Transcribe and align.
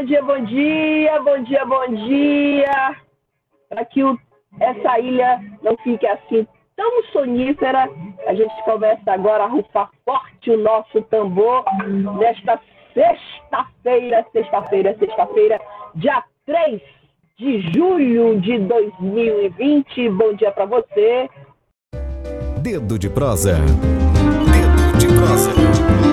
Bom 0.00 0.06
dia, 0.06 0.22
bom 0.22 0.44
dia, 0.44 1.20
bom 1.20 1.42
dia, 1.42 1.64
bom 1.66 1.94
dia. 2.06 2.96
Para 3.68 3.84
que 3.84 4.02
o, 4.02 4.18
essa 4.58 4.98
ilha 4.98 5.40
não 5.62 5.76
fique 5.78 6.06
assim 6.06 6.46
tão 6.74 7.02
sonífera, 7.12 7.86
a 8.26 8.34
gente 8.34 8.54
começa 8.64 9.12
agora 9.12 9.44
a 9.44 9.46
rufar 9.46 9.90
forte 10.04 10.50
o 10.50 10.56
nosso 10.56 11.02
tambor 11.02 11.64
nesta 12.18 12.58
sexta-feira, 12.94 14.24
sexta-feira, 14.32 14.96
sexta-feira, 14.98 15.60
dia 15.94 16.24
3 16.46 16.80
de 17.38 17.60
julho 17.72 18.40
de 18.40 18.58
2020. 18.58 20.08
Bom 20.10 20.32
dia 20.32 20.50
para 20.50 20.64
você. 20.64 21.28
Dedo 22.62 22.98
de 22.98 23.10
prosa. 23.10 23.58
Dedo 23.58 24.98
de 24.98 25.06
prosa. 25.08 26.09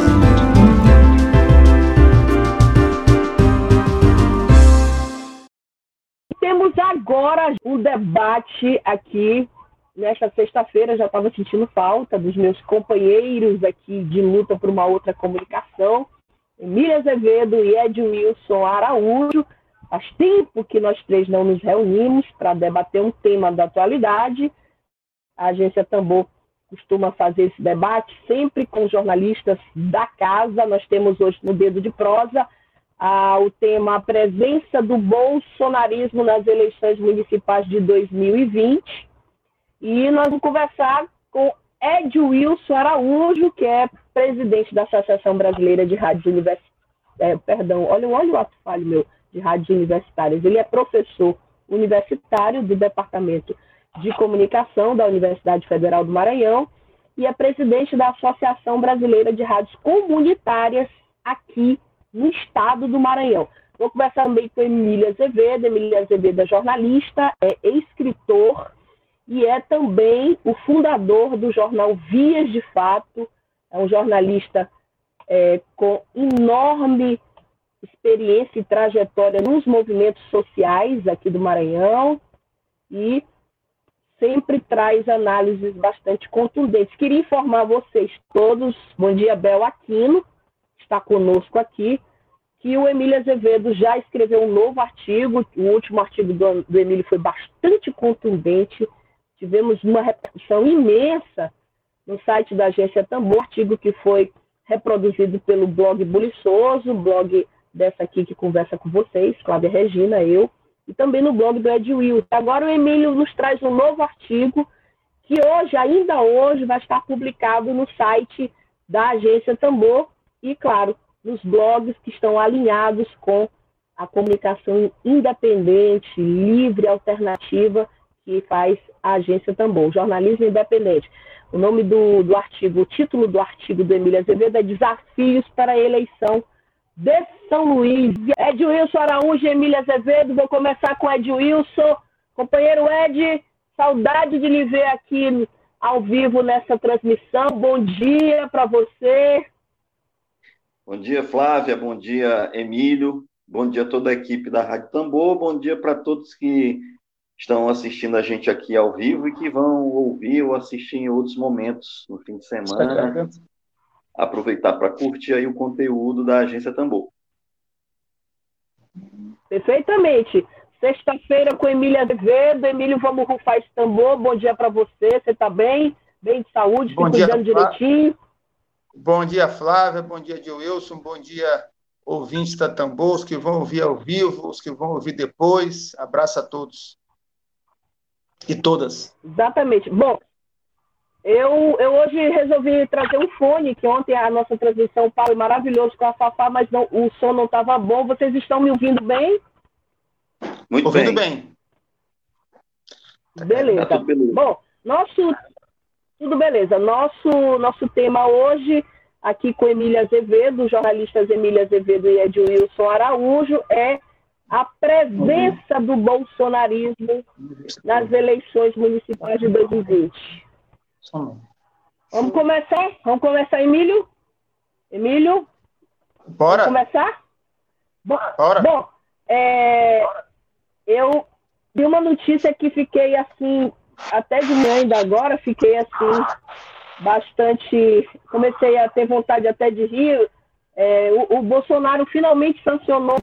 Temos 6.48 6.72
agora 6.80 7.54
um 7.66 7.78
debate 7.78 8.80
aqui 8.86 9.50
nesta 9.94 10.32
sexta-feira. 10.34 10.96
Já 10.96 11.08
estava 11.08 11.30
sentindo 11.32 11.68
falta 11.76 12.18
dos 12.18 12.38
meus 12.38 12.58
companheiros 12.62 13.62
aqui 13.66 14.02
de 14.06 14.22
luta 14.22 14.58
por 14.58 14.70
uma 14.70 14.86
outra 14.86 15.14
comunicação. 15.14 16.08
Emília 16.58 17.00
Azevedo 17.00 17.58
e 17.58 17.76
Ed 17.78 18.02
Wilson 18.02 18.66
Araújo. 18.66 19.46
Faz 19.90 20.10
tempo 20.18 20.64
que 20.64 20.80
nós 20.80 20.98
três 21.04 21.28
não 21.28 21.44
nos 21.44 21.62
reunimos 21.62 22.26
para 22.40 22.54
debater 22.54 23.02
um 23.02 23.12
tema 23.12 23.52
da 23.52 23.66
atualidade. 23.66 24.50
A 25.36 25.48
agência 25.48 25.84
Tambor 25.84 26.28
costuma 26.70 27.12
fazer 27.12 27.48
esse 27.48 27.62
debate 27.62 28.18
sempre 28.26 28.66
com 28.66 28.88
jornalistas 28.88 29.60
da 29.76 30.08
casa. 30.08 30.66
Nós 30.66 30.88
temos 30.88 31.20
hoje 31.20 31.38
no 31.44 31.54
Dedo 31.54 31.82
de 31.82 31.92
Prosa 31.92 32.48
ah, 33.00 33.40
o 33.40 33.52
tema 33.52 33.96
a 33.96 34.02
presença 34.02 34.82
do 34.82 34.98
bolsonarismo 34.98 36.24
nas 36.24 36.46
eleições 36.48 37.00
municipais 37.00 37.68
de 37.68 37.80
2020. 37.80 39.08
E 39.82 40.10
nós 40.10 40.26
vamos 40.26 40.42
conversar 40.42 41.06
com 41.30 41.54
Ed 41.82 42.20
Wilson 42.20 42.76
Araújo, 42.76 43.52
que 43.52 43.66
é 43.66 43.88
presidente 44.14 44.74
da 44.74 44.84
Associação 44.84 45.38
Brasileira 45.38 45.86
de 45.86 45.96
Rádios 45.96 46.26
Universitárias. 46.26 46.78
É, 47.20 47.36
perdão, 47.38 47.86
olha, 47.86 48.08
olha 48.08 48.34
o 48.34 48.38
ato 48.38 48.56
falho 48.64 48.86
meu, 48.86 49.06
de 49.32 49.40
rádios 49.40 49.70
universitárias. 49.70 50.44
Ele 50.44 50.58
é 50.58 50.64
professor 50.64 51.38
universitário 51.70 52.64
do 52.64 52.76
Departamento 52.76 53.56
de 54.02 54.12
Comunicação 54.16 54.96
da 54.96 55.06
Universidade 55.06 55.68
Federal 55.68 56.04
do 56.06 56.12
Maranhão 56.12 56.68
e 57.16 57.26
é 57.26 57.34
presidente 57.34 57.96
da 57.96 58.10
Associação 58.10 58.80
Brasileira 58.80 59.34
de 59.34 59.44
Rádios 59.44 59.76
Comunitárias 59.82 60.88
aqui 61.24 61.80
no 62.18 62.28
estado 62.30 62.88
do 62.88 63.00
Maranhão. 63.00 63.48
Vou 63.78 63.92
conversar 63.92 64.24
também 64.24 64.50
com 64.50 64.62
Emília 64.62 65.10
Azevedo. 65.10 65.68
Emília 65.68 66.00
Azevedo 66.00 66.42
é 66.42 66.48
jornalista, 66.48 67.32
é 67.42 67.70
escritor 67.70 68.72
e 69.28 69.46
é 69.46 69.60
também 69.62 70.38
o 70.44 70.54
fundador 70.66 71.38
do 71.38 71.52
jornal 71.52 71.96
Vias 72.10 72.52
de 72.52 72.62
Fato. 72.74 73.30
É 73.72 73.78
um 73.78 73.88
jornalista 73.88 74.70
é, 75.28 75.62
com 75.76 76.02
enorme 76.16 77.20
experiência 77.84 78.60
e 78.60 78.64
trajetória 78.64 79.42
nos 79.42 79.66
movimentos 79.66 80.24
sociais 80.32 81.08
aqui 81.08 81.30
do 81.30 81.40
Maranhão 81.40 82.20
e 82.90 83.24
sempre 84.20 84.60
traz 84.62 85.08
análises 85.08 85.76
bastante 85.76 86.28
contundentes. 86.30 86.96
Queria 86.96 87.20
informar 87.20 87.66
vocês 87.66 88.12
todos, 88.34 88.76
bom 88.98 89.14
dia, 89.14 89.36
Bel 89.36 89.64
Aquino, 89.64 90.26
está 90.80 91.00
conosco 91.00 91.60
aqui, 91.60 92.00
que 92.68 92.78
o 92.78 92.86
Emílio 92.86 93.18
Azevedo 93.18 93.74
já 93.74 93.98
escreveu 93.98 94.44
um 94.44 94.52
novo 94.52 94.82
artigo, 94.82 95.46
o 95.56 95.62
último 95.62 96.02
artigo 96.02 96.34
do, 96.34 96.64
do 96.64 96.78
Emílio 96.78 97.06
foi 97.08 97.18
bastante 97.18 97.94
contundente, 97.94 98.86
tivemos 99.38 99.82
uma 99.86 100.02
repercussão 100.02 100.68
imensa 100.68 101.50
no 102.06 102.20
site 102.24 102.54
da 102.54 102.66
agência 102.66 103.06
Tambor, 103.06 103.40
artigo 103.40 103.78
que 103.78 103.94
foi 104.04 104.34
reproduzido 104.66 105.40
pelo 105.40 105.66
blog 105.66 106.04
Buliçoso, 106.04 106.94
blog 106.94 107.48
dessa 107.74 108.04
aqui 108.04 108.26
que 108.26 108.36
conversa 108.36 108.78
com 108.78 108.90
vocês, 108.90 109.42
Cláudia 109.44 109.70
Regina, 109.70 110.22
eu, 110.22 110.52
e 110.86 110.94
também 110.94 111.22
no 111.22 111.32
blog 111.32 111.60
do 111.60 111.70
Ed 111.70 111.94
Will. 111.94 112.26
Agora 112.30 112.66
o 112.66 112.70
Emílio 112.70 113.16
nos 113.16 113.34
traz 113.36 113.64
um 113.64 113.74
novo 113.74 114.04
artigo 114.04 114.68
que 115.24 115.36
hoje, 115.40 115.78
ainda 115.78 116.20
hoje, 116.20 116.66
vai 116.66 116.80
estar 116.80 117.00
publicado 117.06 117.74
no 117.74 117.88
site 117.92 118.52
da 118.90 119.12
agência 119.12 119.56
Tambor, 119.56 120.10
e, 120.44 120.54
claro, 120.54 120.98
nos 121.28 121.42
blogs 121.44 121.94
que 122.04 122.10
estão 122.10 122.40
alinhados 122.40 123.08
com 123.20 123.50
a 123.98 124.08
comunicação 124.08 124.90
independente, 125.04 126.10
livre, 126.16 126.88
alternativa 126.88 127.88
que 128.24 128.42
faz 128.48 128.78
a 129.04 129.14
agência 129.14 129.54
Tambor, 129.54 129.92
jornalismo 129.92 130.46
independente. 130.46 131.10
O 131.52 131.58
nome 131.58 131.84
do, 131.84 132.24
do 132.24 132.36
artigo, 132.36 132.82
o 132.82 132.86
título 132.86 133.28
do 133.28 133.40
artigo 133.40 133.84
do 133.84 133.94
Emília 133.94 134.20
Azevedo 134.20 134.58
é 134.58 134.64
Desafios 134.64 135.46
para 135.56 135.74
a 135.74 135.78
Eleição 135.78 136.44
de 136.96 137.26
São 137.50 137.76
Luís. 137.76 138.14
Ed 138.40 138.66
Wilson 138.66 138.98
Araújo 138.98 139.46
Emília 139.46 139.80
Azevedo, 139.80 140.34
vou 140.34 140.48
começar 140.48 140.96
com 140.98 141.12
Ed 141.12 141.30
Wilson. 141.30 141.98
Companheiro 142.36 142.86
Ed, 142.90 143.44
saudade 143.76 144.40
de 144.40 144.48
lhe 144.48 144.66
ver 144.66 144.88
aqui 144.88 145.48
ao 145.80 146.02
vivo 146.02 146.42
nessa 146.42 146.78
transmissão. 146.78 147.48
Bom 147.54 147.80
dia 147.80 148.48
para 148.50 148.66
você. 148.66 149.46
Bom 150.88 150.96
dia, 150.96 151.22
Flávia. 151.22 151.76
Bom 151.76 151.98
dia, 151.98 152.50
Emílio. 152.54 153.26
Bom 153.46 153.70
dia 153.70 153.82
a 153.82 153.90
toda 153.90 154.10
a 154.10 154.14
equipe 154.14 154.50
da 154.50 154.62
Rádio 154.62 154.90
Tambor. 154.90 155.38
Bom 155.38 155.60
dia 155.60 155.76
para 155.76 155.94
todos 155.94 156.34
que 156.34 156.80
estão 157.38 157.68
assistindo 157.68 158.16
a 158.16 158.22
gente 158.22 158.50
aqui 158.50 158.74
ao 158.74 158.94
vivo 158.94 159.28
e 159.28 159.34
que 159.34 159.50
vão 159.50 159.86
ouvir 159.88 160.44
ou 160.44 160.56
assistir 160.56 160.96
em 160.96 161.10
outros 161.10 161.36
momentos 161.36 162.06
no 162.10 162.18
fim 162.20 162.38
de 162.38 162.46
semana. 162.46 163.30
Aproveitar 164.16 164.78
para 164.80 164.90
curtir 164.90 165.34
aí 165.34 165.46
o 165.46 165.54
conteúdo 165.54 166.24
da 166.24 166.40
Agência 166.40 166.72
Tambor. 166.72 167.10
Perfeitamente. 169.50 170.48
Sexta-feira 170.80 171.54
com 171.58 171.68
Emília 171.68 172.04
Azevedo. 172.04 172.66
Emílio, 172.66 172.98
vamos 172.98 173.28
rufar 173.28 173.58
esse 173.58 173.70
tambor. 173.76 174.16
Bom 174.16 174.38
dia 174.38 174.56
para 174.56 174.70
você. 174.70 175.20
Você 175.22 175.32
está 175.32 175.50
bem? 175.50 175.98
Bem 176.22 176.44
de 176.44 176.52
saúde? 176.54 176.96
Bom 176.96 177.12
se 177.12 177.20
cuidando 177.20 177.44
dia, 177.44 177.54
direitinho? 177.54 178.18
Bom 179.00 179.24
dia, 179.24 179.48
Flávia. 179.48 180.02
Bom 180.02 180.20
dia, 180.20 180.42
de 180.42 180.50
Wilson. 180.50 180.98
Bom 180.98 181.20
dia, 181.20 181.64
ouvintes 182.04 182.56
da 182.56 182.68
Tambor, 182.68 183.16
os 183.16 183.24
que 183.24 183.38
vão 183.38 183.60
ouvir 183.60 183.84
ao 183.84 183.96
vivo, 183.96 184.50
os 184.50 184.60
que 184.60 184.72
vão 184.72 184.90
ouvir 184.94 185.14
depois. 185.14 185.94
Abraço 186.00 186.40
a 186.40 186.44
todos 186.44 186.98
e 188.50 188.56
todas. 188.56 189.16
Exatamente. 189.24 189.88
Bom, 189.92 190.18
eu, 191.24 191.78
eu 191.80 191.94
hoje 191.94 192.18
resolvi 192.30 192.88
trazer 192.88 193.20
um 193.20 193.30
fone, 193.38 193.76
que 193.76 193.86
ontem 193.86 194.16
a 194.16 194.32
nossa 194.32 194.58
transmissão 194.58 195.14
foi 195.14 195.36
maravilhoso 195.36 195.96
com 195.96 196.06
a 196.06 196.14
Fafá, 196.14 196.50
mas 196.50 196.68
não, 196.72 196.88
o 196.92 197.12
som 197.20 197.34
não 197.34 197.46
estava 197.46 197.78
bom. 197.78 198.08
Vocês 198.08 198.34
estão 198.34 198.60
me 198.60 198.72
ouvindo 198.72 199.04
bem? 199.04 199.40
Muito 200.70 200.88
ouvindo 200.88 201.14
bem. 201.14 201.56
bem. 203.36 203.46
Beleza. 203.46 203.86
Tá 203.86 204.00
beleza. 204.00 204.34
Bom, 204.34 204.60
nosso 204.84 205.36
tudo 206.20 206.38
beleza. 206.38 206.78
Nosso, 206.80 207.60
nosso 207.60 207.88
tema 207.90 208.28
hoje, 208.28 208.84
aqui 209.22 209.54
com 209.54 209.68
Emília 209.68 210.02
Azevedo, 210.02 210.68
jornalistas 210.68 211.30
Emília 211.30 211.64
Azevedo 211.64 212.08
e 212.08 212.20
Ed 212.20 212.40
Wilson 212.40 212.90
Araújo, 212.90 213.64
é 213.70 214.00
a 214.50 214.66
presença 214.80 215.80
do 215.82 215.96
bolsonarismo 215.98 217.24
nas 217.84 218.12
eleições 218.12 218.76
municipais 218.76 219.40
de 219.40 219.48
2020. 219.50 220.46
Vamos 222.12 222.32
começar? 222.32 222.92
Vamos 223.04 223.20
começar, 223.20 223.62
Emílio? 223.62 224.08
Emílio? 224.90 225.48
Bora. 226.28 226.64
Vamos 226.64 226.80
começar? 226.80 227.22
Bora. 228.04 228.62
Bom, 228.62 228.88
é, 229.28 230.06
eu 230.86 231.28
vi 231.76 231.86
uma 231.86 232.00
notícia 232.00 232.54
que 232.54 232.70
fiquei 232.70 233.16
assim 233.16 233.72
até 234.12 234.40
de 234.40 234.54
manhã 234.54 234.76
ainda 234.76 235.00
agora 235.00 235.38
fiquei 235.38 235.78
assim 235.78 236.24
bastante 237.00 238.10
comecei 238.30 238.78
a 238.78 238.90
ter 238.90 239.06
vontade 239.08 239.48
até 239.48 239.70
de 239.70 239.86
rir 239.86 240.30
é, 240.78 241.12
o, 241.12 241.40
o, 241.40 241.42
Bolsonaro 241.42 242.06
finalmente 242.06 242.62
sancionou 242.64 243.18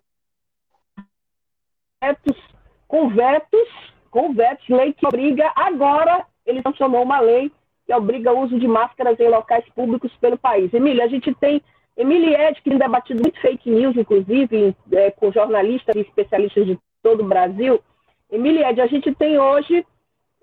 com 2.88 3.08
vetos, 3.08 3.68
com 4.10 4.34
vetos, 4.34 4.68
lei 4.68 4.92
que 4.92 5.06
obriga, 5.06 5.52
agora 5.54 6.26
ele 6.44 6.60
sancionou 6.62 7.02
uma 7.02 7.20
lei 7.20 7.50
que 7.86 7.94
obriga 7.94 8.32
o 8.32 8.40
uso 8.40 8.58
de 8.58 8.66
máscaras 8.66 9.18
em 9.20 9.28
locais 9.28 9.64
públicos 9.74 10.12
pelo 10.20 10.36
país. 10.36 10.74
Emília, 10.74 11.04
a 11.04 11.08
gente 11.08 11.32
tem 11.36 11.62
Emília 11.96 12.48
Ed, 12.48 12.60
que 12.60 12.70
tem 12.70 12.78
debatido 12.78 13.22
muito 13.22 13.40
fake 13.40 13.70
news, 13.70 13.96
inclusive, 13.96 14.76
é, 14.90 15.12
com 15.12 15.30
jornalistas 15.30 15.94
e 15.94 16.00
especialistas 16.00 16.66
de 16.66 16.78
todo 17.02 17.22
o 17.22 17.28
Brasil. 17.28 17.80
Emília 18.30 18.70
Ed, 18.70 18.80
a 18.80 18.86
gente 18.86 19.14
tem 19.14 19.38
hoje 19.38 19.86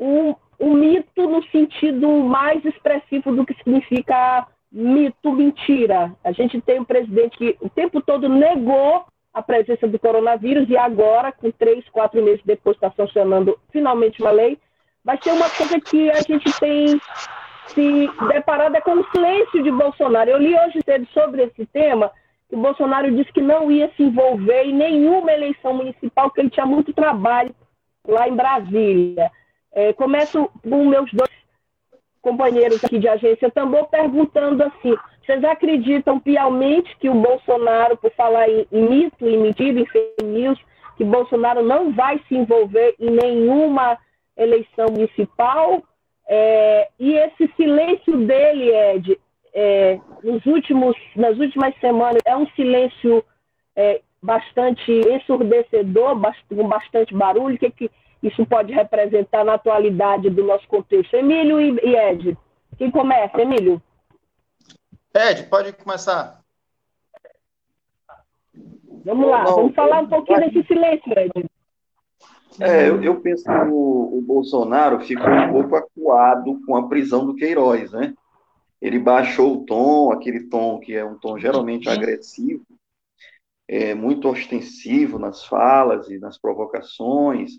um, 0.01 0.73
mito 0.73 1.29
no 1.29 1.43
sentido 1.49 2.07
mais 2.07 2.65
expressivo 2.65 3.35
do 3.35 3.45
que 3.45 3.53
significa 3.55 4.47
mito, 4.71 5.31
mentira. 5.31 6.11
A 6.23 6.31
gente 6.31 6.59
tem 6.61 6.79
um 6.79 6.85
presidente 6.85 7.37
que 7.37 7.57
o 7.61 7.69
tempo 7.69 8.01
todo 8.01 8.27
negou 8.27 9.05
a 9.33 9.41
presença 9.41 9.87
do 9.87 9.99
coronavírus 9.99 10.67
e 10.69 10.75
agora, 10.75 11.31
com 11.31 11.51
três, 11.51 11.87
quatro 11.89 12.21
meses 12.21 12.41
depois, 12.43 12.75
está 12.75 12.91
sancionando 12.91 13.57
finalmente 13.71 14.21
uma 14.21 14.31
lei. 14.31 14.57
Vai 15.05 15.19
ser 15.21 15.31
uma 15.31 15.49
coisa 15.49 15.79
que 15.79 16.09
a 16.09 16.21
gente 16.21 16.59
tem 16.59 16.99
se 17.67 18.09
deparado 18.27 18.75
é 18.75 18.81
com 18.81 18.93
o 18.93 19.05
silêncio 19.11 19.63
de 19.63 19.71
Bolsonaro. 19.71 20.29
Eu 20.29 20.37
li 20.37 20.53
hoje 20.53 20.81
cedo 20.83 21.07
sobre 21.13 21.43
esse 21.43 21.65
tema, 21.67 22.11
que 22.49 22.55
o 22.55 22.59
Bolsonaro 22.59 23.09
disse 23.15 23.31
que 23.31 23.41
não 23.41 23.71
ia 23.71 23.89
se 23.95 24.03
envolver 24.03 24.63
em 24.63 24.73
nenhuma 24.73 25.31
eleição 25.31 25.73
municipal, 25.73 26.27
porque 26.27 26.41
ele 26.41 26.49
tinha 26.49 26.65
muito 26.65 26.93
trabalho 26.93 27.55
lá 28.07 28.27
em 28.27 28.35
Brasília. 28.35 29.31
É, 29.73 29.93
começo 29.93 30.49
com 30.63 30.85
meus 30.85 31.11
dois 31.13 31.29
companheiros 32.21 32.83
aqui 32.83 32.99
de 32.99 33.07
agência 33.07 33.49
Tambor 33.49 33.87
perguntando 33.87 34.63
assim: 34.63 34.95
vocês 35.25 35.43
acreditam 35.43 36.19
piamente 36.19 36.95
que 36.97 37.09
o 37.09 37.15
Bolsonaro, 37.15 37.97
por 37.97 38.11
falar 38.11 38.49
em, 38.49 38.67
em 38.71 38.89
mito, 38.89 39.27
em 39.27 39.37
mentira, 39.37 39.79
em 39.79 39.85
fake 39.85 40.23
news, 40.23 40.59
que 40.97 41.03
Bolsonaro 41.03 41.63
não 41.63 41.91
vai 41.93 42.19
se 42.27 42.35
envolver 42.35 42.95
em 42.99 43.11
nenhuma 43.11 43.97
eleição 44.37 44.87
municipal? 44.91 45.81
É, 46.27 46.89
e 46.99 47.13
esse 47.13 47.51
silêncio 47.55 48.17
dele, 48.25 48.71
Ed, 48.71 49.19
é, 49.53 49.99
nos 50.23 50.45
últimos, 50.45 50.95
nas 51.15 51.37
últimas 51.37 51.75
semanas, 51.79 52.21
é 52.25 52.35
um 52.35 52.47
silêncio 52.51 53.23
é, 53.75 54.01
bastante 54.21 54.91
ensurdecedor, 54.91 56.19
com 56.49 56.67
bastante 56.67 57.13
barulho. 57.13 57.55
O 57.55 57.59
que, 57.59 57.71
que 57.71 57.91
isso 58.21 58.45
pode 58.45 58.71
representar 58.71 59.43
na 59.43 59.55
atualidade 59.55 60.29
do 60.29 60.43
nosso 60.43 60.67
contexto? 60.67 61.15
Emílio 61.15 61.59
e, 61.59 61.95
Ed, 61.95 62.37
quem 62.77 62.91
começa, 62.91 63.41
Emílio? 63.41 63.81
Ed, 65.13 65.43
pode 65.43 65.73
começar. 65.73 66.41
Vamos 69.03 69.27
lá, 69.27 69.43
Não, 69.43 69.55
vamos 69.55 69.75
falar 69.75 70.01
um 70.01 70.07
pouquinho 70.07 70.39
desse 70.39 70.67
silêncio, 70.67 71.11
Ed. 71.17 71.49
É, 72.59 72.89
eu, 72.89 73.01
eu 73.01 73.19
penso 73.21 73.43
que 73.43 73.51
o, 73.51 74.17
o, 74.17 74.21
Bolsonaro 74.21 74.99
ficou 74.99 75.29
um 75.29 75.51
pouco 75.51 75.75
acuado 75.75 76.61
com 76.65 76.75
a 76.75 76.87
prisão 76.87 77.25
do 77.25 77.35
Queiroz, 77.35 77.91
né? 77.91 78.13
Ele 78.81 78.99
baixou 78.99 79.53
o 79.53 79.65
tom, 79.65 80.11
aquele 80.11 80.47
tom 80.47 80.79
que 80.79 80.95
é 80.95 81.05
um 81.05 81.17
tom 81.17 81.37
geralmente 81.37 81.87
agressivo, 81.87 82.65
é, 83.67 83.95
muito 83.95 84.27
ostensivo 84.27 85.17
nas 85.17 85.45
falas 85.45 86.09
e 86.09 86.19
nas 86.19 86.37
provocações. 86.37 87.53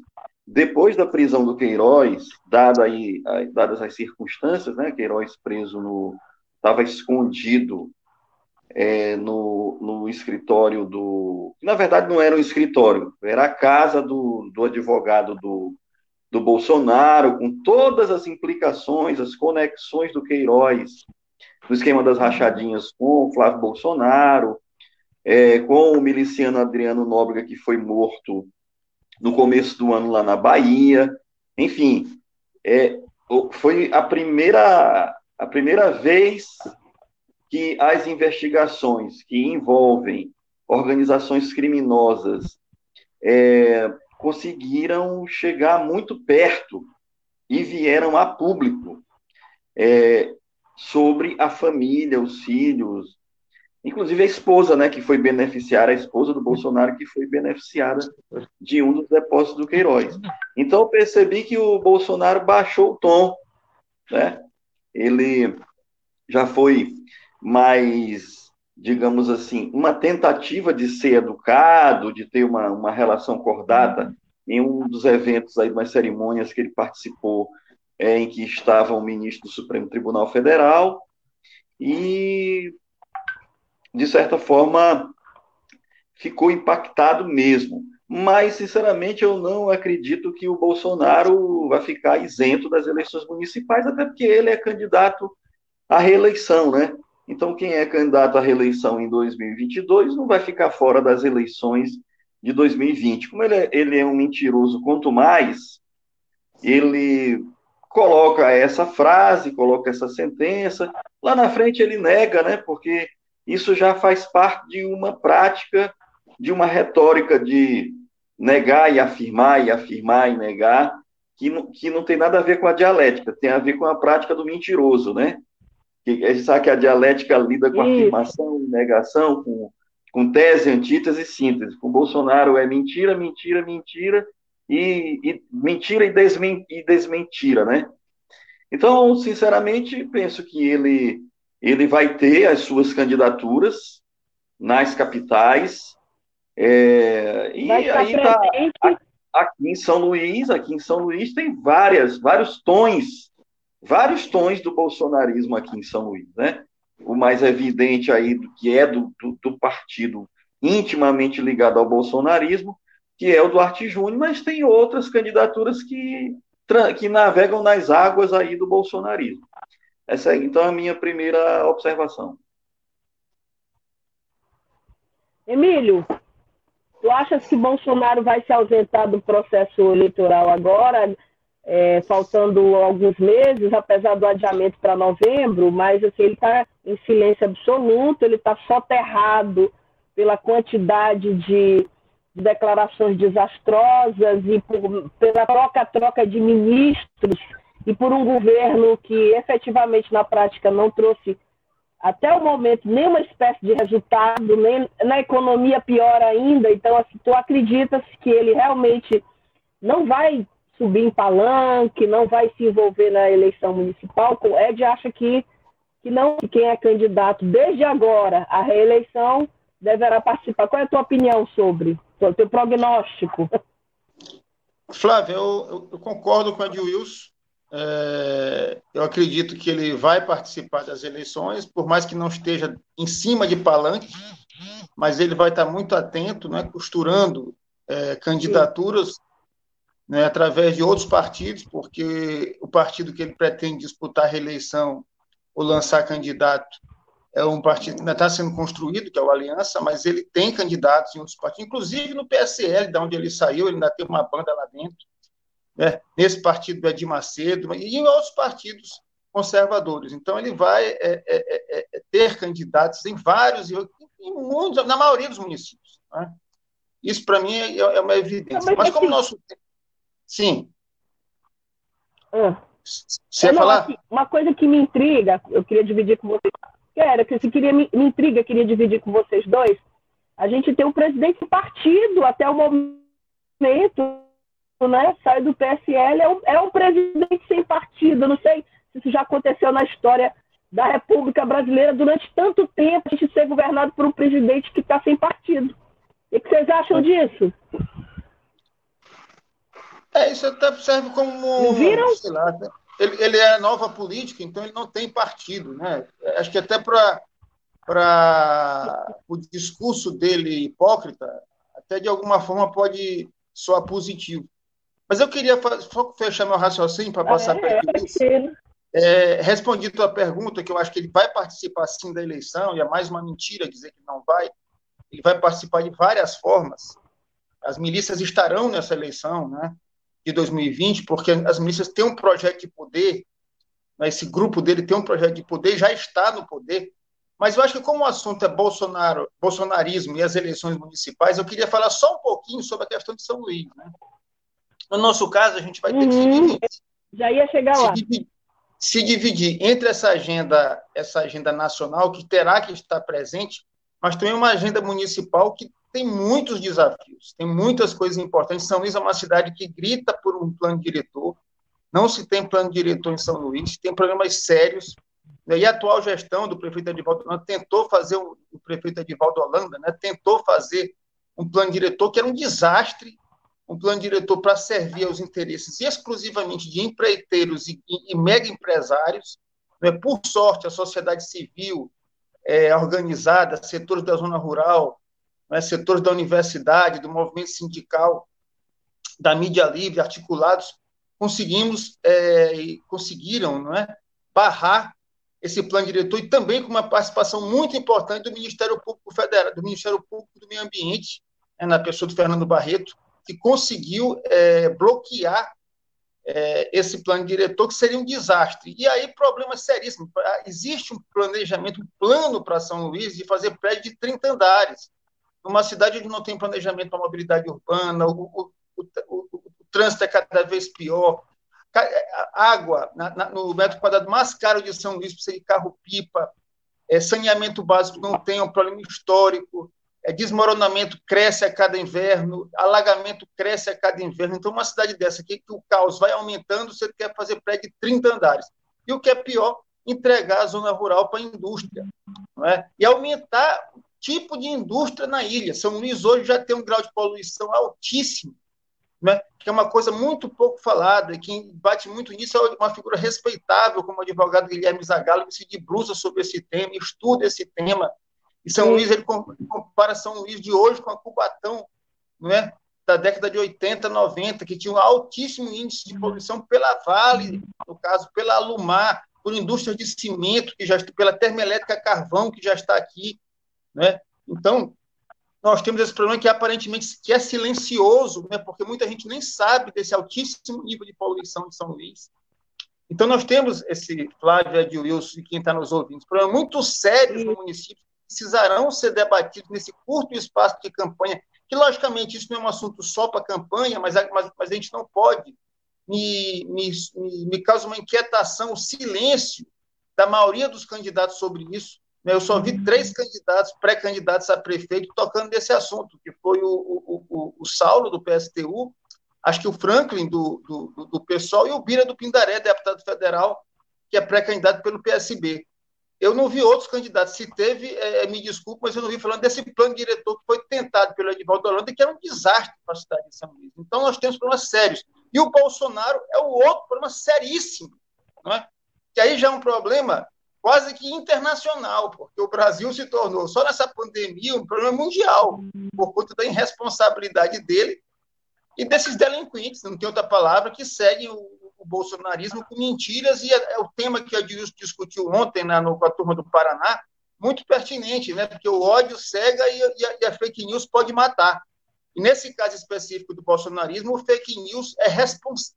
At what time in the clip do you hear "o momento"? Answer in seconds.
202.34-202.88, 282.48-284.21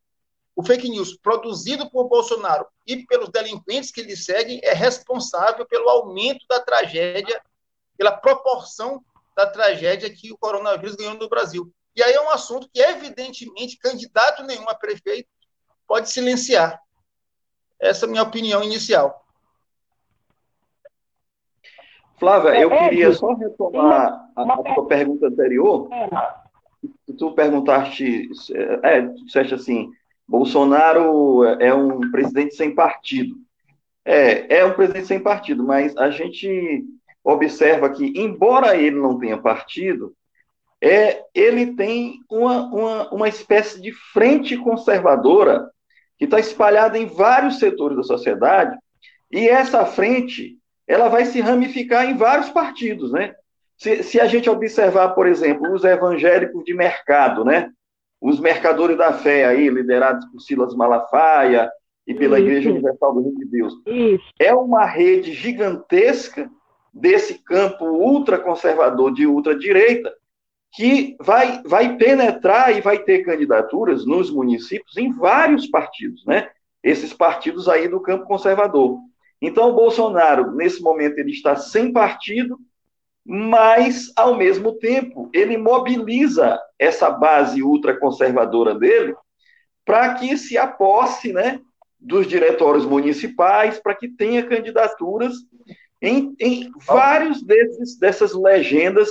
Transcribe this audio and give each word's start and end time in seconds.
O 0.56 0.64
fake 0.64 0.88
news 0.88 1.18
produzido 1.18 1.90
por 1.90 2.08
Bolsonaro 2.08 2.66
e 2.86 3.06
pelos 3.06 3.30
delinquentes 3.30 3.92
que 3.92 4.04
lhe 4.04 4.16
seguem 4.16 4.62
é 4.64 4.74
responsável 4.74 5.66
pelo 5.66 5.90
aumento 5.90 6.46
da 6.48 6.62
tragédia, 6.62 7.42
pela 7.98 8.12
proporção 8.12 9.04
da 9.36 9.46
tragédia 9.46 10.10
que 10.10 10.32
o 10.32 10.38
coronavírus 10.38 10.96
ganhou 10.96 11.16
no 11.16 11.28
Brasil. 11.28 11.74
E 11.94 12.04
aí 12.04 12.14
é 12.14 12.22
um 12.22 12.30
assunto 12.30 12.70
que, 12.72 12.80
evidentemente, 12.80 13.78
candidato 13.78 14.44
nenhum 14.44 14.70
a 14.70 14.76
prefeito 14.76 15.28
pode 15.88 16.10
silenciar. 16.10 16.80
Essa 17.80 18.06
é 18.06 18.08
a 18.08 18.12
minha 18.12 18.24
opinião 18.24 18.64
inicial. 18.64 19.24
Flávia, 22.18 22.60
eu 22.60 22.72
é, 22.72 22.90
queria 22.90 23.12
só 23.14 23.34
retomar 23.34 24.30
a, 24.36 24.42
a 24.42 24.74
tua 24.74 24.88
pergunta 24.88 25.28
anterior. 25.28 25.90
É. 25.92 26.10
Tu 27.18 27.32
perguntaste, 27.34 28.30
é, 28.84 29.02
tu 29.02 29.26
disseste 29.26 29.54
assim, 29.54 29.92
Bolsonaro 30.28 31.44
é 31.60 31.74
um 31.74 32.12
presidente 32.12 32.56
sem 32.56 32.74
partido. 32.74 33.36
É, 34.04 34.60
é 34.60 34.66
um 34.66 34.74
presidente 34.74 35.08
sem 35.08 35.20
partido, 35.20 35.64
mas 35.64 35.96
a 35.98 36.10
gente 36.10 36.86
observa 37.24 37.90
que, 37.90 38.14
embora 38.16 38.78
ele 38.78 38.98
não 38.98 39.18
tenha 39.18 39.38
partido, 39.38 40.16
é, 40.80 41.24
ele 41.34 41.74
tem 41.74 42.20
uma, 42.30 42.66
uma, 42.68 43.10
uma 43.10 43.28
espécie 43.28 43.82
de 43.82 43.92
frente 43.92 44.56
conservadora 44.58 45.72
que 46.18 46.26
está 46.26 46.40
espalhada 46.40 46.98
em 46.98 47.06
vários 47.06 47.60
setores 47.60 47.98
da 47.98 48.04
sociedade, 48.04 48.78
e 49.32 49.48
essa 49.50 49.86
frente 49.86 50.58
ela 50.88 51.10
vai 51.10 51.26
se 51.26 51.42
ramificar 51.42 52.10
em 52.10 52.16
vários 52.16 52.50
partidos, 52.50 53.12
né? 53.12 53.34
Se, 53.78 54.04
se 54.04 54.20
a 54.20 54.26
gente 54.26 54.50
observar, 54.50 55.10
por 55.10 55.28
exemplo, 55.28 55.74
os 55.74 55.84
evangélicos 55.84 56.64
de 56.64 56.74
mercado, 56.74 57.44
né? 57.44 57.70
Os 58.22 58.40
mercadores 58.40 58.98
da 58.98 59.12
fé 59.12 59.46
aí, 59.46 59.70
liderados 59.70 60.26
por 60.28 60.40
Silas 60.40 60.74
Malafaia 60.76 61.70
e 62.08 62.14
pela 62.14 62.40
Isso. 62.40 62.48
Igreja 62.48 62.70
Universal 62.70 63.14
do 63.14 63.22
Rio 63.22 63.36
de 63.36 63.46
Deus. 63.46 63.74
Isso. 63.86 64.26
É 64.40 64.54
uma 64.54 64.86
rede 64.86 65.34
gigantesca 65.34 66.50
desse 66.94 67.44
campo 67.44 67.86
ultraconservador 67.86 69.14
de 69.14 69.28
ultradireita 69.28 70.14
que 70.76 71.16
vai, 71.22 71.62
vai 71.64 71.96
penetrar 71.96 72.76
e 72.76 72.82
vai 72.82 73.00
ter 73.00 73.24
candidaturas 73.24 74.06
nos 74.06 74.30
municípios 74.30 74.98
em 74.98 75.12
vários 75.12 75.68
partidos, 75.68 76.26
né? 76.26 76.50
Esses 76.84 77.14
partidos 77.14 77.70
aí 77.70 77.88
do 77.88 78.02
campo 78.02 78.26
conservador. 78.26 79.00
Então, 79.42 79.70
o 79.70 79.76
Bolsonaro, 79.76 80.52
nesse 80.52 80.82
momento, 80.82 81.18
ele 81.18 81.32
está 81.32 81.56
sem 81.56 81.94
partido, 81.94 82.60
mas, 83.26 84.12
ao 84.18 84.36
mesmo 84.36 84.74
tempo, 84.74 85.30
ele 85.34 85.58
mobiliza 85.58 86.60
essa 86.78 87.10
base 87.10 87.64
ultraconservadora 87.64 88.76
dele 88.76 89.16
para 89.86 90.16
que 90.16 90.38
se 90.38 90.58
aposse 90.58 91.32
né, 91.32 91.62
dos 92.00 92.28
diretórios 92.28 92.86
municipais, 92.86 93.80
para 93.80 93.96
que 93.96 94.10
tenha 94.10 94.46
candidaturas 94.46 95.34
em, 96.02 96.36
em 96.40 96.70
vários 96.86 97.42
desses, 97.42 97.98
dessas 97.98 98.34
legendas 98.34 99.10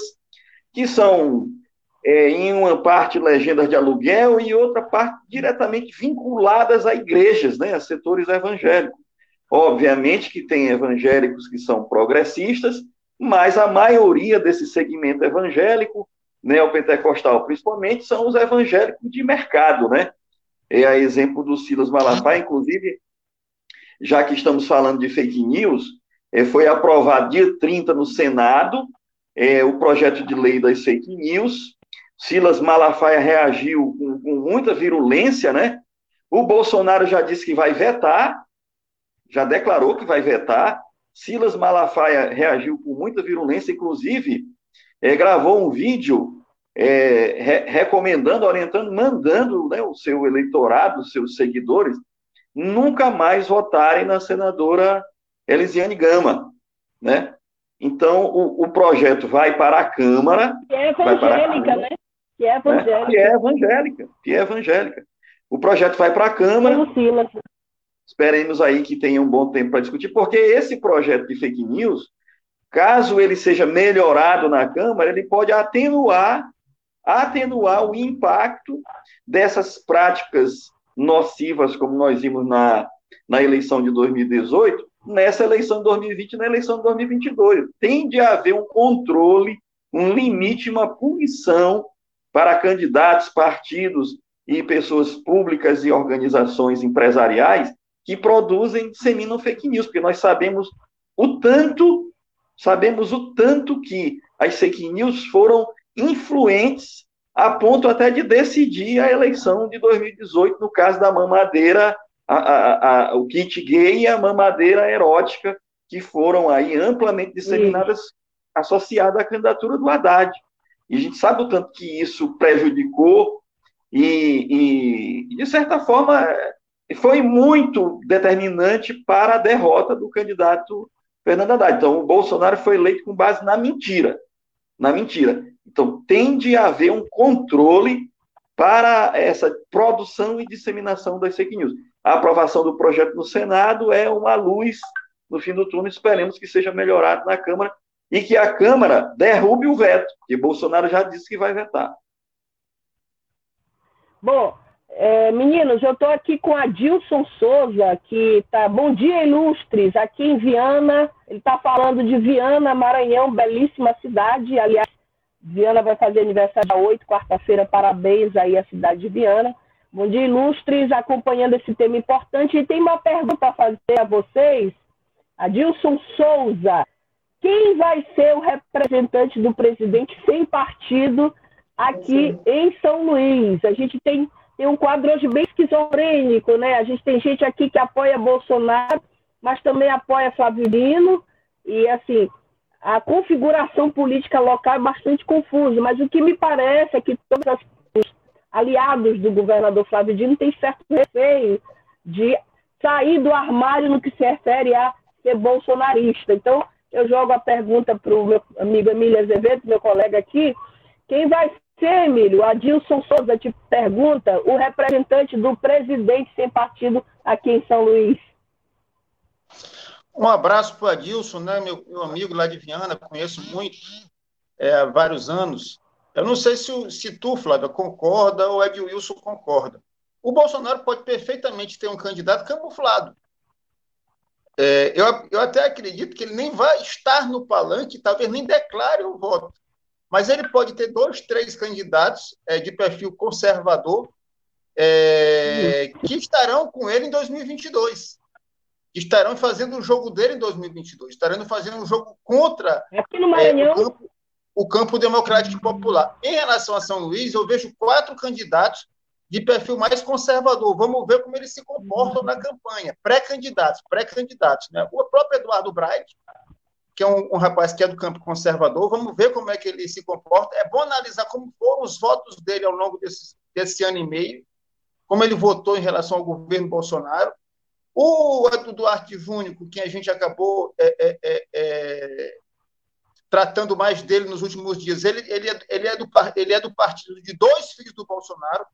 que 0.75 0.89
são, 0.89 1.47
é, 2.05 2.29
em 2.29 2.53
uma 2.53 2.83
parte, 2.83 3.19
legendas 3.19 3.69
de 3.69 3.77
aluguel 3.77 4.41
e 4.41 4.53
outra 4.53 4.83
parte 4.83 5.17
diretamente 5.29 5.97
vinculadas 5.97 6.85
a 6.85 6.95
igrejas, 6.95 7.57
né, 7.57 7.73
a 7.73 7.81
setores 7.81 8.29
evangélicos. 8.29 8.99
Obviamente 9.49 10.31
que 10.31 10.43
tem 10.43 10.69
evangélicos 10.69 11.47
que 11.49 11.59
são 11.59 11.85
progressistas, 11.85 12.83
mas 13.19 13.57
a 13.57 13.69
maioria 13.69 14.41
desse 14.41 14.67
segmento 14.67 15.25
evangélico, 15.25 16.09
neopentecostal 16.43 17.47
principalmente, 17.47 18.05
são 18.05 18.27
os 18.27 18.35
evangélicos 18.35 19.09
de 19.09 19.23
mercado, 19.23 19.89
né? 19.89 20.11
É 20.69 20.85
a 20.85 20.99
exemplo 20.99 21.45
do 21.45 21.57
Silas 21.57 21.89
Malafaia, 21.89 22.41
inclusive, 22.41 22.99
já 24.01 24.25
que 24.25 24.35
estamos 24.35 24.67
falando 24.67 24.99
de 24.99 25.09
fake 25.09 25.41
news, 25.41 25.85
é, 26.33 26.45
foi 26.45 26.67
aprovado 26.67 27.31
dia 27.31 27.57
30 27.61 27.95
no 27.95 28.05
Senado 28.05 28.89
é, 29.37 29.64
o 29.64 29.79
projeto 29.79 30.25
de 30.25 30.35
lei 30.35 30.61
das 30.61 30.85
fake 30.85 31.14
news. 31.14 31.77
Silas 32.18 32.61
Malafaia 32.61 33.18
reagiu 33.18 33.97
com, 33.99 34.20
com 34.20 34.35
muita 34.37 34.75
virulência, 34.75 35.53
né? 35.53 35.81
O 36.31 36.44
Bolsonaro 36.44 37.07
já 37.07 37.20
disse 37.20 37.44
que 37.44 37.55
vai 37.55 37.73
vetar, 37.73 38.44
já 39.31 39.44
declarou 39.44 39.97
que 39.97 40.05
vai 40.05 40.20
vetar. 40.20 40.83
Silas 41.12 41.55
Malafaia 41.55 42.31
reagiu 42.33 42.79
com 42.79 42.94
muita 42.94 43.23
virulência, 43.23 43.73
inclusive 43.73 44.44
é, 45.01 45.16
gravou 45.16 45.66
um 45.66 45.70
vídeo 45.70 46.42
é, 46.75 47.40
re 47.40 47.70
recomendando, 47.70 48.47
orientando, 48.47 48.92
mandando 48.92 49.68
né, 49.68 49.81
o 49.83 49.94
seu 49.94 50.27
eleitorado, 50.27 51.01
os 51.01 51.12
seus 51.12 51.37
seguidores, 51.37 51.97
nunca 52.55 53.11
mais 53.11 53.49
votarem 53.49 54.05
na 54.05 54.18
senadora 54.18 55.05
Elisiane 55.47 55.94
Gama, 55.94 56.53
né? 57.01 57.35
Então, 57.85 58.25
o, 58.25 58.64
o 58.64 58.68
projeto 58.70 59.29
vai 59.29 59.59
para 59.59 59.79
a 59.79 59.85
Câmara. 59.85 60.57
Que 60.66 60.75
é 60.75 60.88
evangélica, 60.88 61.77
né? 61.77 61.88
Que 62.38 62.47
é 62.47 62.57
evangélica. 62.57 63.01
Né? 63.01 63.07
Que 63.07 63.16
é 63.18 63.35
evangélica, 63.35 64.09
que 64.23 64.35
é 64.35 64.38
evangélica. 64.38 65.07
O 65.51 65.59
projeto 65.59 65.99
vai 65.99 66.11
para 66.11 66.25
a 66.25 66.31
Câmara. 66.31 66.79
Esperemos 68.07 68.62
aí 68.62 68.83
que 68.83 68.99
tenha 68.99 69.20
um 69.20 69.29
bom 69.29 69.51
tempo 69.51 69.73
para 69.73 69.81
discutir, 69.81 70.09
porque 70.09 70.38
esse 70.38 70.79
projeto 70.81 71.27
de 71.27 71.37
fake 71.37 71.62
news, 71.62 72.09
caso 72.70 73.20
ele 73.20 73.37
seja 73.37 73.66
melhorado 73.66 74.49
na 74.49 74.66
Câmara, 74.66 75.11
ele 75.11 75.25
pode 75.25 75.53
atenuar, 75.53 76.49
atenuar 77.05 77.90
o 77.90 77.94
impacto 77.94 78.81
dessas 79.27 79.77
práticas 79.77 80.70
nocivas, 80.97 81.77
como 81.77 81.99
nós 81.99 82.23
vimos 82.23 82.47
na, 82.47 82.88
na 83.29 83.42
eleição 83.42 83.83
de 83.83 83.90
2018, 83.90 84.83
nessa 85.07 85.45
eleição 85.45 85.79
de 85.79 85.85
2020 85.85 86.33
e 86.33 86.37
na 86.37 86.47
eleição 86.47 86.79
de 86.79 86.83
2022. 86.85 87.67
Tem 87.81 88.09
de 88.09 88.21
haver 88.21 88.55
um 88.55 88.67
controle, 88.67 89.59
um 89.93 90.12
limite, 90.12 90.71
uma 90.71 90.88
punição 90.88 91.85
para 92.33 92.59
candidatos, 92.59 93.29
partidos 93.29 94.19
e 94.47 94.62
pessoas 94.62 95.14
públicas 95.14 95.85
e 95.85 95.93
organizações 95.93 96.83
empresariais 96.83 97.73
que 98.05 98.17
produzem, 98.17 98.90
disseminam 98.90 99.38
fake 99.38 99.69
news, 99.69 99.87
porque 99.87 100.01
nós 100.01 100.19
sabemos 100.19 100.69
o 101.17 101.38
tanto, 101.38 102.12
sabemos 102.57 103.12
o 103.12 103.33
tanto 103.35 103.81
que 103.81 104.19
as 104.38 104.59
fake 104.59 104.90
news 104.90 105.25
foram 105.27 105.67
influentes 105.97 107.05
a 107.35 107.51
ponto 107.51 107.88
até 107.88 108.11
de 108.11 108.23
decidir 108.23 109.01
a 109.01 109.11
eleição 109.11 109.69
de 109.69 109.79
2018, 109.79 110.61
no 110.61 110.71
caso 110.71 111.01
da 111.01 111.11
mamadeira 111.11 111.97
a, 112.27 112.37
a, 112.37 113.11
a, 113.11 113.15
o 113.17 113.27
kit 113.27 113.61
gay 113.63 114.01
e 114.01 114.07
a 114.07 114.19
mamadeira 114.19 114.91
erótica, 114.91 115.59
que 115.89 116.01
foram 116.01 116.49
aí 116.49 116.77
amplamente 116.77 117.35
disseminadas, 117.35 117.99
Sim. 117.99 118.07
associadas 118.55 119.21
à 119.21 119.25
candidatura 119.25 119.77
do 119.77 119.89
Haddad. 119.89 120.33
E 120.89 120.97
a 120.97 121.01
gente 121.01 121.17
sabe 121.17 121.43
o 121.43 121.49
tanto 121.49 121.71
que 121.73 122.01
isso 122.01 122.37
prejudicou 122.39 123.43
e, 123.93 125.29
e 125.31 125.37
de 125.37 125.47
certa 125.47 125.79
forma, 125.79 126.27
foi 126.97 127.23
muito 127.23 128.01
determinante 128.07 128.93
para 129.05 129.37
a 129.37 129.39
derrota 129.39 129.95
do 129.95 130.09
candidato 130.11 130.91
Fernando 131.23 131.53
Haddad. 131.53 131.79
Então, 131.79 132.01
o 132.01 132.07
Bolsonaro 132.07 132.57
foi 132.57 132.75
eleito 132.75 133.05
com 133.05 133.15
base 133.15 133.45
na 133.45 133.57
mentira. 133.57 134.19
na 134.79 134.93
mentira. 134.93 135.47
Então, 135.67 136.03
tende 136.07 136.57
a 136.57 136.67
haver 136.67 136.91
um 136.91 137.07
controle 137.09 138.11
para 138.57 139.13
essa 139.15 139.55
produção 139.71 140.41
e 140.41 140.47
disseminação 140.47 141.19
das 141.19 141.37
fake 141.37 141.57
news. 141.57 141.73
A 142.05 142.14
aprovação 142.14 142.62
do 142.62 142.77
projeto 142.77 143.14
no 143.14 143.25
Senado 143.25 143.90
é 143.90 144.09
uma 144.11 144.35
luz 144.35 144.79
no 145.31 145.40
fim 145.40 145.55
do 145.55 145.67
túnel, 145.67 145.88
esperemos 145.88 146.38
que 146.38 146.47
seja 146.47 146.71
melhorado 146.71 147.25
na 147.25 147.37
Câmara 147.37 147.73
e 148.11 148.21
que 148.21 148.37
a 148.37 148.53
Câmara 148.53 149.12
derrube 149.17 149.67
o 149.67 149.75
veto, 149.75 150.12
que 150.27 150.37
Bolsonaro 150.37 150.87
já 150.87 151.03
disse 151.03 151.29
que 151.29 151.38
vai 151.38 151.55
vetar. 151.55 151.93
Bom, 154.23 154.57
é, 154.90 155.33
meninos, 155.33 155.83
eu 155.83 155.93
estou 155.93 156.09
aqui 156.09 156.38
com 156.38 156.55
a 156.55 156.67
Dilson 156.67 157.25
Souza, 157.38 157.99
que 158.05 158.38
está. 158.38 158.69
Bom 158.69 158.95
dia, 158.95 159.25
ilustres, 159.25 159.97
aqui 159.97 160.23
em 160.23 160.38
Viana. 160.38 161.11
Ele 161.27 161.38
está 161.38 161.59
falando 161.59 162.05
de 162.05 162.17
Viana, 162.19 162.75
Maranhão, 162.75 163.33
belíssima 163.33 163.95
cidade. 164.01 164.59
Aliás, 164.59 164.88
Viana 165.43 165.83
vai 165.83 165.97
fazer 165.97 166.21
aniversário 166.21 166.69
dia 166.69 166.79
8, 166.79 167.07
quarta-feira. 167.07 167.67
Parabéns 167.67 168.37
aí 168.37 168.57
à 168.57 168.64
cidade 168.64 169.01
de 169.01 169.09
Viana. 169.09 169.55
Bom 169.95 170.09
dia, 170.09 170.23
ilustres, 170.23 170.91
acompanhando 170.91 171.55
esse 171.55 171.73
tema 171.73 171.97
importante. 171.97 172.59
E 172.59 172.67
tem 172.67 172.81
uma 172.81 172.99
pergunta 172.99 173.47
a 173.47 173.53
fazer 173.53 173.79
a 173.97 174.03
vocês. 174.03 174.73
Adilson 175.39 176.01
Souza, 176.17 176.85
quem 177.41 177.77
vai 177.77 178.05
ser 178.17 178.35
o 178.35 178.41
representante 178.41 179.41
do 179.41 179.55
presidente 179.55 180.13
sem 180.27 180.45
partido 180.45 181.33
aqui 181.79 182.37
em 182.45 182.77
São 182.83 183.07
Luís? 183.07 183.65
A 183.65 183.73
gente 183.73 183.97
tem, 184.03 184.29
tem 184.57 184.67
um 184.67 184.77
quadro 184.77 185.13
hoje 185.13 185.29
bem 185.29 185.45
esquizofrênico, 185.45 186.57
né? 186.57 186.75
A 186.75 186.83
gente 186.83 187.05
tem 187.05 187.21
gente 187.21 187.45
aqui 187.45 187.71
que 187.71 187.79
apoia 187.79 188.19
Bolsonaro, 188.19 189.01
mas 189.41 189.63
também 189.63 189.91
apoia 189.91 190.33
Flávio 190.33 190.69
Dino, 190.69 191.23
e 191.65 191.89
assim, 191.89 192.29
a 192.83 193.01
configuração 193.01 193.89
política 193.91 194.41
local 194.41 194.75
é 194.75 194.79
bastante 194.81 195.25
confusa, 195.25 195.81
mas 195.81 196.01
o 196.01 196.09
que 196.09 196.21
me 196.21 196.37
parece 196.37 196.97
é 196.97 197.01
que 197.01 197.17
todos 197.29 197.47
os 197.47 197.74
aliados 198.55 199.19
do 199.21 199.33
governador 199.33 199.85
Flávio 199.87 200.17
Dino 200.17 200.37
têm 200.37 200.57
certo 200.61 200.85
receio 200.88 201.61
de 202.07 202.38
sair 202.81 203.19
do 203.19 203.33
armário 203.33 203.90
no 203.90 204.01
que 204.01 204.11
se 204.12 204.25
refere 204.25 204.73
a 204.75 204.95
ser 205.23 205.37
bolsonarista. 205.37 206.33
Então, 206.33 206.64
eu 206.93 207.09
jogo 207.09 207.33
a 207.33 207.40
pergunta 207.40 207.99
para 207.99 208.14
o 208.14 208.25
meu 208.25 208.43
amigo 208.59 208.90
Emílio 208.90 209.19
Azevedo, 209.19 209.62
meu 209.64 209.81
colega 209.81 210.19
aqui. 210.19 210.55
Quem 211.09 211.29
vai 211.29 211.51
ser, 211.81 212.07
Emílio? 212.07 212.45
Adilson 212.45 213.03
Souza 213.03 213.37
te 213.37 213.53
pergunta, 213.69 214.40
o 214.45 214.57
representante 214.57 215.37
do 215.37 215.57
presidente 215.57 216.31
sem 216.37 216.49
partido 216.49 217.05
aqui 217.25 217.51
em 217.51 217.67
São 217.67 217.85
Luís. 217.85 218.19
Um 220.14 220.29
abraço 220.29 220.77
para 220.77 220.87
o 220.87 220.90
Adilson, 220.90 221.40
né, 221.40 221.59
meu, 221.59 221.85
meu, 221.88 222.05
amigo 222.05 222.33
lá 222.33 222.47
de 222.47 222.59
Viana, 222.59 222.95
conheço 222.95 223.40
muito 223.53 223.77
é, 224.57 224.73
há 224.73 224.85
vários 224.85 225.29
anos. 225.29 225.81
Eu 226.14 226.24
não 226.24 226.37
sei 226.37 226.57
se, 226.57 226.90
se 226.90 227.18
tu, 227.18 227.37
Flávia, 227.37 227.68
concorda 227.68 228.48
ou 228.48 228.64
Ed 228.64 228.81
Wilson 228.81 229.14
concorda. 229.14 229.83
O 230.22 230.33
Bolsonaro 230.33 230.85
pode 230.85 231.03
perfeitamente 231.03 231.79
ter 231.79 231.88
um 231.88 231.96
candidato 231.96 232.46
camuflado. 232.46 233.16
É, 234.57 234.92
eu, 234.94 235.29
eu 235.33 235.40
até 235.40 235.66
acredito 235.66 236.14
que 236.14 236.24
ele 236.24 236.35
nem 236.35 236.50
vai 236.53 236.81
estar 236.81 237.29
no 237.29 237.44
palanque, 237.44 237.98
talvez 237.98 238.31
nem 238.31 238.46
declare 238.46 239.03
o 239.03 239.18
voto. 239.18 239.53
Mas 240.09 240.29
ele 240.29 240.48
pode 240.48 240.74
ter 240.74 240.92
dois, 240.92 241.20
três 241.22 241.57
candidatos 241.57 242.37
é, 242.46 242.61
de 242.61 242.70
perfil 242.70 243.12
conservador 243.12 244.09
é, 244.77 245.92
que 246.07 246.14
estarão 246.14 246.70
com 246.70 246.88
ele 246.88 247.07
em 247.07 247.11
2022. 247.11 248.18
Estarão 248.94 249.37
fazendo 249.37 249.77
o 249.77 249.83
jogo 249.83 250.11
dele 250.11 250.35
em 250.35 250.38
2022. 250.38 251.14
Estarão 251.14 251.44
fazendo 251.46 251.79
um 251.79 251.87
jogo 251.87 252.16
contra 252.22 252.85
é, 252.92 253.00
o 253.00 253.74
campo, 253.74 254.11
o 254.55 254.69
campo 254.69 254.99
democrático 254.99 255.61
popular. 255.61 256.17
Em 256.23 256.33
relação 256.33 256.77
a 256.77 256.81
São 256.81 257.01
Luís, 257.01 257.35
eu 257.35 257.47
vejo 257.47 257.75
quatro 257.77 258.14
candidatos 258.14 258.87
de 259.29 259.40
perfil 259.40 259.77
mais 259.77 260.01
conservador. 260.01 260.77
Vamos 260.77 261.05
ver 261.07 261.23
como 261.23 261.37
eles 261.37 261.53
se 261.53 261.64
comportam 261.64 262.23
na 262.23 262.38
campanha. 262.38 262.97
Pré-candidatos, 263.03 263.83
pré-candidatos. 263.88 264.69
Né? 264.71 264.87
O 264.93 265.05
próprio 265.05 265.40
Eduardo 265.40 265.73
Bright, 265.73 266.17
que 266.95 267.03
é 267.03 267.07
um, 267.07 267.31
um, 267.33 267.37
rapaz 267.37 267.73
que 267.73 267.83
é 267.83 267.88
do 267.88 267.97
campo 267.97 268.21
conservador, 268.21 268.88
vamos 268.88 269.14
ver 269.17 269.33
como 269.33 269.51
é 269.51 269.57
que 269.57 269.69
ele 269.69 269.88
se 269.88 270.05
comporta. 270.05 270.55
É 270.57 270.69
bom 270.69 270.83
analisar 270.83 271.25
como 271.25 271.53
foram 271.59 271.83
os 271.83 271.99
votos 271.99 272.37
dele 272.37 272.64
ao 272.64 272.73
longo 272.73 272.99
desse, 272.99 273.35
desse 273.53 273.83
ano 273.83 273.99
e 273.99 274.07
meio, 274.07 274.47
como 275.07 275.25
ele 275.25 275.35
votou 275.35 275.77
em 275.77 275.81
relação 275.81 276.19
ao 276.19 276.25
governo 276.25 276.69
Bolsonaro. 276.69 277.33
O 277.93 278.47
Eduardo 278.49 278.73
Duarte 278.73 279.19
Júnior, 279.19 279.57
com 279.57 279.69
quem 279.69 279.83
a 279.83 279.88
gente 279.88 280.11
acabou 280.11 280.75
é, 280.79 280.97
é, 281.01 281.19
é, 281.23 281.47
é, 281.53 282.38
tratando 283.35 283.77
mais 283.77 284.01
dele 284.01 284.29
nos 284.29 284.42
últimos 284.42 284.79
dias, 284.79 285.03
ele, 285.03 285.18
ele, 285.29 285.51
é, 285.51 285.61
ele, 285.68 285.88
é 285.88 285.97
do, 285.97 286.09
ele 286.37 286.53
é 286.53 286.61
do 286.61 286.73
partido 286.73 287.20
de 287.20 287.37
dois 287.37 287.73
filhos 287.73 287.92
do 287.92 288.07
Bolsonaro, 288.07 288.64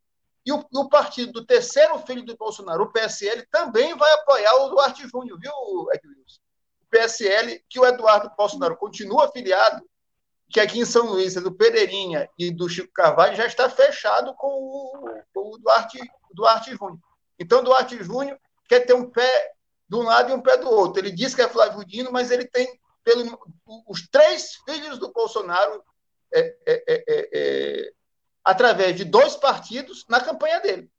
e 0.44 0.52
o, 0.52 0.62
o, 0.74 0.86
partido 0.86 1.32
do 1.32 1.46
terceiro 1.46 1.98
filho 2.00 2.22
do 2.22 2.36
Bolsonaro, 2.36 2.84
o 2.84 2.92
PSL, 2.92 3.46
também 3.50 3.96
vai 3.96 4.12
apoiar 4.12 4.54
o 4.56 4.68
Duarte 4.68 5.08
Júnior, 5.08 5.38
viu, 5.40 5.50
Edilson? 5.94 6.42
O 6.82 6.86
PSL, 6.90 7.64
que 7.70 7.80
o 7.80 7.86
Eduardo 7.86 8.30
Bolsonaro 8.36 8.76
continua 8.76 9.24
afiliado, 9.24 9.82
que 10.50 10.60
aqui 10.60 10.78
em 10.78 10.84
São 10.84 11.06
Luís 11.06 11.38
é 11.38 11.40
do 11.40 11.52
Pereirinha 11.52 12.28
e 12.38 12.50
do 12.50 12.68
Chico 12.68 12.92
Carvalho, 12.92 13.36
já 13.36 13.46
está 13.46 13.66
fechado 13.70 14.34
com 14.34 14.46
o, 14.46 15.22
com 15.32 15.54
o 15.54 15.58
Duarte, 15.58 15.98
Duarte 16.34 16.72
Júnior. 16.72 16.98
Então, 17.38 17.64
Duarte 17.64 17.96
Júnior 18.04 18.38
quer 18.68 18.80
ter 18.80 18.92
um 18.92 19.08
pé 19.08 19.52
de 19.88 19.96
um 19.96 20.02
lado 20.02 20.30
e 20.30 20.34
um 20.34 20.42
pé 20.42 20.58
do 20.58 20.68
outro. 20.68 21.00
Ele 21.00 21.10
diz 21.10 21.34
que 21.34 21.40
é 21.40 21.48
Flávio 21.48 21.82
Dino, 21.82 22.12
mas 22.12 22.30
ele 22.30 22.44
tem 22.44 22.78
pelo, 23.04 23.38
os 23.88 24.08
três 24.08 24.56
filhos 24.64 24.98
do 24.98 25.12
Bolsonaro 25.12 25.82
é, 26.32 26.56
é, 26.66 26.84
é, 26.86 27.30
é 27.32 27.92
através 28.44 28.96
de 28.96 29.04
dois 29.04 29.36
partidos 29.36 30.04
na 30.08 30.20
campanha 30.20 30.60
dele. 30.60 30.90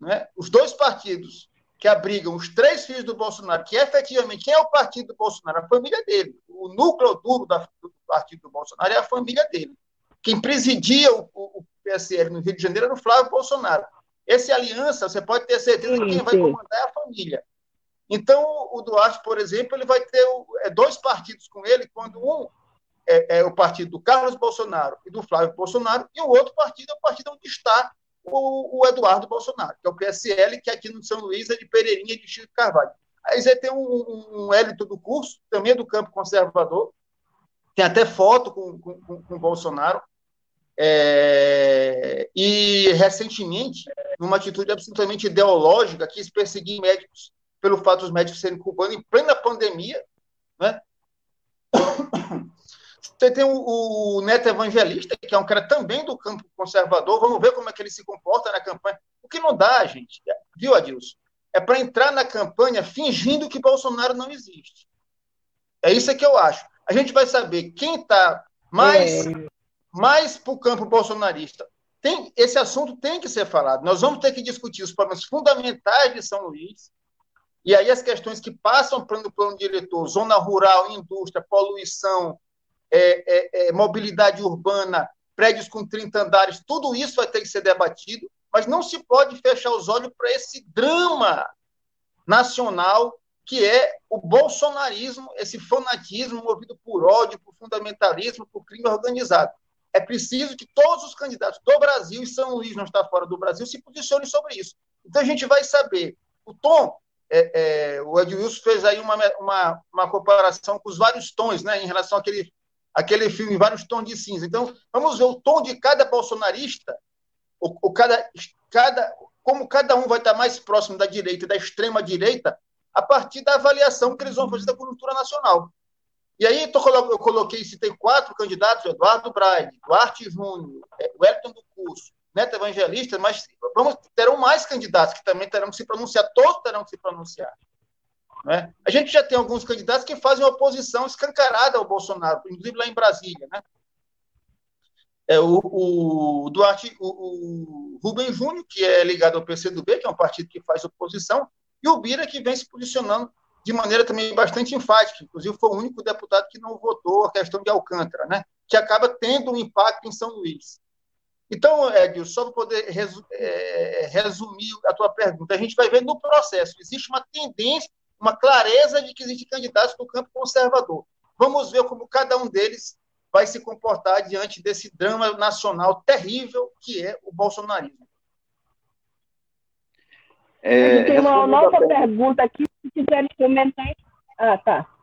Né? 0.00 0.26
Os 0.36 0.50
dois 0.50 0.72
partidos 0.72 1.48
que 1.78 1.88
abrigam 1.88 2.34
os 2.34 2.48
três 2.54 2.86
filhos 2.86 3.04
do 3.04 3.14
Bolsonaro, 3.14 3.64
que 3.64 3.76
efetivamente 3.76 4.50
é 4.50 4.58
o 4.58 4.70
partido 4.70 5.08
do 5.08 5.16
Bolsonaro? 5.16 5.58
A 5.58 5.68
família 5.68 6.02
dele. 6.04 6.34
O 6.48 6.68
núcleo 6.72 7.14
duro 7.22 7.46
da, 7.46 7.68
do 7.82 7.92
partido 8.06 8.42
do 8.42 8.50
Bolsonaro 8.50 8.92
é 8.92 8.96
a 8.96 9.02
família 9.02 9.46
dele. 9.52 9.74
Quem 10.22 10.40
presidia 10.40 11.12
o, 11.12 11.28
o, 11.34 11.58
o 11.60 11.66
PSL 11.82 12.30
no 12.30 12.40
Rio 12.40 12.56
de 12.56 12.62
Janeiro 12.62 12.86
era 12.86 12.94
o 12.94 12.98
Flávio 12.98 13.30
Bolsonaro. 13.30 13.84
Essa 14.26 14.54
aliança, 14.54 15.08
você 15.08 15.20
pode 15.20 15.46
ter 15.46 15.60
certeza 15.60 15.98
que 15.98 16.10
quem 16.10 16.22
vai 16.22 16.38
comandar 16.38 16.80
é 16.80 16.84
a 16.84 16.92
família. 16.92 17.44
Então, 18.08 18.44
o 18.72 18.82
Duarte, 18.82 19.22
por 19.22 19.38
exemplo, 19.38 19.76
ele 19.76 19.86
vai 19.86 20.00
ter 20.00 20.24
é, 20.62 20.70
dois 20.70 20.96
partidos 20.96 21.48
com 21.48 21.64
ele, 21.66 21.88
quando 21.92 22.18
um 22.18 22.48
é, 23.06 23.38
é, 23.38 23.44
o 23.44 23.54
partido 23.54 23.92
do 23.92 24.00
Carlos 24.00 24.34
Bolsonaro 24.34 24.96
e 25.06 25.10
do 25.10 25.22
Flávio 25.22 25.54
Bolsonaro, 25.54 26.08
e 26.14 26.20
o 26.20 26.28
outro 26.28 26.54
partido 26.54 26.90
é 26.90 26.94
o 26.94 27.00
partido 27.00 27.30
onde 27.32 27.46
está 27.46 27.92
o, 28.24 28.80
o 28.80 28.86
Eduardo 28.86 29.26
Bolsonaro, 29.26 29.76
que 29.80 29.86
é 29.86 29.90
o 29.90 29.96
PSL, 29.96 30.60
que 30.60 30.70
aqui 30.70 30.90
no 30.90 31.02
São 31.02 31.20
Luís 31.20 31.50
é 31.50 31.56
de 31.56 31.66
Pereirinha 31.66 32.14
e 32.14 32.20
de 32.20 32.28
Chico 32.28 32.52
Carvalho. 32.54 32.90
Aí 33.26 33.40
você 33.40 33.56
tem 33.56 33.70
um, 33.70 34.46
um 34.46 34.54
élito 34.54 34.84
do 34.84 34.98
curso, 34.98 35.38
também 35.50 35.72
é 35.72 35.74
do 35.74 35.86
campo 35.86 36.10
conservador, 36.10 36.92
tem 37.74 37.84
até 37.84 38.04
foto 38.04 38.52
com, 38.52 38.78
com, 38.78 39.22
com 39.22 39.38
Bolsonaro, 39.38 40.00
é, 40.76 42.28
e 42.34 42.92
recentemente, 42.92 43.84
numa 44.18 44.36
atitude 44.36 44.72
absolutamente 44.72 45.26
ideológica, 45.26 46.06
quis 46.06 46.28
perseguir 46.28 46.80
médicos 46.80 47.32
pelo 47.64 47.82
fato 47.82 48.00
dos 48.00 48.10
médicos 48.10 48.42
serem 48.42 48.58
cubanos 48.58 48.94
em 48.94 49.00
plena 49.00 49.34
pandemia, 49.34 49.98
né? 50.60 50.78
Você 53.00 53.30
tem 53.30 53.42
o, 53.42 54.18
o, 54.18 54.20
Neto 54.20 54.50
Evangelista, 54.50 55.16
que 55.16 55.34
é 55.34 55.38
um 55.38 55.46
cara 55.46 55.66
também 55.66 56.04
do 56.04 56.18
campo 56.18 56.44
conservador. 56.54 57.18
Vamos 57.20 57.40
ver 57.40 57.52
como 57.52 57.70
é 57.70 57.72
que 57.72 57.80
ele 57.80 57.90
se 57.90 58.04
comporta 58.04 58.52
na 58.52 58.60
campanha. 58.60 59.00
O 59.22 59.28
que 59.30 59.40
não 59.40 59.56
dá, 59.56 59.82
gente, 59.86 60.22
viu, 60.54 60.74
Adilson? 60.74 61.16
É 61.54 61.60
para 61.60 61.80
entrar 61.80 62.12
na 62.12 62.22
campanha 62.22 62.84
fingindo 62.84 63.48
que 63.48 63.58
Bolsonaro 63.58 64.12
não 64.12 64.30
existe. 64.30 64.86
É 65.80 65.90
isso 65.90 66.14
que 66.14 66.26
eu 66.26 66.36
acho. 66.36 66.66
A 66.86 66.92
gente 66.92 67.14
vai 67.14 67.26
saber 67.26 67.70
quem 67.70 67.94
está 67.94 68.44
mais, 68.70 69.26
é. 69.26 69.30
mais 69.90 70.36
para 70.36 70.52
o 70.52 70.58
campo 70.58 70.84
bolsonarista. 70.84 71.66
Tem, 72.02 72.30
esse 72.36 72.58
assunto 72.58 72.94
tem 72.98 73.22
que 73.22 73.28
ser 73.28 73.46
falado. 73.46 73.86
Nós 73.86 74.02
vamos 74.02 74.18
ter 74.18 74.32
que 74.32 74.42
discutir 74.42 74.82
os 74.82 74.92
problemas 74.92 75.24
fundamentais 75.24 76.12
de 76.12 76.20
São 76.20 76.42
Luís, 76.48 76.92
e 77.64 77.74
aí 77.74 77.90
as 77.90 78.02
questões 78.02 78.40
que 78.40 78.50
passam 78.50 79.04
para 79.04 79.18
o 79.18 79.32
plano 79.32 79.56
diretor, 79.56 80.06
zona 80.06 80.36
rural, 80.36 80.90
indústria, 80.90 81.44
poluição, 81.48 82.38
é, 82.90 83.24
é, 83.26 83.68
é, 83.68 83.72
mobilidade 83.72 84.42
urbana, 84.42 85.08
prédios 85.34 85.68
com 85.68 85.86
30 85.86 86.22
andares, 86.22 86.62
tudo 86.66 86.94
isso 86.94 87.16
vai 87.16 87.26
ter 87.26 87.40
que 87.40 87.48
ser 87.48 87.62
debatido, 87.62 88.30
mas 88.52 88.66
não 88.66 88.82
se 88.82 89.02
pode 89.02 89.40
fechar 89.40 89.70
os 89.70 89.88
olhos 89.88 90.12
para 90.16 90.30
esse 90.32 90.64
drama 90.68 91.44
nacional 92.26 93.18
que 93.46 93.64
é 93.64 93.98
o 94.08 94.18
bolsonarismo, 94.18 95.30
esse 95.36 95.58
fanatismo 95.58 96.42
movido 96.42 96.78
por 96.84 97.04
ódio, 97.04 97.38
por 97.40 97.54
fundamentalismo, 97.56 98.46
por 98.46 98.64
crime 98.64 98.88
organizado. 98.88 99.52
É 99.92 100.00
preciso 100.00 100.56
que 100.56 100.66
todos 100.74 101.04
os 101.04 101.14
candidatos 101.14 101.60
do 101.64 101.78
Brasil, 101.78 102.22
e 102.22 102.26
São 102.26 102.54
Luís 102.54 102.74
não 102.74 102.84
está 102.84 103.04
fora 103.04 103.26
do 103.26 103.36
Brasil, 103.36 103.66
se 103.66 103.82
posicionem 103.82 104.26
sobre 104.26 104.56
isso. 104.56 104.74
Então 105.04 105.20
a 105.20 105.24
gente 105.24 105.44
vai 105.46 105.62
saber. 105.62 106.16
O 106.46 106.54
tom, 106.54 106.96
é, 107.36 107.50
é, 107.96 108.02
o 108.02 108.20
Edilson 108.20 108.62
fez 108.62 108.84
aí 108.84 109.00
uma, 109.00 109.16
uma, 109.40 109.80
uma 109.92 110.10
comparação 110.10 110.78
com 110.78 110.88
os 110.88 110.96
vários 110.96 111.32
tons, 111.32 111.62
né, 111.64 111.82
em 111.82 111.86
relação 111.86 112.16
àquele 112.16 112.52
aquele 112.94 113.28
filme 113.28 113.56
vários 113.56 113.82
tons 113.84 114.04
de 114.04 114.16
cinza. 114.16 114.46
Então, 114.46 114.72
vamos 114.92 115.18
ver 115.18 115.24
o 115.24 115.40
tom 115.40 115.60
de 115.60 115.74
cada 115.80 116.04
bolsonarista, 116.04 116.96
o, 117.60 117.88
o 117.88 117.92
cada, 117.92 118.30
cada, 118.70 119.12
como 119.42 119.66
cada 119.66 119.96
um 119.96 120.06
vai 120.06 120.18
estar 120.18 120.34
mais 120.34 120.60
próximo 120.60 120.96
da 120.96 121.06
direita 121.06 121.44
e 121.44 121.48
da 121.48 121.56
extrema 121.56 122.00
direita, 122.00 122.56
a 122.94 123.02
partir 123.02 123.42
da 123.42 123.56
avaliação 123.56 124.16
que 124.16 124.22
eles 124.22 124.36
vão 124.36 124.48
fazer 124.48 124.66
da 124.66 124.76
conjuntura 124.76 125.12
nacional. 125.12 125.68
E 126.38 126.46
aí 126.46 126.70
eu 126.72 127.18
coloquei, 127.18 127.64
citei 127.64 127.92
quatro 127.96 128.32
candidatos, 128.36 128.84
Eduardo 128.84 129.32
Braide, 129.32 129.76
Duarte 129.84 130.30
Júnior, 130.30 130.86
é, 131.00 131.12
Wellington 131.20 131.50
do 131.50 131.64
Curso, 131.74 132.12
Neto 132.34 132.56
Evangelista, 132.56 133.18
mas 133.18 133.46
vamos, 133.74 133.96
terão 134.14 134.36
mais 134.36 134.66
candidatos 134.66 135.14
que 135.14 135.24
também 135.24 135.48
terão 135.48 135.70
que 135.70 135.76
se 135.76 135.86
pronunciar, 135.86 136.28
todos 136.34 136.62
terão 136.62 136.84
que 136.84 136.90
se 136.90 136.98
pronunciar. 136.98 137.52
Né? 138.44 138.74
A 138.86 138.90
gente 138.90 139.10
já 139.10 139.22
tem 139.22 139.38
alguns 139.38 139.64
candidatos 139.64 140.04
que 140.04 140.16
fazem 140.16 140.44
oposição 140.44 141.06
escancarada 141.06 141.78
ao 141.78 141.86
Bolsonaro, 141.86 142.42
inclusive 142.50 142.76
lá 142.76 142.86
em 142.86 142.94
Brasília. 142.94 143.48
Né? 143.50 143.62
É, 145.26 145.40
o, 145.40 145.60
o 145.62 146.50
Duarte, 146.50 146.94
o, 147.00 147.08
o 147.08 148.00
Rubem 148.02 148.32
Júnior, 148.32 148.64
que 148.68 148.84
é 148.84 149.02
ligado 149.02 149.36
ao 149.36 149.44
PCdoB, 149.44 149.98
que 149.98 150.06
é 150.06 150.10
um 150.10 150.16
partido 150.16 150.48
que 150.48 150.60
faz 150.62 150.84
oposição, 150.84 151.48
e 151.82 151.88
o 151.88 151.98
Bira, 151.98 152.26
que 152.26 152.42
vem 152.42 152.54
se 152.54 152.68
posicionando 152.68 153.32
de 153.64 153.72
maneira 153.72 154.04
também 154.04 154.34
bastante 154.34 154.74
enfática. 154.74 155.24
Inclusive, 155.24 155.56
foi 155.58 155.70
o 155.70 155.76
único 155.78 156.02
deputado 156.02 156.46
que 156.50 156.58
não 156.58 156.76
votou 156.78 157.24
a 157.24 157.32
questão 157.32 157.62
de 157.62 157.70
Alcântara, 157.70 158.26
né? 158.26 158.44
que 158.68 158.76
acaba 158.76 159.08
tendo 159.08 159.52
um 159.52 159.56
impacto 159.56 160.06
em 160.06 160.12
São 160.12 160.28
Luís. 160.28 160.80
Então, 161.54 161.94
Edil, 161.94 162.24
só 162.24 162.44
para 162.44 162.52
poder 162.52 162.90
resu 162.90 163.24
é, 163.30 164.08
resumir 164.10 164.70
a 164.86 164.92
tua 164.92 165.08
pergunta, 165.08 165.54
a 165.54 165.58
gente 165.58 165.76
vai 165.76 165.88
ver 165.88 166.02
no 166.02 166.18
processo, 166.18 166.74
existe 166.80 167.08
uma 167.08 167.24
tendência, 167.32 167.88
uma 168.20 168.36
clareza 168.36 169.00
de 169.00 169.14
que 169.14 169.22
existem 169.22 169.48
candidatos 169.48 169.94
do 169.96 170.06
campo 170.06 170.28
conservador. 170.32 171.04
Vamos 171.38 171.70
ver 171.70 171.84
como 171.84 172.08
cada 172.08 172.36
um 172.36 172.48
deles 172.48 172.96
vai 173.32 173.46
se 173.46 173.60
comportar 173.60 174.26
diante 174.26 174.62
desse 174.62 174.96
drama 174.96 175.32
nacional 175.32 176.02
terrível 176.04 176.70
que 176.80 177.04
é 177.04 177.18
o 177.22 177.32
bolsonarismo. 177.32 178.04
É, 180.60 181.04
tem 181.04 181.20
uma 181.20 181.46
nova 181.46 181.86
pergunta 181.86 182.42
aqui, 182.42 182.64
se 182.80 182.90
quiserem 182.90 183.28
comentar. 183.36 183.92
Ah, 184.38 184.58
tá. 184.58 184.93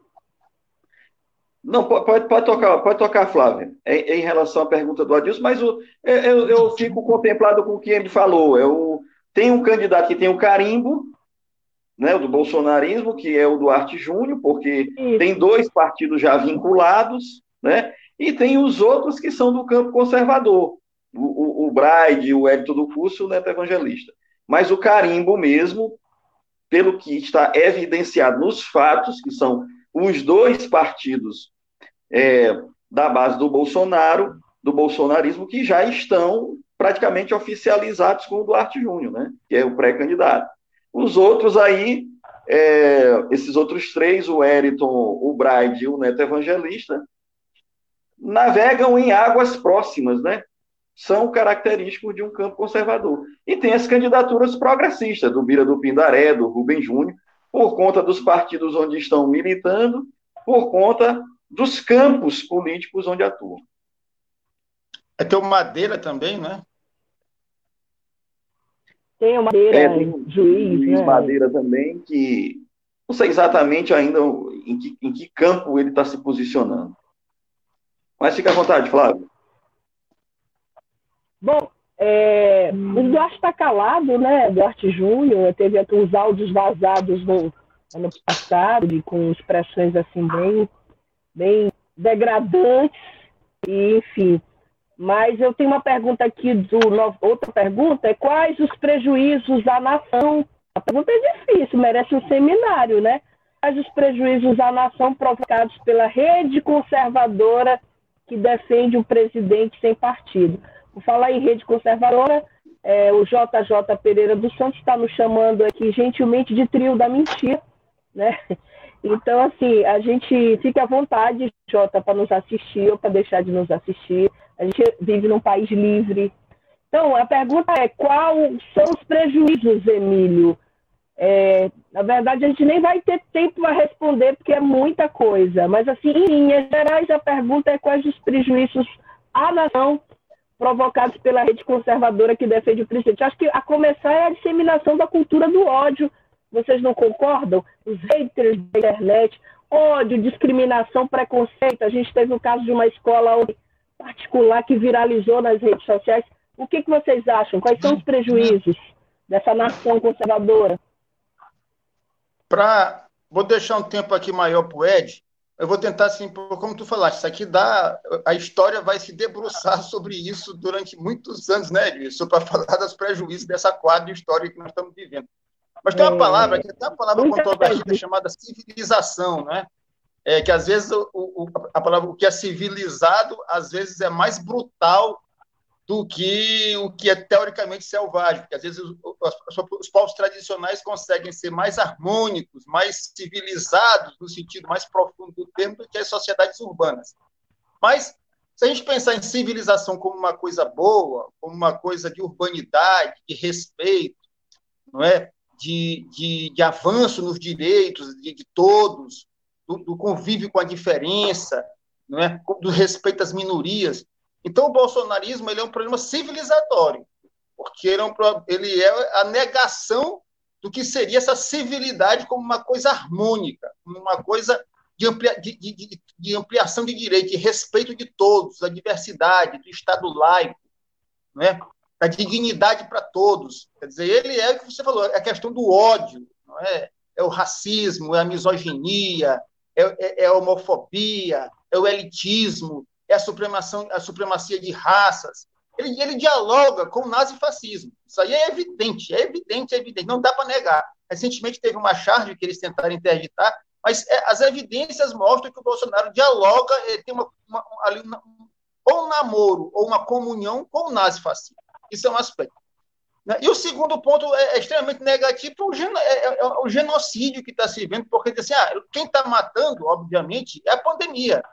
Não, 1.63 1.83
pode, 1.83 2.27
pode 2.27 2.45
tocar, 2.45 2.79
pode 2.79 2.97
tocar, 2.97 3.27
Flávia, 3.27 3.71
em, 3.85 3.99
em 3.99 4.21
relação 4.21 4.63
à 4.63 4.65
pergunta 4.65 5.05
do 5.05 5.13
Adilson, 5.13 5.41
mas 5.41 5.61
o, 5.61 5.79
eu, 6.03 6.49
eu 6.49 6.71
fico 6.71 7.03
contemplado 7.03 7.63
com 7.63 7.75
o 7.75 7.79
que 7.79 7.91
ele 7.91 8.09
falou. 8.09 8.57
Eu, 8.57 9.01
tem 9.33 9.51
um 9.51 9.61
candidato 9.61 10.07
que 10.07 10.15
tem 10.15 10.27
o 10.27 10.37
carimbo, 10.37 11.05
né, 11.97 12.17
do 12.17 12.27
bolsonarismo, 12.27 13.15
que 13.15 13.37
é 13.37 13.45
o 13.45 13.57
Duarte 13.57 13.95
Júnior, 13.95 14.39
porque 14.41 14.91
Isso. 14.97 15.17
tem 15.19 15.37
dois 15.37 15.69
partidos 15.69 16.19
já 16.19 16.35
vinculados, 16.35 17.43
né, 17.61 17.93
e 18.17 18.33
tem 18.33 18.57
os 18.57 18.81
outros 18.81 19.19
que 19.19 19.29
são 19.29 19.53
do 19.53 19.63
campo 19.65 19.91
conservador, 19.91 20.77
o, 21.13 21.19
o, 21.19 21.67
o 21.67 21.71
Braide, 21.71 22.33
o 22.33 22.47
Hélito 22.47 22.73
do 22.73 22.87
Curso 22.87 23.25
o 23.25 23.29
Neto 23.29 23.49
Evangelista. 23.49 24.11
Mas 24.47 24.71
o 24.71 24.77
carimbo 24.77 25.37
mesmo, 25.37 25.93
pelo 26.69 26.97
que 26.97 27.17
está 27.17 27.51
evidenciado 27.53 28.39
nos 28.39 28.63
fatos, 28.63 29.21
que 29.21 29.29
são 29.29 29.63
os 29.93 30.21
dois 30.23 30.67
partidos 30.67 31.51
é, 32.11 32.57
da 32.89 33.09
base 33.09 33.37
do 33.37 33.49
Bolsonaro, 33.49 34.39
do 34.63 34.71
bolsonarismo, 34.71 35.47
que 35.47 35.63
já 35.63 35.83
estão 35.83 36.57
praticamente 36.77 37.33
oficializados 37.33 38.25
com 38.25 38.41
o 38.41 38.43
Duarte 38.43 38.81
Júnior, 38.81 39.11
né? 39.11 39.31
que 39.47 39.55
é 39.55 39.65
o 39.65 39.75
pré-candidato. 39.75 40.49
Os 40.91 41.15
outros 41.15 41.55
aí, 41.55 42.05
é, 42.49 43.23
esses 43.31 43.55
outros 43.55 43.93
três, 43.93 44.27
o 44.27 44.43
Eriton, 44.43 44.89
o 44.89 45.33
Braide 45.37 45.85
e 45.85 45.87
o 45.87 45.97
Neto 45.97 46.21
Evangelista, 46.21 47.01
navegam 48.19 48.99
em 48.99 49.11
águas 49.11 49.55
próximas, 49.55 50.21
né? 50.21 50.43
São 50.95 51.31
característicos 51.31 52.13
de 52.13 52.21
um 52.21 52.29
campo 52.29 52.55
conservador. 52.55 53.25
E 53.47 53.55
tem 53.55 53.73
as 53.73 53.87
candidaturas 53.87 54.55
progressistas, 54.55 55.31
do 55.31 55.41
Bira 55.41 55.65
do 55.65 55.79
Pindaré, 55.79 56.33
do 56.33 56.47
Rubem 56.47 56.81
Júnior, 56.81 57.15
por 57.51 57.75
conta 57.75 58.01
dos 58.01 58.19
partidos 58.19 58.75
onde 58.75 58.97
estão 58.97 59.27
militando, 59.27 60.07
por 60.45 60.71
conta 60.71 61.23
dos 61.49 61.79
campos 61.81 62.41
políticos 62.43 63.07
onde 63.07 63.23
atuam. 63.23 63.59
É 65.17 65.23
ter 65.23 65.35
o 65.35 65.43
Madeira 65.43 65.97
também, 65.97 66.39
né? 66.39 66.63
Tem 69.19 69.37
o 69.37 69.43
Madeira, 69.43 69.77
é, 69.77 69.97
tem 69.97 70.09
o 70.09 70.25
juiz, 70.27 70.79
juiz 70.79 70.99
né? 70.99 71.05
Madeira 71.05 71.51
também, 71.51 71.99
que 71.99 72.59
não 73.07 73.15
sei 73.15 73.27
exatamente 73.27 73.93
ainda 73.93 74.19
em 74.65 74.79
que, 74.79 74.97
em 75.01 75.13
que 75.13 75.29
campo 75.29 75.77
ele 75.77 75.89
está 75.89 76.05
se 76.05 76.17
posicionando. 76.17 76.95
Mas 78.19 78.35
fica 78.35 78.51
à 78.51 78.53
vontade, 78.53 78.89
Flávio. 78.89 79.29
Bom, 81.41 81.69
é, 82.03 82.71
o 82.73 83.03
Duarte 83.03 83.35
está 83.35 83.53
calado, 83.53 84.17
né? 84.17 84.49
Duarte 84.49 84.89
Júnior 84.89 85.53
teve 85.53 85.77
os 85.91 86.11
áudios 86.15 86.51
vazados 86.51 87.23
no 87.23 87.53
ano 87.93 88.09
passado, 88.25 89.03
com 89.03 89.31
expressões 89.31 89.95
assim 89.95 90.27
bem, 90.27 90.69
bem 91.35 91.71
degradantes, 91.95 92.99
e, 93.67 93.97
enfim. 93.97 94.41
Mas 94.97 95.39
eu 95.39 95.53
tenho 95.53 95.69
uma 95.69 95.79
pergunta 95.79 96.25
aqui 96.25 96.55
do 96.55 96.79
outra 97.21 97.51
pergunta 97.51 98.07
é 98.07 98.15
quais 98.15 98.57
os 98.57 98.75
prejuízos 98.77 99.67
à 99.67 99.79
nação? 99.79 100.43
A 100.73 100.81
pergunta 100.81 101.11
é 101.11 101.37
difícil, 101.37 101.77
merece 101.77 102.15
um 102.15 102.27
seminário, 102.27 102.99
né? 102.99 103.21
Quais 103.61 103.77
os 103.77 103.87
prejuízos 103.89 104.59
à 104.59 104.71
nação 104.71 105.13
provocados 105.13 105.77
pela 105.85 106.07
rede 106.07 106.61
conservadora 106.61 107.79
que 108.25 108.35
defende 108.35 108.97
o 108.97 109.03
presidente 109.03 109.79
sem 109.79 109.93
partido? 109.93 110.59
Falar 111.05 111.31
em 111.31 111.39
rede 111.39 111.65
conservadora, 111.65 112.43
é, 112.83 113.13
o 113.13 113.23
JJ 113.23 113.97
Pereira 114.01 114.35
dos 114.35 114.55
Santos 114.57 114.79
está 114.79 114.97
nos 114.97 115.11
chamando 115.11 115.63
aqui 115.63 115.91
gentilmente 115.91 116.53
de 116.53 116.67
trio 116.67 116.97
da 116.97 117.07
mentira, 117.07 117.61
né? 118.13 118.37
Então, 119.03 119.41
assim, 119.41 119.83
a 119.83 119.99
gente 119.99 120.57
fica 120.61 120.83
à 120.83 120.85
vontade, 120.85 121.51
Jota, 121.67 121.99
para 121.99 122.13
nos 122.13 122.31
assistir 122.31 122.91
ou 122.91 122.99
para 122.99 123.09
deixar 123.09 123.43
de 123.43 123.51
nos 123.51 123.69
assistir. 123.71 124.29
A 124.59 124.63
gente 124.63 124.83
vive 125.01 125.27
num 125.27 125.39
país 125.39 125.67
livre. 125.71 126.31
Então, 126.87 127.15
a 127.15 127.25
pergunta 127.25 127.73
é: 127.73 127.87
quais 127.87 128.61
são 128.75 128.83
os 128.83 129.03
prejuízos, 129.05 129.87
Emílio? 129.87 130.55
É, 131.17 131.71
na 131.91 132.03
verdade, 132.03 132.45
a 132.45 132.47
gente 132.47 132.63
nem 132.63 132.79
vai 132.79 133.01
ter 133.01 133.21
tempo 133.33 133.61
para 133.61 133.73
responder, 133.73 134.35
porque 134.35 134.53
é 134.53 134.59
muita 134.59 135.09
coisa. 135.09 135.67
Mas, 135.67 135.87
assim, 135.87 136.09
em 136.09 136.25
linhas 136.25 136.69
gerais, 136.69 137.09
a 137.09 137.17
pergunta 137.17 137.71
é: 137.71 137.79
quais 137.79 138.05
os 138.05 138.17
prejuízos 138.19 138.87
à 139.33 139.51
nação 139.51 139.99
provocados 140.61 141.17
pela 141.17 141.41
rede 141.41 141.65
conservadora 141.65 142.37
que 142.37 142.45
defende 142.45 142.83
o 142.83 142.87
presidente. 142.87 143.23
Acho 143.23 143.35
que 143.35 143.49
a 143.51 143.63
começar 143.63 144.11
é 144.11 144.27
a 144.27 144.29
disseminação 144.29 144.95
da 144.95 145.07
cultura 145.07 145.49
do 145.49 145.65
ódio. 145.65 146.11
Vocês 146.51 146.79
não 146.83 146.93
concordam? 146.93 147.65
Os 147.83 147.99
haters 148.01 148.59
da 148.69 148.77
internet, 148.77 149.41
ódio, 149.71 150.21
discriminação, 150.21 151.07
preconceito. 151.07 151.81
A 151.81 151.89
gente 151.89 152.13
teve 152.13 152.31
o 152.31 152.39
caso 152.39 152.63
de 152.63 152.71
uma 152.71 152.85
escola 152.85 153.43
particular 153.97 154.61
que 154.61 154.77
viralizou 154.77 155.41
nas 155.41 155.59
redes 155.59 155.83
sociais. 155.83 156.23
O 156.55 156.67
que, 156.67 156.83
que 156.83 156.91
vocês 156.91 157.27
acham? 157.27 157.59
Quais 157.59 157.79
são 157.81 157.95
os 157.95 158.03
prejuízos 158.03 158.77
dessa 159.27 159.55
nação 159.55 159.99
conservadora? 159.99 160.79
Pra... 162.47 163.07
Vou 163.31 163.43
deixar 163.43 163.77
um 163.77 163.83
tempo 163.83 164.13
aqui 164.13 164.31
maior 164.31 164.63
para 164.67 164.77
o 164.77 164.85
Ed, 164.85 165.23
eu 165.57 165.67
vou 165.67 165.77
tentar, 165.77 166.05
assim, 166.05 166.27
como 166.29 166.75
tu 166.75 166.85
falaste, 166.85 167.17
isso 167.17 167.27
aqui 167.27 167.45
dá. 167.45 167.99
A 168.25 168.33
história 168.33 168.81
vai 168.81 168.99
se 168.99 169.13
debruçar 169.13 169.81
sobre 169.83 170.15
isso 170.15 170.53
durante 170.53 170.97
muitos 170.97 171.49
anos, 171.49 171.69
né, 171.69 171.89
Edilson? 171.89 172.27
Para 172.27 172.41
falar 172.41 172.77
dos 172.77 172.93
prejuízos 172.93 173.45
dessa 173.45 173.71
quadra 173.71 174.11
histórica 174.11 174.53
que 174.53 174.59
nós 174.59 174.69
estamos 174.69 174.93
vivendo. 174.95 175.27
Mas 175.83 175.95
tem 175.95 176.05
uma 176.05 176.15
é. 176.15 176.19
palavra, 176.19 176.59
que 176.59 176.67
tem 176.67 176.87
uma 176.87 176.97
palavra 176.97 177.27
controvertida 177.29 177.95
chamada 177.95 178.29
civilização, 178.29 179.45
né? 179.45 179.65
É, 180.23 180.41
que 180.41 180.51
às 180.51 180.67
vezes 180.67 180.91
o, 180.91 181.09
o, 181.13 181.47
a 181.73 181.81
palavra, 181.81 182.09
o 182.09 182.15
que 182.15 182.25
é 182.25 182.31
civilizado, 182.31 183.35
às 183.47 183.71
vezes 183.71 184.01
é 184.01 184.09
mais 184.09 184.37
brutal 184.37 185.19
do 185.91 186.05
que 186.05 186.73
o 186.77 186.89
que 186.89 187.09
é 187.09 187.15
teoricamente 187.15 187.83
selvagem, 187.83 188.43
porque 188.43 188.55
às 188.55 188.61
vezes 188.61 188.79
os, 188.79 188.95
os, 189.77 189.89
povos 189.89 190.13
tradicionais 190.13 190.81
conseguem 190.81 191.33
ser 191.33 191.49
mais 191.49 191.77
harmônicos, 191.77 192.63
mais 192.65 193.11
civilizados, 193.13 194.15
no 194.17 194.29
sentido 194.29 194.69
mais 194.69 194.85
profundo 194.85 195.33
do 195.33 195.45
termo, 195.47 195.75
do 195.75 195.89
que 195.89 195.97
as 195.97 196.07
sociedades 196.07 196.61
urbanas. 196.61 197.13
Mas, 197.81 198.15
se 198.55 198.63
a 198.63 198.67
gente 198.69 198.85
pensar 198.85 199.15
em 199.15 199.21
civilização 199.21 199.97
como 199.97 200.17
uma 200.17 200.31
coisa 200.31 200.63
boa, 200.63 201.29
como 201.41 201.53
uma 201.53 201.77
coisa 201.77 202.09
de 202.09 202.21
urbanidade, 202.21 203.21
de 203.27 203.35
respeito, 203.35 204.15
não 204.93 205.03
é? 205.03 205.29
de, 205.59 206.07
de, 206.09 206.53
de 206.55 206.63
avanço 206.63 207.21
nos 207.21 207.37
direitos 207.37 208.15
de, 208.21 208.33
de 208.33 208.47
todos, 208.53 209.27
do, 209.67 209.75
do 209.75 209.97
convívio 209.97 210.49
com 210.49 210.59
a 210.61 210.63
diferença, 210.63 211.61
não 212.07 212.19
é? 212.19 212.41
do 212.61 212.69
respeito 212.69 213.21
às 213.21 213.33
minorias, 213.33 214.05
então, 214.43 214.67
o 214.67 214.71
bolsonarismo 214.71 215.49
ele 215.49 215.59
é 215.59 215.63
um 215.63 215.71
problema 215.71 215.97
civilizatório, 215.97 217.05
porque 217.55 217.87
ele 217.87 218.01
é, 218.01 218.05
um, 218.05 218.13
ele 218.47 218.83
é 218.83 219.19
a 219.21 219.23
negação 219.25 220.21
do 220.61 220.71
que 220.71 220.83
seria 220.83 221.17
essa 221.17 221.35
civilidade 221.35 222.27
como 222.27 222.43
uma 222.43 222.63
coisa 222.63 222.89
harmônica, 222.89 223.71
como 223.83 223.99
uma 223.99 224.23
coisa 224.23 224.63
de, 224.97 225.07
amplia, 225.07 225.39
de, 225.39 225.57
de, 225.57 226.01
de 226.17 226.35
ampliação 226.35 226.85
de 226.85 226.93
direitos, 226.93 227.31
de 227.31 227.37
respeito 227.37 227.95
de 227.95 228.05
todos, 228.05 228.59
da 228.59 228.69
diversidade, 228.69 229.59
do 229.59 229.69
Estado 229.69 230.07
laico, 230.13 230.59
né? 231.35 231.59
da 231.99 232.07
dignidade 232.07 232.87
para 232.89 233.01
todos. 233.01 233.69
Quer 233.79 233.87
dizer, 233.87 234.09
ele 234.09 234.39
é 234.39 234.51
o 234.51 234.59
que 234.59 234.71
você 234.71 234.83
falou, 234.83 235.05
é 235.05 235.17
a 235.17 235.21
questão 235.21 235.51
do 235.51 235.71
ódio, 235.71 236.27
não 236.47 236.59
é? 236.59 236.89
é 237.15 237.23
o 237.23 237.27
racismo, 237.27 238.15
é 238.15 238.21
a 238.21 238.25
misoginia, 238.25 239.39
é, 239.75 239.83
é, 239.83 240.23
é 240.23 240.25
a 240.25 240.33
homofobia, 240.33 241.49
é 241.71 241.77
o 241.77 241.87
elitismo, 241.87 242.87
é 243.11 243.15
a, 243.15 243.19
supremação, 243.19 243.87
a 243.91 243.99
supremacia 243.99 244.59
de 244.59 244.71
raças. 244.71 245.47
Ele, 245.77 246.01
ele 246.01 246.15
dialoga 246.15 246.85
com 246.85 247.01
o 247.01 247.09
nazifascismo. 247.09 247.91
Isso 248.07 248.21
aí 248.21 248.33
é 248.33 248.47
evidente, 248.49 249.13
é 249.13 249.21
evidente, 249.21 249.75
é 249.75 249.77
evidente, 249.77 250.07
não 250.07 250.21
dá 250.21 250.33
para 250.33 250.45
negar. 250.45 250.83
Recentemente 251.09 251.59
teve 251.59 251.77
uma 251.77 251.93
charge 251.93 252.35
que 252.35 252.45
eles 252.45 252.59
tentaram 252.59 252.91
interditar, 252.91 253.53
mas 253.83 254.07
é, 254.07 254.31
as 254.31 254.41
evidências 254.41 255.13
mostram 255.13 255.51
que 255.51 255.59
o 255.59 255.63
Bolsonaro 255.63 256.11
dialoga, 256.13 256.73
tem 257.05 257.13
uma, 257.13 257.27
uma, 257.47 257.65
uma, 258.03 258.23
ou 258.85 259.05
um 259.05 259.09
namoro 259.09 259.71
ou 259.73 259.87
uma 259.87 260.05
comunhão 260.05 260.65
com 260.69 260.89
o 260.89 260.91
nazifascismo. 260.91 261.57
Isso 261.91 262.07
é 262.07 262.11
um 262.11 262.17
aspecto. 262.17 262.61
Né? 263.25 263.37
E 263.41 263.49
o 263.49 263.55
segundo 263.55 264.01
ponto 264.01 264.33
é, 264.33 264.55
é 264.55 264.59
extremamente 264.59 265.03
negativo, 265.03 265.53
o, 265.59 265.73
é, 265.73 265.79
é, 265.99 266.39
é, 266.39 266.45
o 266.63 266.69
genocídio 266.69 267.43
que 267.43 267.51
está 267.51 267.67
se 267.67 267.85
vendo, 267.85 268.05
porque 268.09 268.33
assim, 268.39 268.53
ah, 268.53 268.73
quem 268.91 269.05
está 269.05 269.27
matando, 269.27 269.85
obviamente, 269.85 270.61
é 270.65 270.71
a 270.71 270.77
pandemia. 270.77 271.43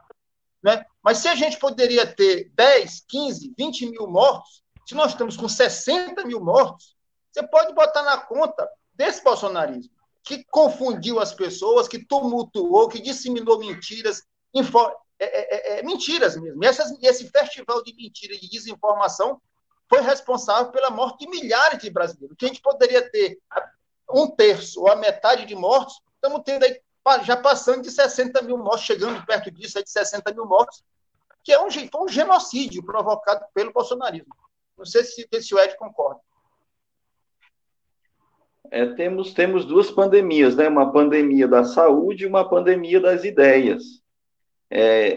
Né? 0.63 0.85
Mas 1.03 1.19
se 1.19 1.29
a 1.29 1.35
gente 1.35 1.59
poderia 1.59 2.07
ter 2.07 2.51
10, 2.55 3.05
15, 3.09 3.55
20 3.57 3.87
mil 3.91 4.07
mortos, 4.07 4.63
se 4.87 4.95
nós 4.95 5.13
estamos 5.13 5.37
com 5.37 5.49
60 5.49 6.25
mil 6.25 6.41
mortos, 6.41 6.97
você 7.31 7.47
pode 7.47 7.75
botar 7.75 8.03
na 8.03 8.19
conta 8.19 8.69
desse 8.95 9.23
bolsonarismo, 9.23 9.93
que 10.25 10.45
confundiu 10.45 11.21
as 11.21 11.33
pessoas, 11.33 11.87
que 11.87 12.05
tumultuou, 12.05 12.89
que 12.89 13.01
disseminou 13.01 13.59
mentiras, 13.59 14.23
info, 14.53 14.79
é, 15.19 15.25
é, 15.25 15.79
é, 15.79 15.83
mentiras 15.83 16.37
mesmo. 16.37 16.65
Essas, 16.65 16.97
esse 17.03 17.29
festival 17.31 17.83
de 17.83 17.95
mentiras 17.95 18.39
e 18.39 18.41
de 18.41 18.51
desinformação 18.51 19.41
foi 19.89 20.01
responsável 20.01 20.71
pela 20.71 20.91
morte 20.91 21.21
de 21.21 21.31
milhares 21.31 21.81
de 21.81 21.91
brasileiros. 21.91 22.37
Que 22.39 22.45
a 22.45 22.49
gente 22.49 22.61
poderia 22.61 23.09
ter 23.11 23.39
um 24.13 24.29
terço 24.29 24.81
ou 24.81 24.91
a 24.91 24.97
metade 24.97 25.47
de 25.47 25.55
mortos, 25.55 26.01
estamos 26.15 26.43
tendo 26.45 26.65
aí 26.65 26.81
já 27.25 27.37
passando 27.37 27.83
de 27.83 27.91
60 27.91 28.43
mil 28.43 28.59
mortos, 28.59 28.83
chegando 28.85 29.25
perto 29.25 29.51
disso, 29.51 29.79
aí 29.79 29.85
de 29.85 29.91
60 29.91 30.33
mil 30.33 30.47
mortos, 30.47 30.83
que 31.43 31.53
é 31.53 31.61
um, 31.61 31.71
foi 31.71 32.03
um 32.03 32.09
genocídio 32.09 32.85
provocado 32.85 33.45
pelo 33.55 33.73
bolsonarismo. 33.73 34.35
Não 34.77 34.85
sei 34.85 35.03
se, 35.05 35.27
se 35.41 35.55
o 35.55 35.59
Ed 35.59 35.77
concorda. 35.77 36.21
É, 38.71 38.87
temos, 38.95 39.33
temos 39.33 39.65
duas 39.65 39.91
pandemias, 39.91 40.55
né? 40.55 40.69
uma 40.69 40.93
pandemia 40.93 41.49
da 41.49 41.65
saúde 41.65 42.25
e 42.25 42.27
uma 42.27 42.49
pandemia 42.49 43.01
das 43.01 43.25
ideias. 43.25 43.83
É, 44.71 45.09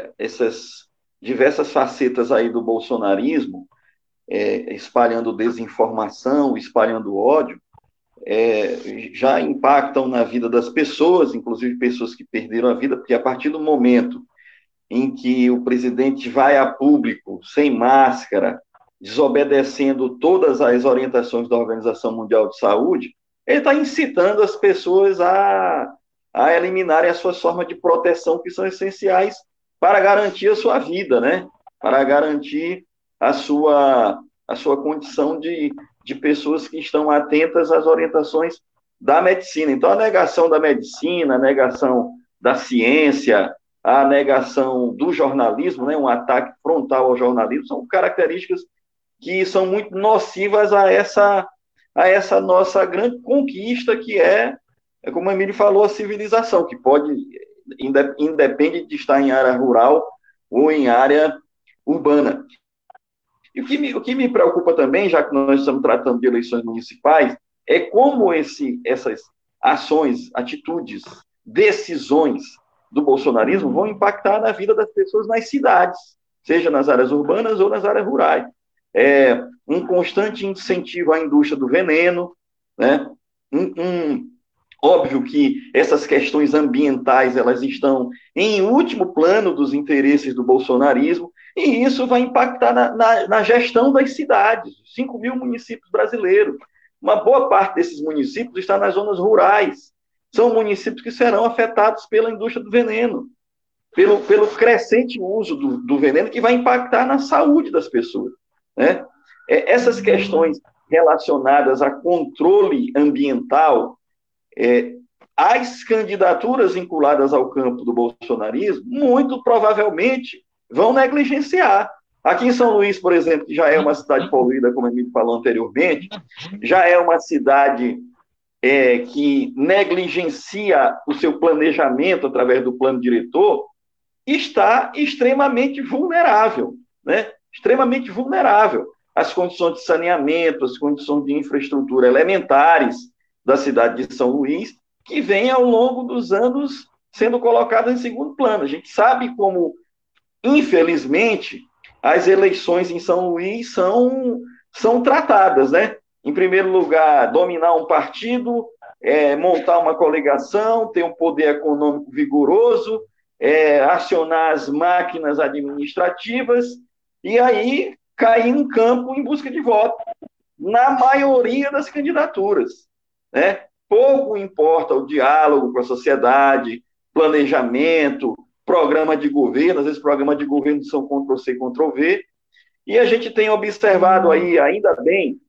é, 0.00 0.12
essas 0.18 0.88
diversas 1.20 1.72
facetas 1.72 2.30
aí 2.30 2.50
do 2.50 2.62
bolsonarismo, 2.62 3.66
é, 4.28 4.74
espalhando 4.74 5.32
desinformação, 5.32 6.56
espalhando 6.56 7.16
ódio, 7.16 7.60
é, 8.30 9.10
já 9.14 9.40
impactam 9.40 10.06
na 10.06 10.22
vida 10.22 10.50
das 10.50 10.68
pessoas, 10.68 11.34
inclusive 11.34 11.78
pessoas 11.78 12.14
que 12.14 12.22
perderam 12.22 12.68
a 12.68 12.74
vida, 12.74 12.94
porque 12.94 13.14
a 13.14 13.20
partir 13.20 13.48
do 13.48 13.58
momento 13.58 14.22
em 14.90 15.14
que 15.14 15.50
o 15.50 15.64
presidente 15.64 16.28
vai 16.28 16.58
a 16.58 16.66
público 16.66 17.40
sem 17.42 17.70
máscara, 17.70 18.60
desobedecendo 19.00 20.18
todas 20.18 20.60
as 20.60 20.84
orientações 20.84 21.48
da 21.48 21.56
Organização 21.56 22.14
Mundial 22.14 22.50
de 22.50 22.58
Saúde, 22.58 23.14
ele 23.46 23.58
está 23.58 23.72
incitando 23.72 24.42
as 24.42 24.54
pessoas 24.56 25.22
a, 25.22 25.90
a 26.34 26.52
eliminarem 26.52 27.08
as 27.08 27.16
suas 27.16 27.40
formas 27.40 27.66
de 27.66 27.76
proteção 27.76 28.42
que 28.42 28.50
são 28.50 28.66
essenciais 28.66 29.36
para 29.80 30.00
garantir 30.00 30.48
a 30.48 30.56
sua 30.56 30.78
vida, 30.78 31.18
né? 31.18 31.48
Para 31.80 32.04
garantir 32.04 32.84
a 33.18 33.32
sua, 33.32 34.20
a 34.46 34.54
sua 34.54 34.82
condição 34.82 35.40
de, 35.40 35.72
de 36.08 36.14
pessoas 36.14 36.66
que 36.66 36.78
estão 36.78 37.10
atentas 37.10 37.70
às 37.70 37.86
orientações 37.86 38.54
da 38.98 39.20
medicina. 39.20 39.70
Então, 39.70 39.90
a 39.90 39.94
negação 39.94 40.48
da 40.48 40.58
medicina, 40.58 41.34
a 41.34 41.38
negação 41.38 42.14
da 42.40 42.54
ciência, 42.54 43.54
a 43.84 44.06
negação 44.06 44.94
do 44.96 45.12
jornalismo, 45.12 45.84
né, 45.84 45.98
um 45.98 46.08
ataque 46.08 46.54
frontal 46.62 47.08
ao 47.08 47.16
jornalismo, 47.16 47.66
são 47.66 47.86
características 47.86 48.62
que 49.20 49.44
são 49.44 49.66
muito 49.66 49.94
nocivas 49.94 50.72
a 50.72 50.90
essa, 50.90 51.46
a 51.94 52.08
essa 52.08 52.40
nossa 52.40 52.86
grande 52.86 53.20
conquista, 53.20 53.94
que 53.94 54.18
é, 54.18 54.56
é 55.02 55.10
como 55.10 55.28
o 55.28 55.32
Emílio 55.32 55.52
falou, 55.52 55.84
a 55.84 55.90
civilização, 55.90 56.66
que 56.66 56.76
pode, 56.76 57.14
independe 58.18 58.86
de 58.86 58.96
estar 58.96 59.20
em 59.20 59.30
área 59.30 59.52
rural 59.52 60.08
ou 60.50 60.72
em 60.72 60.88
área 60.88 61.36
urbana. 61.84 62.46
E 63.54 63.60
o 63.60 63.66
que, 63.66 63.78
me, 63.78 63.94
o 63.94 64.00
que 64.00 64.14
me 64.14 64.28
preocupa 64.28 64.74
também, 64.74 65.08
já 65.08 65.22
que 65.22 65.34
nós 65.34 65.60
estamos 65.60 65.82
tratando 65.82 66.20
de 66.20 66.26
eleições 66.26 66.64
municipais, 66.64 67.36
é 67.66 67.80
como 67.80 68.32
esse, 68.32 68.80
essas 68.84 69.20
ações, 69.62 70.30
atitudes, 70.34 71.02
decisões 71.44 72.42
do 72.90 73.02
bolsonarismo 73.02 73.70
vão 73.70 73.86
impactar 73.86 74.40
na 74.40 74.52
vida 74.52 74.74
das 74.74 74.90
pessoas 74.92 75.26
nas 75.26 75.48
cidades, 75.48 75.98
seja 76.42 76.70
nas 76.70 76.88
áreas 76.88 77.12
urbanas 77.12 77.60
ou 77.60 77.68
nas 77.68 77.84
áreas 77.84 78.06
rurais. 78.06 78.46
É 78.94 79.42
um 79.66 79.86
constante 79.86 80.46
incentivo 80.46 81.12
à 81.12 81.20
indústria 81.20 81.58
do 81.58 81.68
veneno, 81.68 82.34
né? 82.76 83.06
Um, 83.52 83.74
um, 83.78 84.30
óbvio 84.82 85.22
que 85.22 85.70
essas 85.74 86.06
questões 86.06 86.54
ambientais 86.54 87.36
elas 87.36 87.62
estão 87.62 88.08
em 88.34 88.62
último 88.62 89.12
plano 89.12 89.54
dos 89.54 89.74
interesses 89.74 90.34
do 90.34 90.42
bolsonarismo, 90.42 91.32
e 91.56 91.82
isso 91.82 92.06
vai 92.06 92.20
impactar 92.20 92.72
na, 92.72 92.94
na, 92.94 93.28
na 93.28 93.42
gestão 93.42 93.92
das 93.92 94.14
cidades, 94.14 94.74
5 94.94 95.18
mil 95.18 95.36
municípios 95.36 95.90
brasileiros. 95.90 96.56
Uma 97.00 97.16
boa 97.16 97.48
parte 97.48 97.76
desses 97.76 98.00
municípios 98.00 98.58
está 98.58 98.78
nas 98.78 98.94
zonas 98.94 99.18
rurais. 99.18 99.92
São 100.34 100.52
municípios 100.52 101.02
que 101.02 101.10
serão 101.10 101.44
afetados 101.44 102.06
pela 102.06 102.30
indústria 102.30 102.62
do 102.62 102.70
veneno, 102.70 103.28
pelo, 103.94 104.20
pelo 104.20 104.46
crescente 104.48 105.20
uso 105.20 105.56
do, 105.56 105.78
do 105.78 105.98
veneno 105.98 106.30
que 106.30 106.40
vai 106.40 106.52
impactar 106.54 107.06
na 107.06 107.18
saúde 107.18 107.70
das 107.70 107.88
pessoas. 107.88 108.32
Né? 108.76 109.04
É, 109.48 109.72
essas 109.72 110.00
questões 110.00 110.60
relacionadas 110.90 111.82
a 111.82 111.90
controle 111.90 112.92
ambiental, 112.96 113.98
é, 114.56 114.94
as 115.36 115.84
candidaturas 115.84 116.74
vinculadas 116.74 117.32
ao 117.32 117.50
campo 117.50 117.84
do 117.84 117.92
bolsonarismo, 117.92 118.84
muito 118.86 119.42
provavelmente 119.42 120.44
vão 120.70 120.92
negligenciar. 120.92 121.90
Aqui 122.22 122.46
em 122.46 122.52
São 122.52 122.76
Luís, 122.76 122.98
por 122.98 123.12
exemplo, 123.12 123.46
que 123.46 123.54
já 123.54 123.68
é 123.68 123.78
uma 123.78 123.94
cidade 123.94 124.28
poluída, 124.28 124.72
como 124.72 124.86
a 124.86 124.90
gente 124.90 125.10
falou 125.10 125.36
anteriormente, 125.36 126.08
já 126.62 126.86
é 126.86 126.98
uma 126.98 127.18
cidade 127.18 127.98
é, 128.60 128.98
que 128.98 129.52
negligencia 129.56 130.96
o 131.06 131.14
seu 131.14 131.38
planejamento 131.38 132.26
através 132.26 132.62
do 132.62 132.72
plano 132.72 133.00
diretor, 133.00 133.66
está 134.26 134.92
extremamente 134.94 135.80
vulnerável, 135.80 136.74
né? 137.04 137.30
Extremamente 137.52 138.10
vulnerável. 138.10 138.86
As 139.14 139.32
condições 139.32 139.74
de 139.74 139.84
saneamento, 139.84 140.64
as 140.64 140.76
condições 140.76 141.24
de 141.24 141.32
infraestrutura 141.32 142.06
elementares 142.06 142.96
da 143.44 143.56
cidade 143.56 144.06
de 144.06 144.14
São 144.14 144.30
Luís, 144.30 144.74
que 145.04 145.20
vem 145.20 145.50
ao 145.50 145.64
longo 145.64 146.02
dos 146.02 146.30
anos 146.32 146.86
sendo 147.12 147.40
colocadas 147.40 147.94
em 147.94 148.02
segundo 148.02 148.36
plano. 148.36 148.64
A 148.64 148.66
gente 148.66 148.88
sabe 148.90 149.34
como 149.34 149.74
infelizmente, 150.42 151.62
as 152.02 152.28
eleições 152.28 152.90
em 152.90 152.98
São 152.98 153.30
Luís 153.30 153.72
são, 153.72 154.40
são 154.72 155.02
tratadas, 155.02 155.72
né? 155.72 155.96
Em 156.24 156.32
primeiro 156.32 156.70
lugar, 156.70 157.32
dominar 157.32 157.74
um 157.74 157.86
partido, 157.86 158.66
é, 159.00 159.36
montar 159.36 159.78
uma 159.78 159.94
coligação, 159.94 160.90
ter 160.92 161.04
um 161.04 161.14
poder 161.14 161.56
econômico 161.56 162.10
vigoroso, 162.10 163.02
é, 163.38 163.80
acionar 163.80 164.52
as 164.52 164.68
máquinas 164.68 165.38
administrativas 165.38 166.66
e 167.22 167.38
aí 167.38 167.96
cair 168.16 168.48
em 168.48 168.66
campo 168.66 169.14
em 169.14 169.22
busca 169.22 169.50
de 169.50 169.60
voto, 169.60 169.96
na 170.58 170.90
maioria 170.90 171.70
das 171.70 171.88
candidaturas. 171.88 172.88
Né? 173.32 173.60
Pouco 173.88 174.36
importa 174.36 174.94
o 174.94 175.06
diálogo 175.06 175.72
com 175.72 175.78
a 175.78 175.84
sociedade, 175.84 176.82
planejamento, 177.14 178.34
programa 178.68 179.16
de 179.16 179.30
governo, 179.30 179.80
às 179.80 179.86
vezes 179.86 180.00
programa 180.00 180.36
de 180.36 180.44
governo 180.44 180.84
são 180.84 181.08
Ctrl-C, 181.08 181.54
Ctrl-V, 181.54 182.22
e 182.86 182.98
a 182.98 183.06
gente 183.06 183.30
tem 183.30 183.48
observado 183.48 184.30
aí, 184.30 184.58
ainda 184.58 184.94
bem, 184.96 185.40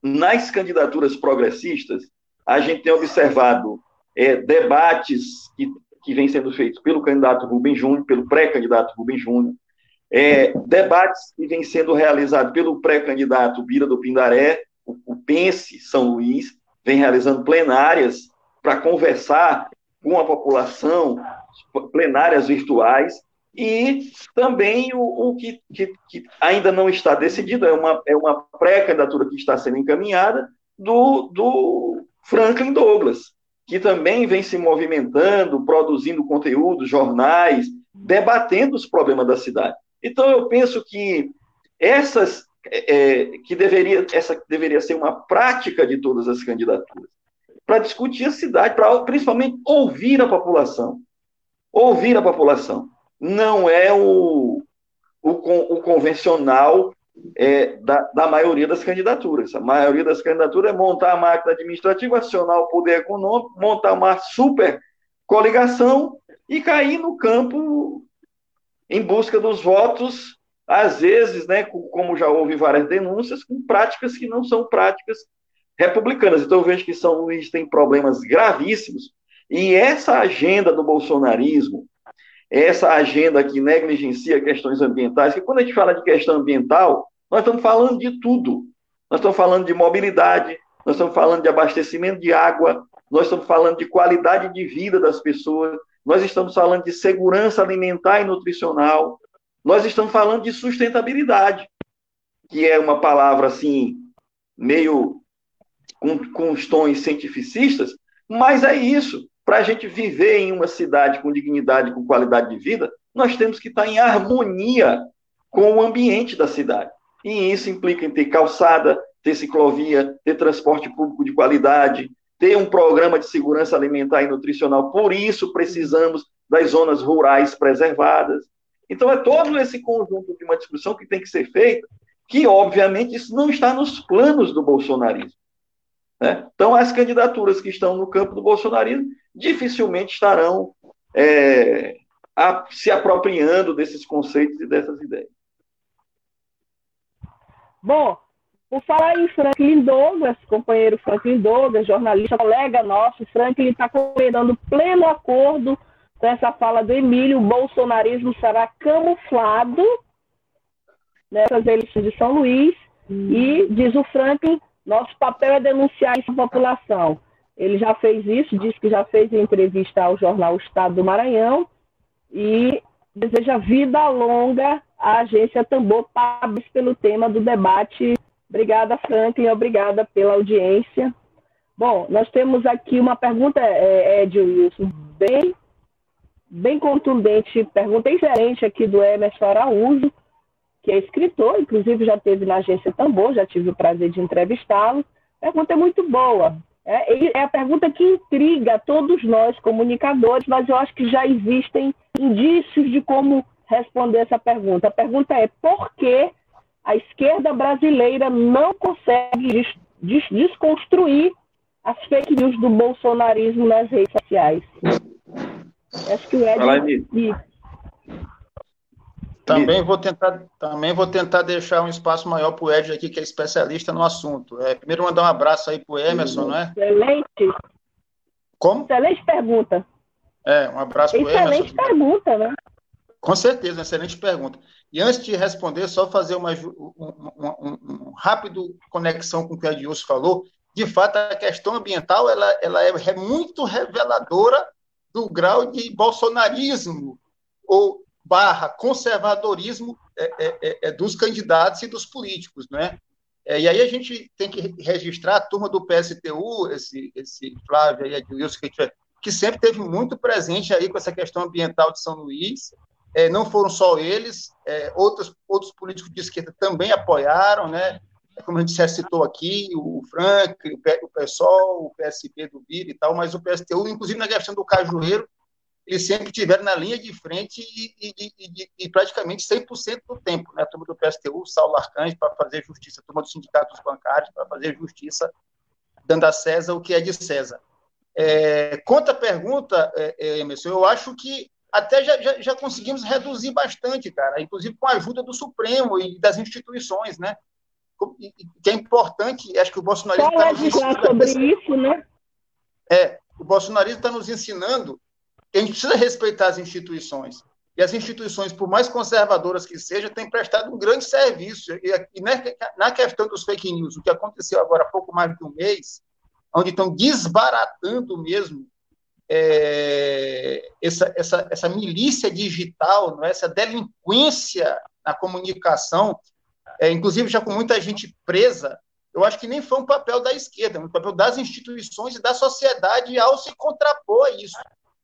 nas 0.00 0.48
candidaturas 0.48 1.16
progressistas, 1.16 2.04
a 2.46 2.60
gente 2.60 2.84
tem 2.84 2.92
observado 2.92 3.80
é, 4.16 4.36
debates 4.36 5.52
que, 5.56 5.68
que 6.04 6.14
vêm 6.14 6.28
sendo 6.28 6.52
feitos 6.52 6.80
pelo 6.80 7.02
candidato 7.02 7.44
Rubem 7.44 7.74
Júnior, 7.74 8.06
pelo 8.06 8.28
pré-candidato 8.28 8.94
Rubem 8.96 9.18
Júnior, 9.18 9.54
é, 10.08 10.52
debates 10.66 11.32
que 11.36 11.48
vêm 11.48 11.64
sendo 11.64 11.92
realizados 11.92 12.52
pelo 12.52 12.80
pré-candidato 12.80 13.64
Bira 13.64 13.86
do 13.86 13.98
Pindaré, 13.98 14.62
o, 14.86 14.96
o 15.06 15.16
Pense 15.16 15.80
São 15.80 16.14
Luís, 16.14 16.52
vem 16.84 16.98
realizando 16.98 17.42
plenárias 17.42 18.28
para 18.62 18.76
conversar 18.76 19.68
com 20.00 20.20
a 20.20 20.24
população, 20.24 21.20
plenárias 21.90 22.48
virtuais, 22.48 23.14
e 23.54 24.10
também 24.34 24.90
o, 24.94 25.00
o 25.00 25.36
que, 25.36 25.60
que, 25.72 25.92
que, 26.08 26.24
ainda 26.40 26.72
não 26.72 26.88
está 26.88 27.14
decidido, 27.14 27.66
é 27.66 27.72
uma, 27.72 28.02
é 28.06 28.16
uma 28.16 28.42
pré-candidatura 28.58 29.28
que 29.28 29.36
está 29.36 29.58
sendo 29.58 29.76
encaminhada, 29.76 30.48
do, 30.78 31.28
do 31.32 32.06
Franklin 32.24 32.72
Douglas, 32.72 33.32
que 33.66 33.78
também 33.78 34.26
vem 34.26 34.42
se 34.42 34.56
movimentando, 34.56 35.64
produzindo 35.64 36.26
conteúdo, 36.26 36.86
jornais, 36.86 37.66
debatendo 37.94 38.74
os 38.74 38.86
problemas 38.86 39.26
da 39.26 39.36
cidade. 39.36 39.76
Então, 40.02 40.30
eu 40.30 40.48
penso 40.48 40.82
que 40.84 41.30
essas 41.78 42.44
é, 42.66 42.94
é, 42.94 43.38
que 43.38 43.56
deveria, 43.56 44.06
essa 44.12 44.40
deveria 44.48 44.80
ser 44.80 44.94
uma 44.94 45.12
prática 45.12 45.86
de 45.86 46.00
todas 46.00 46.28
as 46.28 46.44
candidaturas, 46.44 47.10
para 47.66 47.78
discutir 47.78 48.24
a 48.24 48.30
cidade, 48.30 48.74
para 48.74 49.00
principalmente 49.00 49.56
ouvir 49.64 50.20
a 50.20 50.28
população. 50.28 51.00
Ouvir 51.72 52.16
a 52.16 52.22
população. 52.22 52.88
Não 53.18 53.68
é 53.68 53.92
o, 53.92 54.62
o, 55.22 55.74
o 55.74 55.82
convencional 55.82 56.92
é, 57.36 57.76
da, 57.76 58.02
da, 58.14 58.26
maioria 58.26 58.66
das 58.66 58.82
candidaturas. 58.82 59.54
A 59.54 59.60
maioria 59.60 60.04
das 60.04 60.20
candidaturas 60.20 60.72
é 60.72 60.76
montar 60.76 61.12
a 61.12 61.16
máquina 61.16 61.52
administrativa, 61.52 62.18
acionar 62.18 62.58
o 62.58 62.68
poder 62.68 62.98
econômico, 62.98 63.58
montar 63.58 63.92
uma 63.92 64.18
super 64.18 64.80
coligação 65.26 66.18
e 66.48 66.60
cair 66.60 66.98
no 66.98 67.16
campo 67.16 68.04
em 68.90 69.00
busca 69.00 69.40
dos 69.40 69.62
votos, 69.62 70.36
às 70.66 71.00
vezes, 71.00 71.46
né, 71.46 71.64
como 71.64 72.16
já 72.16 72.28
houve 72.28 72.56
várias 72.56 72.88
denúncias, 72.88 73.42
com 73.42 73.62
práticas 73.62 74.16
que 74.16 74.28
não 74.28 74.44
são 74.44 74.66
práticas 74.66 75.18
republicanas. 75.78 76.42
Então 76.42 76.58
eu 76.58 76.64
vejo 76.64 76.84
que 76.84 76.92
São 76.92 77.22
Luís 77.22 77.50
tem 77.50 77.68
problemas 77.68 78.20
gravíssimos 78.20 79.12
e 79.50 79.74
essa 79.74 80.18
agenda 80.18 80.72
do 80.72 80.82
bolsonarismo, 80.82 81.86
essa 82.50 82.92
agenda 82.92 83.42
que 83.42 83.60
negligencia 83.60 84.40
questões 84.40 84.80
ambientais, 84.80 85.34
que 85.34 85.40
quando 85.40 85.58
a 85.58 85.62
gente 85.62 85.74
fala 85.74 85.94
de 85.94 86.02
questão 86.02 86.36
ambiental, 86.36 87.06
nós 87.30 87.40
estamos 87.40 87.62
falando 87.62 87.98
de 87.98 88.20
tudo. 88.20 88.64
Nós 89.10 89.20
estamos 89.20 89.36
falando 89.36 89.66
de 89.66 89.74
mobilidade, 89.74 90.58
nós 90.84 90.96
estamos 90.96 91.14
falando 91.14 91.42
de 91.42 91.48
abastecimento 91.48 92.20
de 92.20 92.32
água, 92.32 92.86
nós 93.10 93.24
estamos 93.24 93.46
falando 93.46 93.76
de 93.76 93.86
qualidade 93.86 94.52
de 94.52 94.66
vida 94.66 94.98
das 94.98 95.20
pessoas, 95.20 95.78
nós 96.04 96.22
estamos 96.22 96.54
falando 96.54 96.84
de 96.84 96.92
segurança 96.92 97.62
alimentar 97.62 98.20
e 98.20 98.24
nutricional, 98.24 99.18
nós 99.64 99.84
estamos 99.84 100.10
falando 100.10 100.42
de 100.42 100.52
sustentabilidade, 100.52 101.68
que 102.48 102.66
é 102.66 102.78
uma 102.78 103.00
palavra 103.00 103.46
assim, 103.46 103.96
meio 104.56 105.22
com, 106.00 106.32
com 106.32 106.50
os 106.50 106.66
tons 106.66 107.00
cientificistas, 107.00 107.92
mas 108.28 108.64
é 108.64 108.74
isso. 108.74 109.28
Para 109.44 109.58
a 109.58 109.62
gente 109.62 109.86
viver 109.86 110.38
em 110.38 110.52
uma 110.52 110.66
cidade 110.66 111.20
com 111.20 111.32
dignidade, 111.32 111.92
com 111.92 112.06
qualidade 112.06 112.50
de 112.50 112.58
vida, 112.62 112.90
nós 113.14 113.36
temos 113.36 113.58
que 113.58 113.68
estar 113.68 113.86
em 113.86 113.98
harmonia 113.98 115.02
com 115.50 115.76
o 115.76 115.82
ambiente 115.82 116.36
da 116.36 116.46
cidade. 116.46 116.90
E 117.24 117.52
isso 117.52 117.68
implica 117.68 118.04
em 118.04 118.10
ter 118.10 118.26
calçada, 118.26 118.98
ter 119.22 119.34
ciclovia, 119.34 120.16
ter 120.24 120.34
transporte 120.34 120.88
público 120.88 121.24
de 121.24 121.32
qualidade, 121.32 122.10
ter 122.38 122.56
um 122.56 122.66
programa 122.66 123.18
de 123.18 123.26
segurança 123.26 123.76
alimentar 123.76 124.22
e 124.22 124.28
nutricional. 124.28 124.90
Por 124.90 125.12
isso 125.12 125.52
precisamos 125.52 126.24
das 126.48 126.70
zonas 126.70 127.02
rurais 127.02 127.54
preservadas. 127.54 128.44
Então 128.90 129.10
é 129.10 129.16
todo 129.16 129.58
esse 129.58 129.80
conjunto 129.80 130.36
de 130.36 130.44
uma 130.44 130.56
discussão 130.56 130.94
que 130.94 131.06
tem 131.06 131.20
que 131.20 131.28
ser 131.28 131.50
feita, 131.50 131.86
que 132.28 132.46
obviamente 132.46 133.14
isso 133.14 133.34
não 133.34 133.48
está 133.48 133.72
nos 133.72 134.00
planos 134.00 134.52
do 134.52 134.62
bolsonarismo. 134.62 135.38
Né? 136.20 136.46
Então 136.54 136.74
as 136.74 136.92
candidaturas 136.92 137.60
que 137.60 137.68
estão 137.68 137.96
no 137.96 138.06
campo 138.06 138.34
do 138.34 138.42
bolsonarismo 138.42 139.08
dificilmente 139.34 140.14
estarão 140.14 140.74
é, 141.14 141.96
a, 142.36 142.66
se 142.70 142.90
apropriando 142.90 143.74
desses 143.74 144.04
conceitos 144.04 144.60
e 144.60 144.66
dessas 144.66 145.00
ideias. 145.00 145.28
Bom, 147.82 148.16
por 148.70 148.82
falar 148.84 149.18
em 149.18 149.28
Franklin 149.28 149.82
Douglas, 149.82 150.36
companheiro 150.48 150.98
Franklin 150.98 151.40
Douglas, 151.40 151.86
jornalista, 151.86 152.38
colega 152.38 152.82
nosso, 152.82 153.26
Franklin 153.26 153.70
está 153.70 153.88
comentando 153.88 154.56
pleno 154.68 155.06
acordo 155.06 155.78
com 156.18 156.26
essa 156.26 156.52
fala 156.52 156.82
do 156.82 156.92
Emílio, 156.92 157.38
o 157.38 157.42
bolsonarismo 157.42 158.32
será 158.38 158.68
camuflado 158.78 159.82
nessas 161.30 161.66
eleições 161.66 162.04
de 162.04 162.16
São 162.16 162.32
Luís, 162.34 162.76
e, 163.10 163.66
diz 163.70 163.94
o 163.94 164.04
Franklin, 164.04 164.60
nosso 164.86 165.16
papel 165.18 165.54
é 165.54 165.60
denunciar 165.60 166.18
essa 166.18 166.32
população. 166.32 167.20
Ele 167.56 167.78
já 167.78 167.94
fez 167.94 168.26
isso, 168.26 168.58
disse 168.58 168.80
que 168.80 168.88
já 168.88 169.04
fez 169.04 169.32
entrevista 169.32 170.02
ao 170.02 170.16
jornal 170.16 170.56
Estado 170.56 170.94
do 170.94 171.04
Maranhão 171.04 171.66
e 172.30 172.82
deseja 173.14 173.58
vida 173.58 174.08
longa 174.08 174.82
à 174.98 175.18
agência 175.20 175.64
Tambor 175.64 176.08
Parabéns 176.14 176.66
pelo 176.68 176.94
tema 176.94 177.28
do 177.28 177.40
debate. 177.40 178.14
Obrigada, 178.48 178.96
Franklin, 178.98 179.48
obrigada 179.48 180.04
pela 180.14 180.34
audiência. 180.34 181.14
Bom, 181.76 182.06
nós 182.08 182.30
temos 182.30 182.64
aqui 182.66 183.00
uma 183.00 183.16
pergunta, 183.16 183.60
é, 183.60 184.22
Ed 184.22 184.38
Wilson, 184.38 184.90
bem, 185.18 185.54
bem 186.50 186.78
contundente, 186.78 187.64
pergunta 187.72 188.10
excelente 188.10 188.64
aqui 188.64 188.86
do 188.86 189.02
Emerson 189.02 189.44
Araújo, 189.44 190.12
que 190.82 190.92
é 190.92 190.98
escritor, 190.98 191.60
inclusive 191.60 192.04
já 192.04 192.18
teve 192.18 192.44
na 192.44 192.56
agência 192.56 192.92
Tambor, 192.92 193.34
já 193.34 193.46
tive 193.46 193.70
o 193.70 193.74
prazer 193.74 194.10
de 194.10 194.20
entrevistá-lo. 194.20 195.04
Pergunta 195.40 195.72
é 195.72 195.76
muito 195.76 196.08
boa. 196.08 196.56
É, 196.84 197.38
é 197.38 197.42
a 197.42 197.48
pergunta 197.48 197.90
que 197.90 198.02
intriga 198.02 198.78
todos 198.78 199.22
nós, 199.22 199.58
comunicadores, 199.60 200.46
mas 200.46 200.68
eu 200.68 200.76
acho 200.76 200.92
que 200.94 201.08
já 201.08 201.26
existem 201.26 201.94
indícios 202.18 202.90
de 202.90 203.00
como 203.00 203.44
responder 203.66 204.18
essa 204.18 204.38
pergunta. 204.38 204.88
A 204.88 204.90
pergunta 204.90 205.34
é 205.34 205.48
por 205.60 205.94
que 205.94 206.30
a 206.84 206.96
esquerda 206.96 207.52
brasileira 207.52 208.28
não 208.28 208.74
consegue 208.74 209.48
des 209.48 209.66
des 210.02 210.24
desconstruir 210.30 211.32
as 211.84 211.96
fake 212.06 212.34
news 212.34 212.58
do 212.60 212.68
bolsonarismo 212.68 213.66
nas 213.66 213.88
redes 213.88 214.12
sociais? 214.12 214.62
Acho 216.12 216.28
que 216.28 216.36
o 216.36 216.48
Ed... 216.48 217.06
Também 219.44 219.82
vou 219.82 219.98
tentar, 219.98 220.44
também 220.58 220.92
vou 220.92 221.06
tentar 221.06 221.42
deixar 221.42 221.82
um 221.82 221.88
espaço 221.88 222.28
maior 222.28 222.52
para 222.52 222.64
o 222.64 222.72
Ed 222.72 222.92
aqui, 222.92 223.08
que 223.08 223.18
é 223.18 223.22
especialista 223.22 223.92
no 223.92 224.02
assunto. 224.02 224.60
É, 224.60 224.74
primeiro 224.74 225.02
mandar 225.02 225.22
um 225.22 225.26
abraço 225.26 225.68
aí 225.68 225.84
para 225.84 225.94
o 225.94 225.98
Emerson, 225.98 226.46
não 226.46 226.56
é? 226.56 226.72
Excelente. 226.76 227.56
Como? 228.58 228.84
Excelente 228.84 229.24
pergunta. 229.24 229.86
É, 230.46 230.68
um 230.68 230.78
abraço 230.78 231.14
para 231.14 231.24
o 231.24 231.28
Emerson. 231.28 231.48
Excelente 231.48 231.74
pergunta, 231.74 232.38
né? 232.38 232.54
Com 233.20 233.36
certeza, 233.36 233.74
uma 233.74 233.82
excelente 233.82 234.16
pergunta. 234.16 234.58
E 234.92 235.00
antes 235.00 235.24
de 235.24 235.34
responder, 235.34 235.88
só 235.88 236.08
fazer 236.10 236.36
uma, 236.36 236.52
um, 236.52 236.92
um, 236.98 237.78
um 238.08 238.12
rápido 238.16 238.76
conexão 238.90 239.48
com 239.48 239.54
o 239.54 239.58
que 239.58 239.66
o 239.66 239.70
Edilson 239.70 240.06
falou. 240.06 240.44
De 240.74 240.86
fato, 240.86 241.16
a 241.16 241.36
questão 241.36 241.74
ambiental 241.74 242.28
ela, 242.30 242.46
ela 242.62 242.82
é 242.82 243.14
muito 243.14 243.64
reveladora 243.64 244.66
do 245.12 245.28
grau 245.28 245.66
de 245.66 245.94
bolsonarismo 245.94 247.18
ou 247.66 248.02
barra 248.32 248.70
conservadorismo 248.70 249.98
é, 250.18 250.24
é, 250.24 250.58
é, 250.62 250.78
é, 250.84 250.90
dos 250.90 251.14
candidatos 251.14 251.82
e 251.82 251.86
dos 251.86 252.06
políticos, 252.06 252.66
né? 252.70 252.98
É, 253.44 253.60
e 253.60 253.68
aí 253.68 253.82
a 253.82 253.86
gente 253.86 254.32
tem 254.38 254.48
que 254.48 254.74
registrar 254.82 255.36
a 255.36 255.40
turma 255.42 255.68
do 255.68 255.84
PSTU, 255.84 256.70
esse, 256.70 257.12
esse 257.14 257.54
Flávio 257.66 258.06
e 258.06 258.14
Edilson, 258.14 258.58
que, 258.58 258.70
que 259.20 259.30
sempre 259.30 259.60
teve 259.60 259.80
muito 259.80 260.16
presente 260.16 260.72
aí 260.72 260.88
com 260.88 260.96
essa 260.96 261.12
questão 261.12 261.42
ambiental 261.42 261.92
de 261.92 262.00
São 262.00 262.14
Luís. 262.14 262.74
Não 263.30 263.44
foram 263.44 263.68
só 263.68 263.98
eles, 263.98 264.48
outros, 264.96 265.34
outros 265.46 265.70
políticos 265.72 266.10
de 266.10 266.20
esquerda 266.22 266.54
também 266.58 266.90
apoiaram, 266.90 267.68
né? 267.68 268.00
Como 268.46 268.56
a 268.56 268.60
gente 268.62 268.72
já 268.72 268.88
citou 268.88 269.22
aqui, 269.22 269.68
o 269.76 270.00
Frank, 270.08 270.56
o 271.02 271.08
PSOL, 271.08 271.84
o 271.84 271.94
PSP 271.94 272.48
do 272.48 272.64
Vira 272.66 272.90
e 272.90 272.94
tal, 272.94 273.14
mas 273.14 273.34
o 273.34 273.42
PSTU, 273.42 273.86
inclusive 273.86 274.18
na 274.18 274.26
questão 274.26 274.54
do 274.54 274.64
Cajueiro, 274.64 275.28
eles 275.86 276.06
sempre 276.06 276.26
estiveram 276.26 276.62
na 276.62 276.74
linha 276.76 276.98
de 276.98 277.12
frente 277.12 277.60
e, 277.60 277.94
e, 278.00 278.32
e, 278.38 278.70
e 278.78 278.88
praticamente 278.88 279.46
100% 279.46 280.00
do 280.08 280.20
tempo. 280.20 280.52
Né? 280.54 280.62
A 280.62 280.66
turma 280.66 280.86
do 280.86 280.94
PSTU, 280.94 281.44
Saulo 281.46 281.76
Arcanjo, 281.76 282.16
para 282.16 282.34
fazer 282.36 282.64
justiça, 282.64 283.00
a 283.00 283.04
turma 283.04 283.22
do 283.22 283.28
Sindicato 283.28 283.74
dos 283.74 283.82
Bancários, 283.82 284.30
para 284.32 284.46
fazer 284.46 284.76
justiça, 284.76 285.32
dando 286.04 286.24
a 286.24 286.32
César 286.32 286.74
o 286.74 286.80
que 286.80 286.94
é 286.94 287.00
de 287.00 287.12
César. 287.12 287.60
É, 288.14 288.76
quanto 288.78 289.10
à 289.10 289.14
pergunta, 289.14 289.92
é, 289.96 290.14
é, 290.18 290.38
Emerson, 290.38 290.68
eu 290.68 290.84
acho 290.84 291.16
que 291.16 291.50
até 291.72 292.04
já, 292.04 292.20
já, 292.20 292.40
já, 292.40 292.54
conseguimos 292.54 293.02
reduzir 293.02 293.50
bastante, 293.50 294.10
cara, 294.10 294.40
inclusive 294.40 294.76
com 294.78 294.86
a 294.86 294.92
ajuda 294.92 295.22
do 295.22 295.32
Supremo 295.32 295.98
e 295.98 296.18
das 296.20 296.36
instituições, 296.36 297.18
né? 297.18 297.34
Que 298.62 298.70
é 298.70 298.74
importante, 298.74 299.56
acho 299.58 299.72
que 299.72 299.78
o 299.78 299.82
bolsonarismo 299.82 300.28
está 300.30 300.52
nos 300.52 300.60
ensinando. 300.60 301.06
sobre 301.06 301.46
isso, 301.46 301.76
né? 301.76 302.06
É, 302.90 303.18
o 303.38 303.44
bolsonarismo 303.44 303.98
está 303.98 304.10
nos 304.10 304.28
ensinando 304.28 305.00
a 305.58 305.60
gente 305.60 305.72
precisa 305.72 305.96
respeitar 305.96 306.48
as 306.48 306.58
instituições. 306.58 307.42
E 307.76 307.82
as 307.82 307.94
instituições, 307.94 308.52
por 308.52 308.68
mais 308.68 308.88
conservadoras 308.88 309.64
que 309.64 309.78
sejam, 309.78 310.10
têm 310.10 310.28
prestado 310.28 310.72
um 310.74 310.78
grande 310.78 311.04
serviço. 311.04 311.72
E, 311.72 311.92
na 312.76 312.90
questão 312.90 313.26
dos 313.26 313.44
fake 313.44 313.72
news, 313.72 313.96
o 313.96 314.02
que 314.02 314.10
aconteceu 314.10 314.60
agora 314.60 314.84
há 314.84 314.90
pouco 314.90 315.14
mais 315.14 315.34
de 315.36 315.44
um 315.44 315.50
mês, 315.50 316.02
onde 316.54 316.70
estão 316.70 316.94
desbaratando 316.94 318.18
mesmo 318.22 318.66
é, 319.28 320.68
essa, 320.82 321.12
essa, 321.16 321.48
essa 321.50 321.68
milícia 321.68 322.30
digital, 322.30 323.16
não 323.16 323.24
é? 323.24 323.30
essa 323.30 323.48
delinquência 323.48 324.78
na 325.04 325.14
comunicação, 325.14 326.18
é, 326.78 326.90
inclusive 326.90 327.30
já 327.30 327.40
com 327.40 327.52
muita 327.52 327.80
gente 327.80 328.14
presa, 328.26 328.78
eu 329.14 329.24
acho 329.24 329.38
que 329.38 329.46
nem 329.46 329.62
foi 329.62 329.80
um 329.80 329.86
papel 329.86 330.20
da 330.20 330.32
esquerda, 330.32 330.78
um 330.78 330.88
papel 330.88 331.12
das 331.12 331.38
instituições 331.38 332.16
e 332.16 332.22
da 332.22 332.34
sociedade 332.34 333.18
ao 333.18 333.38
se 333.38 333.54
contrapor 333.56 334.26
a 334.26 334.30
isso. 334.32 334.56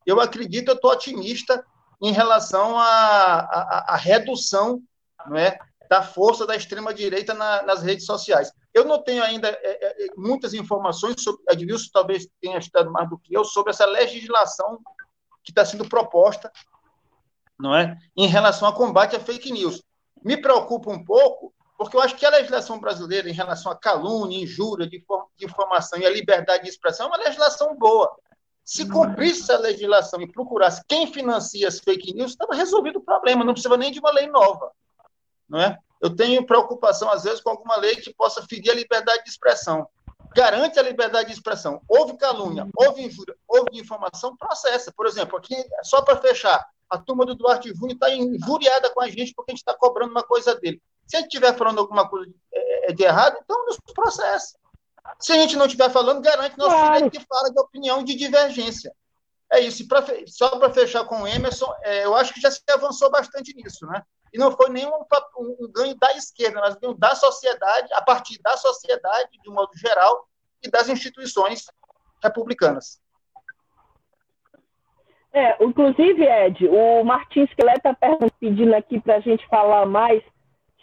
Eu 0.09 0.21
acredito, 0.21 0.69
eu 0.69 0.75
estou 0.75 0.91
otimista 0.91 1.63
em 2.01 2.13
relação 2.13 2.79
à, 2.79 3.41
à, 3.41 3.95
à 3.95 3.97
redução 3.97 4.83
não 5.27 5.37
é, 5.37 5.59
da 5.91 6.03
força 6.03 6.47
da 6.47 6.57
extrema-direita 6.57 7.35
na, 7.35 7.63
nas 7.63 7.83
redes 7.83 8.07
sociais. 8.07 8.51
Eu 8.73 8.87
não 8.87 9.03
tenho 9.03 9.23
ainda 9.23 9.49
é, 9.49 9.61
é, 9.63 10.07
é 10.07 10.09
muitas 10.17 10.55
informações 10.55 11.23
sobre, 11.23 11.43
Edilson 11.51 11.91
talvez 11.93 12.27
tenha 12.41 12.57
estudado 12.57 12.91
mais 12.91 13.07
do 13.11 13.19
que 13.19 13.35
eu, 13.37 13.45
sobre 13.45 13.71
essa 13.71 13.85
legislação 13.85 14.79
que 15.45 15.51
está 15.51 15.63
sendo 15.63 15.87
proposta 15.87 16.51
não 17.61 17.75
é, 17.75 17.99
em 18.17 18.27
relação 18.27 18.67
ao 18.67 18.75
combate 18.75 19.15
à 19.15 19.21
fake 19.21 19.53
news. 19.53 19.83
Me 20.25 20.39
preocupa 20.39 20.91
um 20.91 21.05
pouco, 21.05 21.53
porque 21.77 21.99
eu 21.99 22.01
acho 22.01 22.17
que 22.17 22.25
a 22.25 22.31
legislação 22.31 22.81
brasileira 22.81 23.29
em 23.29 23.35
relação 23.35 23.71
a 23.71 23.77
calúnia, 23.77 24.43
injúria, 24.43 24.89
difamação 25.37 25.99
e 25.99 26.07
a 26.07 26.11
liberdade 26.11 26.63
de 26.63 26.71
expressão 26.71 27.07
é 27.07 27.09
uma 27.11 27.19
legislação 27.19 27.77
boa. 27.77 28.17
Se 28.69 28.87
cumprisse 28.89 29.51
a 29.51 29.59
legislação 29.59 30.21
e 30.21 30.31
procurasse 30.31 30.83
quem 30.87 31.07
financia 31.07 31.67
as 31.67 31.79
fake 31.81 32.13
news, 32.15 32.33
estava 32.33 32.55
resolvido 32.55 32.99
o 32.99 33.03
problema, 33.03 33.45
não 33.45 33.53
precisava 33.53 33.79
nem 33.79 33.91
de 33.91 33.99
uma 33.99 34.11
lei 34.11 34.27
nova 34.27 34.71
não 35.49 35.61
é? 35.61 35.79
Eu 36.01 36.15
tenho 36.15 36.47
preocupação, 36.47 37.11
às 37.11 37.25
vezes, 37.25 37.41
com 37.41 37.51
alguma 37.51 37.77
lei 37.77 37.97
que 37.97 38.15
possa 38.15 38.43
ferir 38.47 38.71
a 38.71 38.75
liberdade 38.75 39.25
de 39.25 39.31
expressão. 39.31 39.89
Garante 40.37 40.79
a 40.79 40.83
liberdade 40.83 41.29
de 41.29 41.35
expressão. 41.35 41.81
Houve 41.89 42.17
calúnia, 42.17 42.69
houve 42.77 43.03
injúria, 43.03 43.35
houve 43.49 43.71
difamação, 43.73 44.37
processa. 44.37 44.93
Por 44.93 45.07
exemplo, 45.07 45.37
aqui, 45.37 45.57
só 45.83 46.03
para 46.03 46.19
fechar, 46.19 46.65
a 46.89 46.99
turma 46.99 47.25
do 47.27 47.35
Duarte 47.35 47.71
Júnior 47.75 47.93
está 47.93 48.15
injuriada 48.15 48.91
com 48.91 49.01
a 49.01 49.09
gente 49.09 49.35
porque 49.35 49.51
a 49.51 49.55
gente 49.55 49.63
está 49.63 49.75
cobrando 49.75 50.13
uma 50.13 50.23
coisa 50.23 50.55
dele. 50.55 50.81
Se 51.07 51.17
gente 51.17 51.27
estiver 51.27 51.57
falando 51.57 51.79
alguma 51.79 52.09
coisa 52.09 52.31
é, 52.53 52.91
é, 52.91 52.93
de 52.93 53.03
errado, 53.03 53.39
então 53.43 53.67
nos 53.67 53.79
processa. 53.93 54.57
Se 55.21 55.33
a 55.33 55.37
gente 55.37 55.57
não 55.57 55.67
estiver 55.67 55.91
falando, 55.91 56.23
garante 56.23 56.57
nosso 56.59 56.71
claro. 56.71 56.95
direito 56.95 57.27
fala 57.29 57.51
de 57.51 57.61
opinião 57.61 58.03
de 58.03 58.15
divergência. 58.15 58.93
É 59.53 59.61
isso. 59.61 59.87
Pra, 59.89 60.05
só 60.27 60.59
para 60.59 60.73
fechar 60.73 61.05
com 61.05 61.23
o 61.23 61.27
Emerson, 61.27 61.73
é, 61.83 62.05
eu 62.05 62.15
acho 62.15 62.35
que 62.35 62.41
já 62.41 62.51
se 62.51 62.61
avançou 62.71 63.11
bastante 63.11 63.55
nisso, 63.55 63.87
né? 63.87 64.03
e 64.33 64.39
não 64.39 64.53
foi 64.53 64.71
nenhum 64.71 64.93
um, 65.39 65.57
um 65.61 65.73
ganho 65.73 65.95
da 65.97 66.13
esquerda, 66.13 66.61
mas 66.61 66.77
ganho 66.77 66.95
da 66.95 67.15
sociedade, 67.15 67.93
a 67.95 68.03
partir 68.03 68.41
da 68.43 68.57
sociedade, 68.57 69.31
de 69.43 69.51
um 69.51 69.55
modo 69.55 69.77
geral, 69.77 70.27
e 70.63 70.71
das 70.71 70.89
instituições 70.89 71.67
republicanas. 72.23 73.01
É, 75.33 75.63
inclusive, 75.63 76.25
Ed, 76.25 76.67
o 76.69 77.05
Martins 77.05 77.53
Quelé 77.55 77.75
está 77.75 77.97
pedindo 78.41 78.75
aqui 78.75 79.01
para 79.01 79.17
a 79.17 79.21
gente 79.21 79.47
falar 79.49 79.87
mais 79.87 80.23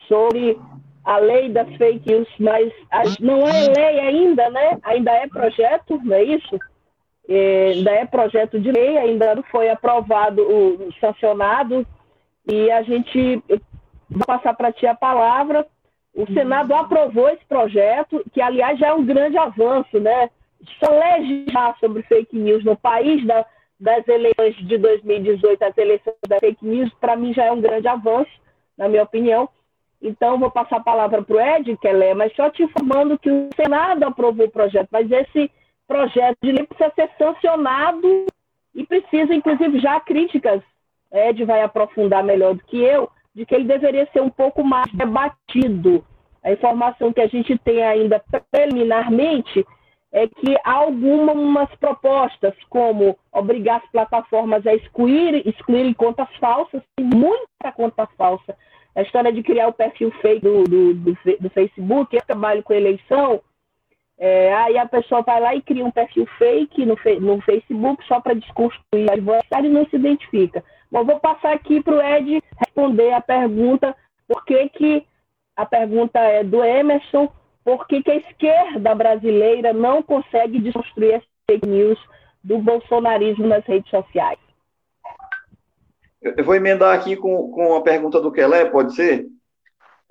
sobre 0.07 0.57
a 1.05 1.17
lei 1.17 1.49
das 1.49 1.67
fake 1.75 2.09
news, 2.09 2.27
mas 2.39 2.73
não 3.19 3.47
é 3.47 3.67
lei 3.67 3.99
ainda, 3.99 4.49
né? 4.49 4.79
Ainda 4.83 5.11
é 5.11 5.27
projeto, 5.27 6.01
não 6.03 6.15
é 6.15 6.23
isso? 6.23 6.59
É, 7.29 7.71
ainda 7.75 7.91
é 7.91 8.05
projeto 8.05 8.59
de 8.59 8.71
lei, 8.71 8.97
ainda 8.97 9.35
não 9.35 9.43
foi 9.43 9.69
aprovado, 9.69 10.41
o, 10.41 10.91
sancionado 10.99 11.85
e 12.47 12.71
a 12.71 12.81
gente 12.81 13.41
vai 14.09 14.25
passar 14.25 14.53
para 14.55 14.71
ti 14.71 14.87
a 14.87 14.95
palavra. 14.95 15.65
O 16.13 16.21
uhum. 16.21 16.33
Senado 16.33 16.73
aprovou 16.73 17.29
esse 17.29 17.45
projeto, 17.45 18.23
que, 18.33 18.41
aliás, 18.41 18.79
já 18.79 18.87
é 18.87 18.93
um 18.93 19.05
grande 19.05 19.37
avanço, 19.37 19.99
né? 19.99 20.29
Só 20.79 20.89
legislar 20.91 21.77
sobre 21.79 22.01
fake 22.03 22.35
news 22.37 22.63
no 22.63 22.75
país 22.75 23.25
da, 23.25 23.45
das 23.79 24.07
eleições 24.07 24.55
de 24.55 24.77
2018, 24.77 25.61
as 25.61 25.77
eleições 25.77 26.15
da 26.27 26.39
fake 26.39 26.65
news, 26.65 26.91
para 26.99 27.15
mim 27.15 27.33
já 27.33 27.45
é 27.45 27.51
um 27.51 27.61
grande 27.61 27.87
avanço, 27.87 28.31
na 28.77 28.87
minha 28.87 29.03
opinião. 29.03 29.49
Então, 30.05 30.37
vou 30.37 30.51
passar 30.51 30.77
a 30.77 30.83
palavra 30.83 31.23
para 31.23 31.35
o 31.35 31.39
Ed 31.39 31.75
Kelé, 31.77 32.13
mas 32.13 32.35
só 32.35 32.49
te 32.51 32.61
informando 32.61 33.17
que 33.17 33.29
o 33.29 33.49
Senado 33.55 34.03
aprovou 34.03 34.45
o 34.45 34.51
projeto, 34.51 34.87
mas 34.91 35.09
esse 35.11 35.49
projeto 35.87 36.37
de 36.43 36.51
lei 36.51 36.63
precisa 36.63 36.93
ser 36.95 37.09
sancionado 37.17 38.27
e 38.75 38.85
precisa, 38.85 39.33
inclusive, 39.33 39.79
já 39.79 39.99
críticas 39.99 40.61
Ed 41.11 41.43
vai 41.43 41.61
aprofundar 41.61 42.23
melhor 42.23 42.53
do 42.53 42.63
que 42.65 42.77
eu, 42.77 43.09
de 43.33 43.45
que 43.45 43.55
ele 43.55 43.65
deveria 43.65 44.07
ser 44.13 44.21
um 44.21 44.29
pouco 44.29 44.63
mais 44.63 44.91
debatido. 44.93 46.05
A 46.43 46.51
informação 46.51 47.11
que 47.11 47.21
a 47.21 47.27
gente 47.27 47.57
tem 47.59 47.83
ainda 47.83 48.23
preliminarmente 48.51 49.65
é 50.11 50.27
que 50.27 50.55
há 50.63 50.73
algumas 50.73 51.73
propostas, 51.75 52.53
como 52.69 53.17
obrigar 53.33 53.81
as 53.83 53.91
plataformas 53.91 54.65
a 54.67 54.73
excluir, 54.73 55.45
excluírem 55.47 55.93
contas 55.93 56.27
falsas, 56.39 56.81
tem 56.95 57.05
muita 57.05 57.71
conta 57.75 58.07
falsa. 58.17 58.55
A 58.95 59.01
história 59.01 59.31
de 59.31 59.43
criar 59.43 59.67
o 59.67 59.73
perfil 59.73 60.11
fake 60.21 60.41
do, 60.41 60.63
do, 60.63 60.93
do, 60.93 61.17
do 61.39 61.49
Facebook, 61.49 62.15
eu 62.15 62.21
trabalho 62.25 62.63
com 62.63 62.73
eleição, 62.73 63.41
é, 64.17 64.53
aí 64.53 64.77
a 64.77 64.85
pessoa 64.85 65.21
vai 65.21 65.41
lá 65.41 65.55
e 65.55 65.61
cria 65.61 65.83
um 65.83 65.91
perfil 65.91 66.25
fake 66.37 66.85
no, 66.85 66.97
no 67.19 67.41
Facebook 67.41 68.03
só 68.07 68.21
para 68.21 68.33
desconstruir 68.33 69.11
adversário 69.11 69.69
e 69.69 69.73
não 69.73 69.85
se 69.87 69.97
identifica. 69.97 70.63
Bom, 70.89 71.03
vou 71.03 71.19
passar 71.19 71.53
aqui 71.53 71.81
para 71.81 71.95
o 71.95 72.01
Ed 72.01 72.41
responder 72.57 73.11
a 73.11 73.19
pergunta, 73.19 73.95
por 74.27 74.45
que, 74.45 74.69
que 74.69 75.05
a 75.55 75.65
pergunta 75.65 76.19
é 76.19 76.43
do 76.43 76.63
Emerson, 76.63 77.29
por 77.63 77.87
que, 77.87 78.01
que 78.01 78.11
a 78.11 78.15
esquerda 78.15 78.95
brasileira 78.95 79.73
não 79.73 80.01
consegue 80.01 80.59
desconstruir 80.59 81.15
as 81.15 81.23
fake 81.49 81.67
news 81.67 81.99
do 82.43 82.59
bolsonarismo 82.59 83.47
nas 83.47 83.65
redes 83.65 83.89
sociais? 83.89 84.39
Eu 86.37 86.43
vou 86.43 86.55
emendar 86.55 86.95
aqui 86.95 87.15
com, 87.15 87.51
com 87.51 87.75
a 87.75 87.81
pergunta 87.83 88.19
do 88.19 88.31
Kelé, 88.31 88.65
pode 88.65 88.95
ser? 88.95 89.27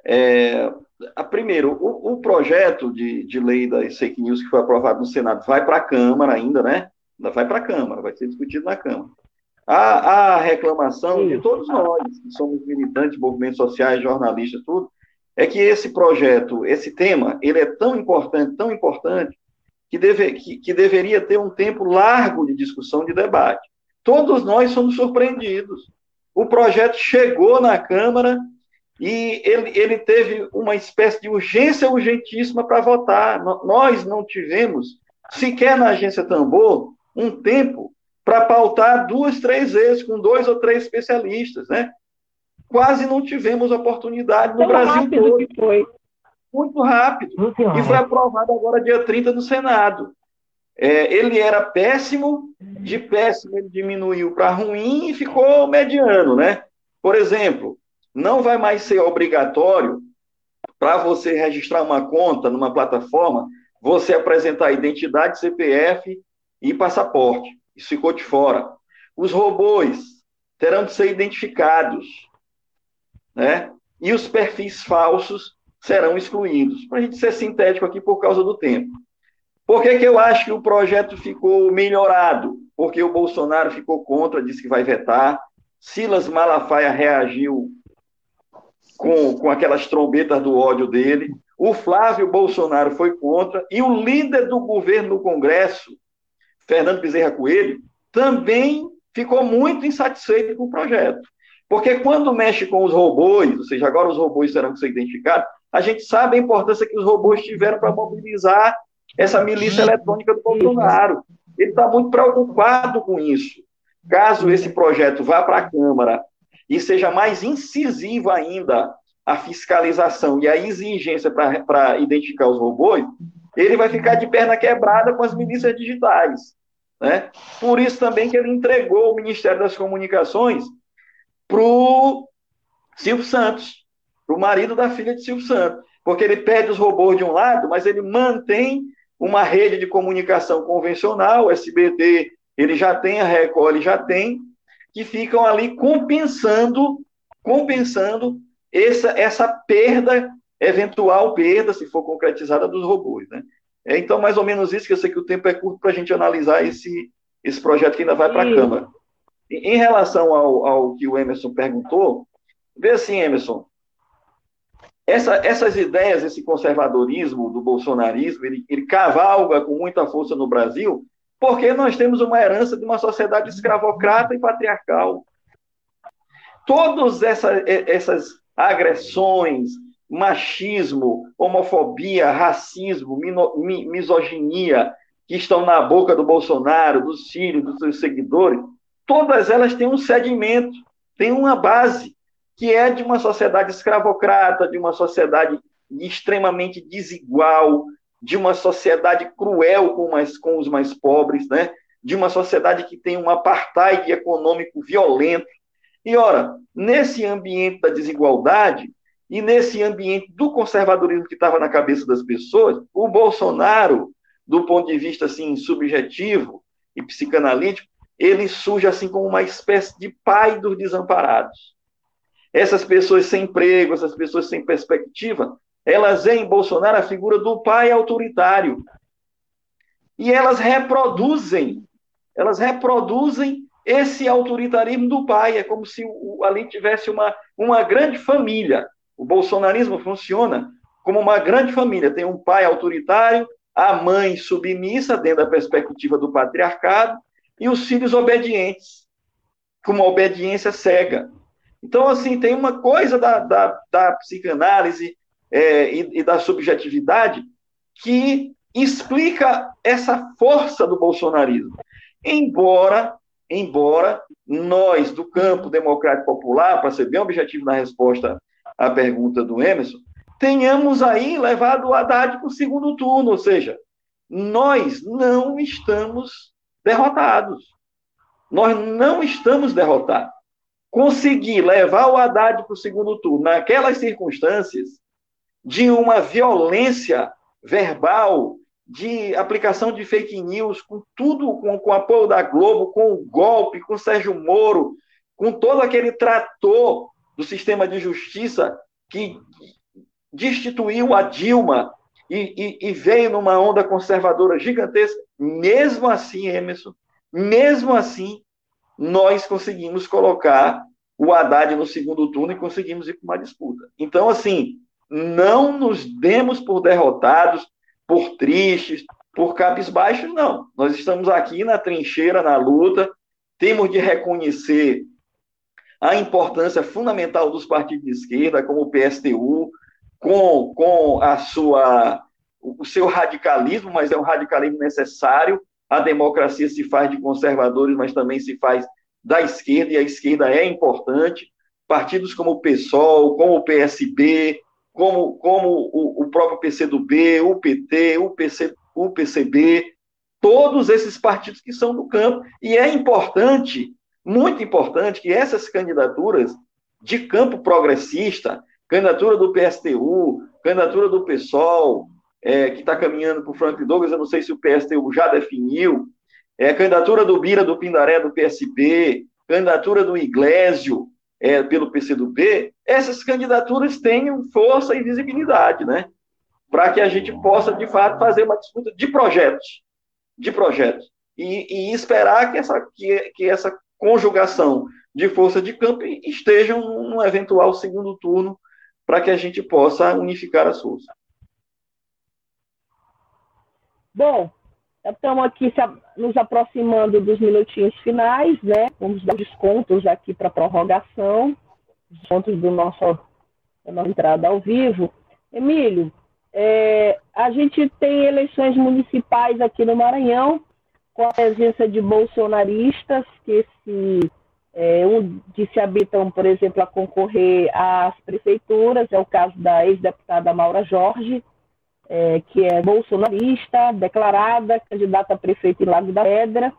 É, 0.06 0.72
a, 1.16 1.24
primeiro, 1.24 1.72
o, 1.72 2.12
o 2.12 2.20
projeto 2.20 2.92
de, 2.92 3.24
de 3.26 3.40
lei 3.40 3.66
das 3.66 3.98
fake 3.98 4.20
news 4.20 4.40
que 4.40 4.48
foi 4.48 4.60
aprovado 4.60 5.00
no 5.00 5.06
Senado 5.06 5.44
vai 5.44 5.64
para 5.64 5.78
a 5.78 5.84
Câmara 5.84 6.34
ainda, 6.34 6.62
né? 6.62 6.90
Ainda 7.18 7.30
vai 7.30 7.46
para 7.48 7.58
a 7.58 7.62
Câmara, 7.62 8.00
vai 8.00 8.16
ser 8.16 8.28
discutido 8.28 8.64
na 8.64 8.76
Câmara. 8.76 9.10
A, 9.66 10.34
a 10.34 10.40
reclamação 10.40 11.26
de 11.26 11.40
todos 11.40 11.66
nós, 11.68 12.02
que 12.22 12.30
somos 12.32 12.64
militantes, 12.66 13.18
movimentos 13.18 13.56
sociais, 13.56 14.02
jornalistas, 14.02 14.62
tudo, 14.64 14.90
é 15.36 15.46
que 15.46 15.58
esse 15.58 15.92
projeto, 15.92 16.64
esse 16.64 16.92
tema, 16.92 17.38
ele 17.42 17.58
é 17.58 17.66
tão 17.66 17.96
importante, 17.96 18.56
tão 18.56 18.70
importante, 18.70 19.36
que, 19.90 19.98
deve, 19.98 20.32
que, 20.34 20.58
que 20.58 20.74
deveria 20.74 21.20
ter 21.20 21.38
um 21.38 21.50
tempo 21.50 21.82
largo 21.82 22.46
de 22.46 22.54
discussão, 22.54 23.04
de 23.04 23.12
debate. 23.12 23.66
Todos 24.02 24.44
nós 24.44 24.70
somos 24.70 24.96
surpreendidos. 24.96 25.90
O 26.34 26.46
projeto 26.46 26.96
chegou 26.96 27.60
na 27.60 27.78
Câmara 27.78 28.38
e 29.00 29.42
ele, 29.44 29.78
ele 29.78 29.98
teve 29.98 30.48
uma 30.52 30.74
espécie 30.74 31.20
de 31.20 31.28
urgência 31.28 31.90
urgentíssima 31.90 32.66
para 32.66 32.80
votar. 32.80 33.42
Nós 33.42 34.04
não 34.04 34.24
tivemos, 34.24 34.98
sequer 35.30 35.76
na 35.78 35.90
agência 35.90 36.24
Tambor, 36.24 36.92
um 37.14 37.30
tempo 37.42 37.92
para 38.24 38.46
pautar 38.46 39.06
duas, 39.06 39.40
três 39.40 39.72
vezes 39.72 40.02
com 40.02 40.18
dois 40.18 40.48
ou 40.48 40.56
três 40.56 40.84
especialistas, 40.84 41.68
né? 41.68 41.92
Quase 42.68 43.06
não 43.06 43.22
tivemos 43.22 43.70
oportunidade 43.70 44.54
no 44.54 44.60
Tão 44.60 44.68
Brasil 44.68 45.10
todo. 45.10 45.36
Que 45.36 45.54
foi. 45.54 45.86
Muito 46.52 46.80
rápido. 46.82 47.32
Muito 47.36 47.60
e 47.60 47.82
foi 47.82 47.96
aprovado 47.96 48.52
agora 48.52 48.82
dia 48.82 49.04
30 49.04 49.32
no 49.32 49.40
Senado. 49.40 50.12
É, 50.76 51.12
ele 51.12 51.38
era 51.38 51.62
péssimo, 51.62 52.54
de 52.60 52.98
péssimo 52.98 53.56
ele 53.56 53.68
diminuiu 53.68 54.34
para 54.34 54.50
ruim 54.50 55.08
e 55.08 55.14
ficou 55.14 55.66
mediano, 55.68 56.34
né? 56.34 56.64
Por 57.00 57.14
exemplo, 57.14 57.78
não 58.14 58.42
vai 58.42 58.58
mais 58.58 58.82
ser 58.82 58.98
obrigatório 59.00 60.00
para 60.78 60.96
você 60.98 61.34
registrar 61.34 61.82
uma 61.82 62.08
conta 62.08 62.50
numa 62.50 62.72
plataforma, 62.72 63.48
você 63.80 64.14
apresentar 64.14 64.72
identidade, 64.72 65.38
CPF 65.38 66.20
e 66.60 66.74
passaporte. 66.74 67.48
Isso 67.76 67.88
ficou 67.88 68.12
de 68.12 68.24
fora. 68.24 68.68
Os 69.16 69.30
robôs 69.30 70.00
terão 70.58 70.84
de 70.84 70.92
ser 70.92 71.10
identificados, 71.10 72.06
né? 73.34 73.70
E 74.00 74.12
os 74.12 74.26
perfis 74.26 74.82
falsos 74.82 75.54
serão 75.80 76.16
excluídos. 76.16 76.86
Para 76.86 76.98
a 76.98 77.00
gente 77.02 77.16
ser 77.16 77.32
sintético 77.32 77.86
aqui 77.86 78.00
por 78.00 78.18
causa 78.18 78.42
do 78.42 78.56
tempo. 78.56 78.90
Por 79.66 79.82
que, 79.82 79.98
que 79.98 80.04
eu 80.04 80.18
acho 80.18 80.44
que 80.44 80.52
o 80.52 80.62
projeto 80.62 81.16
ficou 81.16 81.72
melhorado? 81.72 82.56
Porque 82.76 83.02
o 83.02 83.12
Bolsonaro 83.12 83.70
ficou 83.70 84.04
contra, 84.04 84.42
disse 84.42 84.62
que 84.62 84.68
vai 84.68 84.84
vetar. 84.84 85.40
Silas 85.80 86.28
Malafaia 86.28 86.90
reagiu 86.90 87.70
com, 88.98 89.34
com 89.34 89.50
aquelas 89.50 89.86
trombetas 89.86 90.42
do 90.42 90.56
ódio 90.56 90.86
dele. 90.86 91.34
O 91.56 91.72
Flávio 91.72 92.30
Bolsonaro 92.30 92.90
foi 92.92 93.16
contra. 93.16 93.64
E 93.70 93.80
o 93.80 94.02
líder 94.02 94.48
do 94.48 94.60
governo 94.60 95.10
no 95.10 95.22
Congresso, 95.22 95.90
Fernando 96.66 97.00
Bezerra 97.00 97.30
Coelho, 97.30 97.78
também 98.12 98.86
ficou 99.14 99.44
muito 99.44 99.86
insatisfeito 99.86 100.56
com 100.56 100.64
o 100.64 100.70
projeto. 100.70 101.26
Porque 101.68 102.00
quando 102.00 102.34
mexe 102.34 102.66
com 102.66 102.84
os 102.84 102.92
robôs, 102.92 103.56
ou 103.56 103.64
seja, 103.64 103.86
agora 103.86 104.08
os 104.08 104.18
robôs 104.18 104.52
terão 104.52 104.72
que 104.72 104.78
ser 104.78 104.88
identificados, 104.88 105.46
a 105.72 105.80
gente 105.80 106.02
sabe 106.02 106.36
a 106.36 106.40
importância 106.40 106.86
que 106.86 106.98
os 106.98 107.04
robôs 107.04 107.42
tiveram 107.42 107.78
para 107.78 107.92
mobilizar 107.92 108.76
essa 109.16 109.42
milícia 109.44 109.82
eletrônica 109.82 110.34
do 110.34 110.42
Bolsonaro. 110.42 111.24
ele 111.58 111.70
está 111.70 111.88
muito 111.88 112.10
preocupado 112.10 113.00
com 113.02 113.18
isso. 113.18 113.62
Caso 114.08 114.50
esse 114.50 114.70
projeto 114.70 115.22
vá 115.22 115.42
para 115.42 115.58
a 115.58 115.70
Câmara 115.70 116.22
e 116.68 116.80
seja 116.80 117.10
mais 117.10 117.42
incisivo 117.42 118.30
ainda 118.30 118.94
a 119.24 119.36
fiscalização 119.36 120.42
e 120.42 120.48
a 120.48 120.56
exigência 120.56 121.30
para 121.30 121.98
identificar 121.98 122.46
os 122.48 122.58
robôs, 122.58 123.04
ele 123.56 123.76
vai 123.76 123.88
ficar 123.88 124.16
de 124.16 124.26
perna 124.26 124.56
quebrada 124.56 125.14
com 125.14 125.22
as 125.22 125.34
milícias 125.34 125.74
digitais. 125.76 126.54
Né? 127.00 127.30
Por 127.60 127.78
isso 127.78 127.98
também 127.98 128.28
que 128.28 128.36
ele 128.36 128.50
entregou 128.50 129.12
o 129.12 129.14
Ministério 129.14 129.60
das 129.60 129.76
Comunicações 129.76 130.64
para 131.48 131.60
o 131.60 132.28
Silvio 132.96 133.24
Santos, 133.24 133.84
para 134.26 134.36
o 134.36 134.40
marido 134.40 134.74
da 134.74 134.90
filha 134.90 135.14
de 135.14 135.22
Silvio 135.22 135.46
Santos, 135.46 135.82
porque 136.02 136.24
ele 136.24 136.38
pede 136.38 136.70
os 136.70 136.78
robôs 136.78 137.16
de 137.16 137.24
um 137.24 137.32
lado, 137.32 137.68
mas 137.68 137.86
ele 137.86 138.02
mantém 138.02 138.82
uma 139.18 139.42
rede 139.42 139.78
de 139.78 139.86
comunicação 139.86 140.62
convencional, 140.62 141.46
o 141.46 141.50
SBT, 141.50 142.32
ele 142.56 142.76
já 142.76 142.94
tem, 142.94 143.20
a 143.20 143.24
Record, 143.24 143.80
já 143.80 143.98
tem, 143.98 144.40
que 144.92 145.04
ficam 145.04 145.44
ali 145.44 145.74
compensando, 145.74 146.98
compensando 147.42 148.38
essa, 148.72 149.10
essa 149.10 149.48
perda, 149.48 150.30
eventual 150.60 151.34
perda, 151.34 151.72
se 151.72 151.86
for 151.86 152.02
concretizada, 152.02 152.68
dos 152.68 152.84
robôs. 152.84 153.28
Né? 153.28 153.42
É, 153.86 153.98
então, 153.98 154.20
mais 154.20 154.36
ou 154.36 154.44
menos 154.44 154.72
isso, 154.72 154.86
que 154.86 154.92
eu 154.92 154.96
sei 154.96 155.10
que 155.10 155.18
o 155.18 155.26
tempo 155.26 155.48
é 155.48 155.54
curto 155.54 155.78
para 155.80 155.90
a 155.90 155.94
gente 155.94 156.12
analisar 156.12 156.64
esse, 156.64 157.10
esse 157.42 157.60
projeto 157.60 157.96
que 157.96 158.02
ainda 158.02 158.14
vai 158.14 158.30
para 158.30 158.42
a 158.42 158.54
Câmara. 158.54 158.88
Em, 159.50 159.74
em 159.74 159.76
relação 159.76 160.34
ao, 160.34 160.66
ao 160.66 160.96
que 160.96 161.06
o 161.06 161.18
Emerson 161.18 161.52
perguntou, 161.52 162.26
vê 162.76 162.90
assim, 162.90 163.20
Emerson, 163.20 163.66
essa, 165.06 165.36
essas 165.36 165.76
ideias, 165.76 166.22
esse 166.22 166.42
conservadorismo 166.42 167.50
do 167.50 167.60
bolsonarismo, 167.60 168.44
ele, 168.46 168.64
ele 168.68 168.86
cavalga 168.86 169.60
com 169.60 169.76
muita 169.76 170.06
força 170.06 170.34
no 170.34 170.46
Brasil, 170.46 171.04
porque 171.38 171.72
nós 171.74 171.96
temos 171.96 172.20
uma 172.20 172.40
herança 172.40 172.76
de 172.76 172.84
uma 172.84 172.98
sociedade 172.98 173.50
escravocrata 173.50 174.34
e 174.34 174.38
patriarcal. 174.38 175.24
Todas 176.66 177.22
essa, 177.22 177.62
essas 177.66 178.28
agressões, 178.56 179.72
machismo, 180.08 181.24
homofobia, 181.36 182.30
racismo, 182.30 183.18
misoginia, 183.86 184.94
que 185.26 185.36
estão 185.36 185.66
na 185.66 185.82
boca 185.82 186.14
do 186.14 186.24
Bolsonaro, 186.24 187.04
dos 187.04 187.28
filhos, 187.30 187.64
dos 187.64 187.78
seus 187.78 188.00
seguidores, 188.00 188.60
todas 189.06 189.50
elas 189.50 189.74
têm 189.74 189.86
um 189.86 189.98
sedimento, 189.98 190.76
têm 191.16 191.32
uma 191.32 191.56
base, 191.56 192.13
que 192.56 192.72
é 192.72 192.90
de 192.90 193.02
uma 193.02 193.18
sociedade 193.18 193.72
escravocrata, 193.72 194.68
de 194.68 194.78
uma 194.78 194.92
sociedade 194.92 195.58
extremamente 195.90 196.80
desigual, 196.80 197.86
de 198.22 198.36
uma 198.36 198.54
sociedade 198.54 199.30
cruel 199.36 199.94
com, 199.94 200.10
mais, 200.10 200.38
com 200.38 200.58
os 200.58 200.68
mais 200.68 200.94
pobres, 200.94 201.48
né? 201.48 201.70
de 202.04 202.14
uma 202.14 202.28
sociedade 202.28 202.84
que 202.84 202.98
tem 202.98 203.16
um 203.16 203.30
apartheid 203.30 204.12
econômico 204.12 204.82
violento. 204.82 205.46
E, 206.04 206.16
ora, 206.16 206.54
nesse 206.74 207.24
ambiente 207.24 207.80
da 207.80 207.88
desigualdade 207.88 208.92
e 209.30 209.40
nesse 209.40 209.82
ambiente 209.82 210.30
do 210.30 210.52
conservadorismo 210.52 211.26
que 211.26 211.34
estava 211.34 211.58
na 211.58 211.68
cabeça 211.68 212.06
das 212.06 212.22
pessoas, 212.22 212.82
o 212.92 213.08
Bolsonaro, 213.08 214.12
do 214.46 214.66
ponto 214.66 214.88
de 214.88 214.98
vista 214.98 215.24
assim, 215.24 215.56
subjetivo 215.56 216.62
e 216.94 217.02
psicanalítico, 217.02 217.88
ele 218.18 218.48
surge 218.48 218.86
assim 218.86 219.08
como 219.08 219.26
uma 219.26 219.42
espécie 219.42 219.98
de 219.98 220.14
pai 220.22 220.60
dos 220.60 220.76
desamparados. 220.76 221.73
Essas 222.54 222.84
pessoas 222.84 223.26
sem 223.26 223.42
emprego, 223.42 223.92
essas 223.92 224.14
pessoas 224.14 224.48
sem 224.48 224.64
perspectiva, 224.64 225.58
elas 225.84 226.22
veem 226.22 226.44
em 226.44 226.48
Bolsonaro 226.48 226.96
a 226.96 227.02
figura 227.02 227.36
do 227.36 227.60
pai 227.62 227.90
autoritário. 227.90 228.84
E 230.16 230.32
elas 230.32 230.60
reproduzem, 230.60 231.82
elas 232.36 232.60
reproduzem 232.60 233.64
esse 233.84 234.28
autoritarismo 234.28 235.08
do 235.08 235.26
pai. 235.26 235.58
É 235.58 235.64
como 235.64 235.84
se 235.84 236.04
ali 236.44 236.68
tivesse 236.68 237.10
uma, 237.10 237.34
uma 237.58 237.82
grande 237.82 238.18
família. 238.18 238.86
O 239.16 239.24
bolsonarismo 239.24 239.98
funciona 239.98 240.70
como 241.02 241.18
uma 241.18 241.40
grande 241.40 241.72
família. 241.72 242.14
Tem 242.14 242.24
um 242.24 242.38
pai 242.38 242.64
autoritário, 242.64 243.48
a 243.74 243.94
mãe 243.94 244.36
submissa, 244.36 245.16
dentro 245.16 245.44
da 245.44 245.50
perspectiva 245.50 246.16
do 246.16 246.30
patriarcado, 246.30 247.18
e 247.58 247.68
os 247.68 247.86
filhos 247.88 248.14
obedientes, 248.14 249.08
com 249.84 249.92
uma 249.92 250.04
obediência 250.04 250.70
cega. 250.70 251.28
Então, 251.84 252.08
assim, 252.08 252.40
tem 252.40 252.54
uma 252.54 252.80
coisa 252.80 253.18
da, 253.18 253.40
da, 253.40 253.78
da 253.92 254.12
psicanálise 254.12 255.18
é, 255.50 255.94
e, 255.94 256.20
e 256.20 256.22
da 256.22 256.38
subjetividade 256.38 257.44
que 258.02 258.52
explica 258.74 259.70
essa 259.84 260.32
força 260.38 260.86
do 260.86 260.98
bolsonarismo. 260.98 261.76
Embora, 262.24 263.14
embora 263.50 264.22
nós, 264.46 265.12
do 265.12 265.26
campo 265.26 265.68
democrático 265.68 266.24
popular, 266.24 266.80
para 266.80 266.90
ser 266.90 267.10
bem 267.10 267.20
objetivo 267.20 267.66
na 267.66 267.74
resposta 267.74 268.38
à 268.78 268.90
pergunta 268.90 269.44
do 269.44 269.62
Emerson, 269.62 269.98
tenhamos 270.40 271.02
aí 271.02 271.36
levado 271.38 271.88
o 271.88 271.94
Haddad 271.94 272.38
para 272.38 272.46
o 272.46 272.50
segundo 272.50 272.96
turno, 272.96 273.32
ou 273.32 273.38
seja, 273.38 273.78
nós 274.28 275.04
não 275.04 275.60
estamos 275.60 276.50
derrotados. 276.82 277.62
Nós 278.50 278.74
não 278.74 279.22
estamos 279.22 279.74
derrotados. 279.74 280.33
Conseguir 280.94 281.60
levar 281.60 282.06
o 282.06 282.16
Haddad 282.16 282.62
para 282.62 282.72
o 282.72 282.76
segundo 282.76 283.18
turno 283.18 283.42
naquelas 283.42 283.98
circunstâncias 283.98 284.90
de 285.64 285.90
uma 285.90 286.20
violência 286.20 287.32
verbal, 287.60 288.54
de 288.86 289.34
aplicação 289.34 289.90
de 289.90 290.04
fake 290.04 290.40
news, 290.40 290.80
com 290.82 291.02
tudo, 291.16 291.58
com, 291.58 291.76
com 291.80 291.90
o 291.90 291.92
apoio 291.92 292.28
da 292.28 292.40
Globo, 292.42 292.92
com 292.92 293.12
o 293.12 293.24
golpe, 293.24 293.80
com 293.80 293.94
o 293.94 293.98
Sérgio 293.98 294.40
Moro, 294.40 294.94
com 295.34 295.50
todo 295.50 295.82
aquele 295.82 296.12
trator 296.12 297.10
do 297.36 297.42
sistema 297.42 297.88
de 297.88 297.98
justiça 297.98 298.78
que 299.10 299.36
destituiu 300.32 301.12
a 301.12 301.22
Dilma 301.22 301.92
e, 302.30 302.54
e, 302.56 302.88
e, 302.88 302.92
veio 302.92 303.30
numa 303.30 303.58
onda 303.58 303.82
conservadora 303.82 304.60
gigantesca. 304.60 305.20
Mesmo 305.36 306.08
assim, 306.08 306.46
Emerson, 306.46 306.94
mesmo 307.32 307.92
assim, 307.96 308.44
nós 308.98 309.46
conseguimos 309.46 310.06
colocar 310.06 310.84
o 311.16 311.32
Haddad 311.32 311.74
no 311.74 311.86
segundo 311.86 312.30
turno 312.30 312.52
e 312.52 312.58
conseguimos 312.58 313.08
ir 313.08 313.14
para 313.14 313.24
uma 313.24 313.42
disputa. 313.42 313.88
Então, 313.98 314.28
assim, 314.28 314.78
não 315.10 315.78
nos 315.78 316.04
demos 316.20 316.60
por 316.60 316.80
derrotados, 316.80 317.66
por 318.06 318.36
tristes, 318.36 319.04
por 319.34 319.54
cabisbaixos, 319.54 320.32
não. 320.32 320.66
Nós 320.76 320.94
estamos 320.94 321.28
aqui 321.28 321.64
na 321.64 321.78
trincheira, 321.78 322.42
na 322.42 322.56
luta, 322.56 323.10
temos 323.58 323.90
de 323.90 323.98
reconhecer 323.98 325.04
a 326.00 326.16
importância 326.16 326.82
fundamental 326.82 327.50
dos 327.50 327.64
partidos 327.64 328.04
de 328.04 328.10
esquerda, 328.10 328.62
como 328.62 328.82
o 328.82 328.90
PSTU, 328.90 329.70
com, 330.18 330.74
com 330.74 331.22
a 331.22 331.38
sua, 331.38 332.22
o 332.60 332.84
seu 332.84 333.06
radicalismo, 333.06 333.90
mas 333.90 334.12
é 334.12 334.16
um 334.16 334.22
radicalismo 334.22 334.78
necessário. 334.78 335.60
A 335.94 336.00
democracia 336.00 336.68
se 336.68 336.82
faz 336.88 337.08
de 337.08 337.20
conservadores, 337.20 337.96
mas 337.96 338.12
também 338.12 338.40
se 338.40 338.58
faz 338.58 338.84
da 339.22 339.40
esquerda, 339.40 339.92
e 339.92 339.96
a 339.96 340.02
esquerda 340.02 340.50
é 340.50 340.64
importante. 340.66 341.46
Partidos 341.86 342.34
como 342.34 342.50
o 342.50 342.60
PSOL, 342.60 343.36
como 343.36 343.54
o 343.54 343.62
PSB, 343.62 344.60
como, 344.92 345.38
como 345.38 345.68
o, 345.68 346.24
o 346.24 346.30
próprio 346.30 346.58
PCdoB, 346.58 347.40
o 347.42 347.60
PT, 347.60 348.18
o, 348.18 348.30
PC, 348.30 348.74
o 348.92 349.10
PCB, 349.10 349.84
todos 350.40 350.88
esses 350.88 351.16
partidos 351.16 351.60
que 351.60 351.72
são 351.72 351.94
do 351.94 352.08
campo. 352.08 352.44
E 352.60 352.76
é 352.76 352.92
importante, 352.92 353.94
muito 354.24 354.64
importante, 354.64 355.20
que 355.20 355.32
essas 355.32 355.68
candidaturas 355.68 356.52
de 357.00 357.20
campo 357.28 357.58
progressista, 357.58 358.60
candidatura 358.88 359.36
do 359.36 359.52
PSTU, 359.52 360.42
candidatura 360.64 361.08
do 361.08 361.24
PSOL, 361.24 362.08
é, 362.44 362.70
que 362.70 362.80
está 362.80 362.94
caminhando 362.94 363.42
para 363.42 363.50
o 363.50 363.54
Frank 363.54 363.82
Douglas, 363.84 364.12
eu 364.12 364.18
não 364.18 364.26
sei 364.26 364.42
se 364.42 364.52
o 364.52 364.58
PSTU 364.58 365.10
já 365.12 365.28
definiu, 365.28 366.06
é, 366.58 366.74
candidatura 366.74 367.24
do 367.24 367.40
Bira 367.40 367.64
do 367.64 367.78
Pindaré 367.78 368.20
do 368.20 368.32
PSB, 368.32 369.24
candidatura 369.48 370.04
do 370.04 370.16
Iglesio, 370.16 371.08
é, 371.40 371.62
pelo 371.62 371.90
PCdoB, 371.90 372.72
essas 372.86 373.24
candidaturas 373.24 373.98
tenham 373.98 374.44
força 374.52 374.94
e 374.94 375.02
visibilidade, 375.02 375.84
né? 375.84 376.06
Para 376.70 376.92
que 376.92 377.00
a 377.00 377.08
gente 377.08 377.32
possa, 377.42 377.72
de 377.72 377.86
fato, 377.86 378.18
fazer 378.18 378.44
uma 378.44 378.56
disputa 378.56 378.92
de 378.94 379.08
projetos, 379.08 379.82
de 380.38 380.52
projetos, 380.52 381.10
e, 381.36 381.90
e 381.90 381.92
esperar 381.92 382.52
que 382.52 382.58
essa, 382.58 382.80
que, 382.94 383.32
que 383.34 383.48
essa 383.48 383.76
conjugação 383.98 384.86
de 385.14 385.28
força 385.28 385.60
de 385.60 385.72
campo 385.72 386.04
estejam 386.04 386.80
num 386.80 387.22
eventual 387.22 387.74
segundo 387.74 388.16
turno 388.18 388.58
para 389.06 389.20
que 389.20 389.30
a 389.30 389.36
gente 389.36 389.62
possa 389.62 390.14
unificar 390.14 390.66
as 390.66 390.80
forças. 390.80 391.14
Bom, 394.14 394.50
Estamos 395.06 395.44
aqui 395.44 395.70
nos 396.16 396.34
aproximando 396.34 397.20
dos 397.20 397.38
minutinhos 397.38 397.94
finais, 397.96 398.58
né? 398.62 398.88
Vamos 398.98 399.22
dar 399.22 399.36
descontos 399.36 400.06
aqui 400.06 400.32
para 400.32 400.48
prorrogação, 400.48 401.54
descontos 402.10 402.58
do 402.58 402.70
nosso, 402.70 403.18
da 403.84 403.92
nossa 403.92 404.08
entrada 404.08 404.48
ao 404.48 404.60
vivo. 404.60 405.12
Emílio, 405.52 406.10
é, 406.54 407.18
a 407.34 407.50
gente 407.50 407.86
tem 408.00 408.24
eleições 408.24 408.74
municipais 408.78 409.60
aqui 409.60 409.84
no 409.84 409.94
Maranhão 409.94 410.62
com 411.12 411.26
a 411.26 411.34
presença 411.34 411.86
de 411.86 412.00
bolsonaristas 412.00 413.26
que 413.44 413.66
se 413.84 414.30
é, 414.72 415.06
um, 415.06 415.38
que 415.54 415.66
se 415.66 415.78
habitam, 415.78 416.30
por 416.30 416.46
exemplo, 416.46 416.82
a 416.82 416.86
concorrer 416.86 417.70
às 417.76 418.18
prefeituras, 418.24 419.06
é 419.12 419.18
o 419.18 419.26
caso 419.26 419.52
da 419.58 419.86
ex-deputada 419.86 420.54
Maura 420.54 420.82
Jorge, 420.82 421.44
é, 422.08 422.40
que 422.48 422.64
é 422.64 422.82
bolsonarista, 422.82 423.92
declarada, 423.92 424.80
candidata 424.90 425.34
a 425.34 425.38
prefeito 425.38 425.82
em 425.82 425.86
Lago 425.86 426.12
da 426.12 426.22
Pedra. 426.22 426.72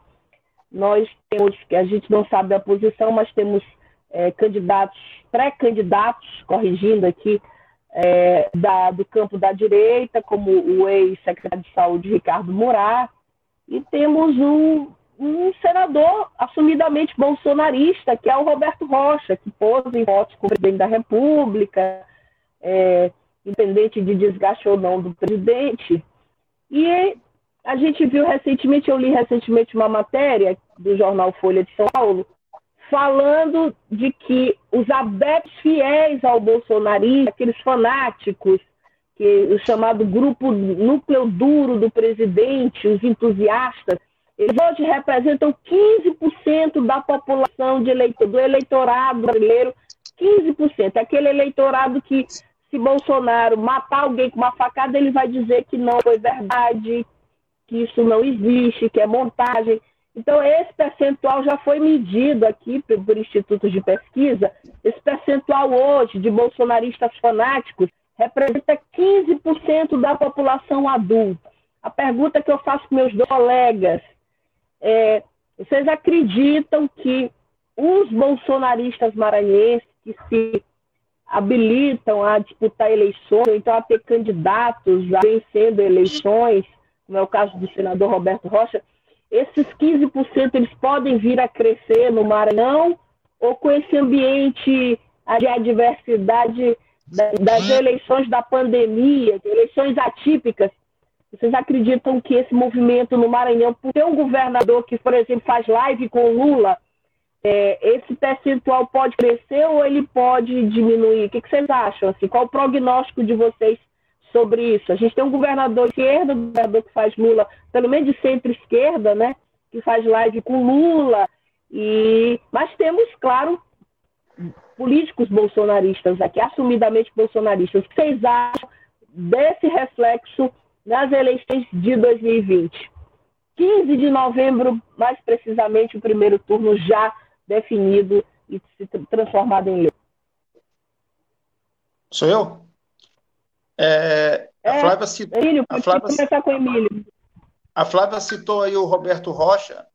Nós 0.72 1.08
temos, 1.30 1.56
que 1.70 1.76
a 1.76 1.84
gente 1.84 2.10
não 2.12 2.26
sabe 2.26 2.54
a 2.54 2.60
posição, 2.60 3.12
mas 3.12 3.32
temos 3.34 3.64
é, 4.12 4.32
candidatos, 4.32 5.00
pré-candidatos, 5.32 6.28
corrigindo 6.48 7.06
aqui, 7.06 7.42
é, 7.94 8.50
da, 8.54 8.92
do 8.92 9.06
campo 9.06 9.38
da 9.38 9.52
direita, 9.52 10.22
como 10.22 10.52
o 10.52 10.90
ex-secretário 10.90 11.64
de 11.64 11.74
Saúde 11.74 12.12
Ricardo 12.12 12.52
Murat, 12.52 13.10
e 13.68 13.82
temos 13.90 14.38
um, 14.38 14.92
um 15.18 15.54
senador 15.62 16.30
assumidamente 16.38 17.14
bolsonarista, 17.18 18.18
que 18.18 18.30
é 18.30 18.38
o 18.38 18.44
Roberto 18.44 18.86
Rocha, 18.86 19.38
que 19.38 19.50
pôs 19.52 19.86
em 19.94 20.04
votos 20.04 20.36
com 20.36 20.48
o 20.48 20.50
presidente 20.50 20.78
da 20.78 20.86
República, 20.86 22.06
é, 22.62 23.12
independente 23.46 24.02
de 24.02 24.16
desgaste 24.16 24.68
ou 24.68 24.78
não 24.78 25.02
do 25.02 25.14
presidente. 25.14 26.04
E 26.72 27.16
a 27.64 27.76
gente 27.76 28.06
viu 28.06 28.26
recentemente, 28.26 28.90
eu 28.90 28.98
li 28.98 29.10
recentemente 29.10 29.76
uma 29.76 29.90
matéria 29.90 30.58
do 30.78 30.98
jornal 30.98 31.34
Folha 31.40 31.64
de 31.64 31.76
São 31.76 31.88
Paulo, 31.94 32.26
falando 32.90 33.76
de 33.92 34.12
que 34.12 34.58
os 34.72 34.90
adeptos 34.90 35.52
fiéis 35.62 36.24
ao 36.24 36.40
bolsonarismo, 36.40 37.30
aqueles 37.30 37.60
fanáticos, 37.62 38.60
que 39.16 39.48
o 39.50 39.58
chamado 39.66 40.06
grupo 40.06 40.52
núcleo 40.52 41.26
duro 41.26 41.80
do 41.80 41.90
presidente, 41.90 42.88
os 42.88 43.02
entusiastas, 43.04 43.98
eles 44.38 44.56
hoje 44.62 44.84
representam 44.84 45.56
15% 45.66 46.86
da 46.86 47.00
população 47.00 47.82
de 47.82 47.94
do 48.28 48.40
eleitorado 48.40 49.22
brasileiro, 49.22 49.74
15%. 50.20 50.98
Aquele 50.98 51.30
eleitorado 51.30 52.02
que, 52.02 52.26
se 52.76 52.80
Bolsonaro 52.80 53.58
matar 53.58 54.02
alguém 54.02 54.30
com 54.30 54.38
uma 54.38 54.52
facada, 54.52 54.98
ele 54.98 55.12
vai 55.12 55.28
dizer 55.28 55.64
que 55.66 55.78
não 55.78 55.98
foi 56.04 56.20
verdade, 56.20 57.06
que 57.68 57.84
isso 57.84 58.04
não 58.04 58.24
existe, 58.24 58.90
que 58.90 59.00
é 59.00 59.08
montagem. 59.08 59.82
Então, 60.14 60.44
esse 60.44 60.74
percentual 60.74 61.44
já 61.44 61.58
foi 61.60 61.80
medido 61.80 62.46
aqui 62.46 62.84
por 62.84 63.18
institutos 63.18 63.72
de 63.72 63.82
pesquisa. 63.82 64.52
Esse 64.84 65.00
percentual 65.02 65.72
hoje 65.72 66.20
de 66.20 66.30
bolsonaristas 66.30 67.12
fanáticos 67.20 67.90
representa 68.18 68.78
15% 68.98 70.00
da 70.00 70.16
população 70.16 70.88
adulta. 70.88 71.50
A 71.82 71.90
pergunta 71.90 72.42
que 72.42 72.52
eu 72.52 72.58
faço 72.60 72.88
para 72.90 72.98
meus 72.98 73.28
colegas 73.28 74.02
é: 74.82 75.24
vocês 75.58 75.88
acreditam 75.88 76.88
que 76.88 77.32
os 77.78 78.10
bolsonaristas 78.10 79.14
maranhenses 79.14 79.88
que 80.04 80.16
se 80.30 80.64
habilitam 81.28 82.24
a 82.24 82.40
disputar 82.40 82.92
eleições, 82.92 83.48
ou 83.48 83.56
então 83.56 83.76
a 83.76 83.82
ter 83.82 84.02
candidatos 84.02 85.14
a 85.14 85.20
vencendo 85.20 85.80
eleições, 85.80 86.66
como 87.06 87.18
é 87.18 87.22
o 87.22 87.28
caso 87.28 87.58
do 87.58 87.70
senador 87.74 88.10
Roberto 88.10 88.48
Rocha, 88.48 88.82
esses 89.32 89.66
15% 89.80 90.52
eles 90.54 90.74
podem 90.76 91.18
vir 91.18 91.40
a 91.40 91.48
crescer 91.48 92.12
no 92.12 92.24
Maranhão 92.24 92.98
ou 93.40 93.56
com 93.56 93.72
esse 93.72 93.98
ambiente 93.98 95.00
de 95.40 95.48
adversidade 95.48 96.78
das 97.40 97.70
eleições 97.70 98.30
da 98.30 98.42
pandemia, 98.42 99.40
de 99.40 99.50
eleições 99.50 99.98
atípicas, 99.98 100.72
vocês 101.32 101.54
acreditam 101.54 102.22
que 102.22 102.34
esse 102.34 102.54
movimento 102.54 103.18
no 103.18 103.28
Maranhão, 103.28 103.74
por 103.74 103.92
ter 103.92 104.06
um 104.06 104.16
governador 104.16 104.84
que, 104.84 104.98
por 104.98 105.14
exemplo, 105.14 105.44
faz 105.46 105.68
live 105.68 106.08
com 106.08 106.32
Lula, 106.32 106.78
é, 107.48 107.96
esse 107.96 108.16
percentual 108.16 108.88
pode 108.88 109.16
crescer 109.16 109.68
ou 109.68 109.86
ele 109.86 110.02
pode 110.08 110.68
diminuir? 110.70 111.26
O 111.26 111.30
que, 111.30 111.42
que 111.42 111.50
vocês 111.50 111.70
acham? 111.70 112.10
Assim, 112.10 112.28
qual 112.28 112.46
o 112.46 112.50
prognóstico 112.50 113.24
de 113.24 113.36
vocês 113.36 113.78
sobre 114.32 114.76
isso. 114.76 114.92
A 114.92 114.96
gente 114.96 115.16
tem 115.16 115.24
um 115.24 115.30
governador 115.32 115.86
de 115.86 116.02
esquerda, 116.02 116.34
um 116.34 116.48
governador 116.48 116.84
que 116.84 116.92
faz 116.92 117.16
Lula, 117.16 117.48
pelo 117.72 117.88
menos 117.88 118.12
de 118.12 118.20
centro-esquerda, 118.20 119.16
né? 119.16 119.36
Que 119.72 119.80
faz 119.82 120.04
live 120.06 120.42
com 120.42 120.66
Lula. 120.66 121.30
E... 121.72 122.38
Mas 122.52 122.76
temos, 122.76 123.06
claro, 123.22 123.62
políticos 124.76 125.30
bolsonaristas 125.30 126.20
aqui, 126.20 126.42
assumidamente 126.42 127.12
bolsonaristas. 127.16 127.86
O 127.86 127.88
que 127.88 127.96
vocês 127.96 128.26
acham 128.26 128.68
desse 129.08 129.68
reflexo 129.68 130.52
nas 130.86 131.10
eleições 131.12 131.66
de 131.72 131.96
2020? 131.96 132.92
15 133.56 133.96
de 133.96 134.10
novembro, 134.10 134.82
mais 134.98 135.18
precisamente, 135.22 135.96
o 135.96 136.02
primeiro 136.02 136.38
turno 136.40 136.76
já 136.78 137.14
definido 137.48 138.24
e 138.50 138.62
se 138.78 138.88
transformado 139.10 139.70
em 139.70 139.82
lei. 139.82 139.92
Sou 142.12 142.28
eu? 142.28 142.66
É, 143.78 144.50
a, 144.64 144.76
é, 144.76 144.80
Flávia 144.80 145.08
citou, 145.08 145.42
Emílio, 145.42 145.66
a 145.70 145.82
Flávia 145.82 146.02
começar 146.02 146.42
com 146.42 146.52
o 146.52 146.54
Emílio. 146.54 147.06
A 147.74 147.84
Flávia 147.84 148.20
citou 148.22 148.62
aí 148.62 148.76
o 148.76 148.86
Roberto 148.86 149.32
Rocha. 149.32 149.86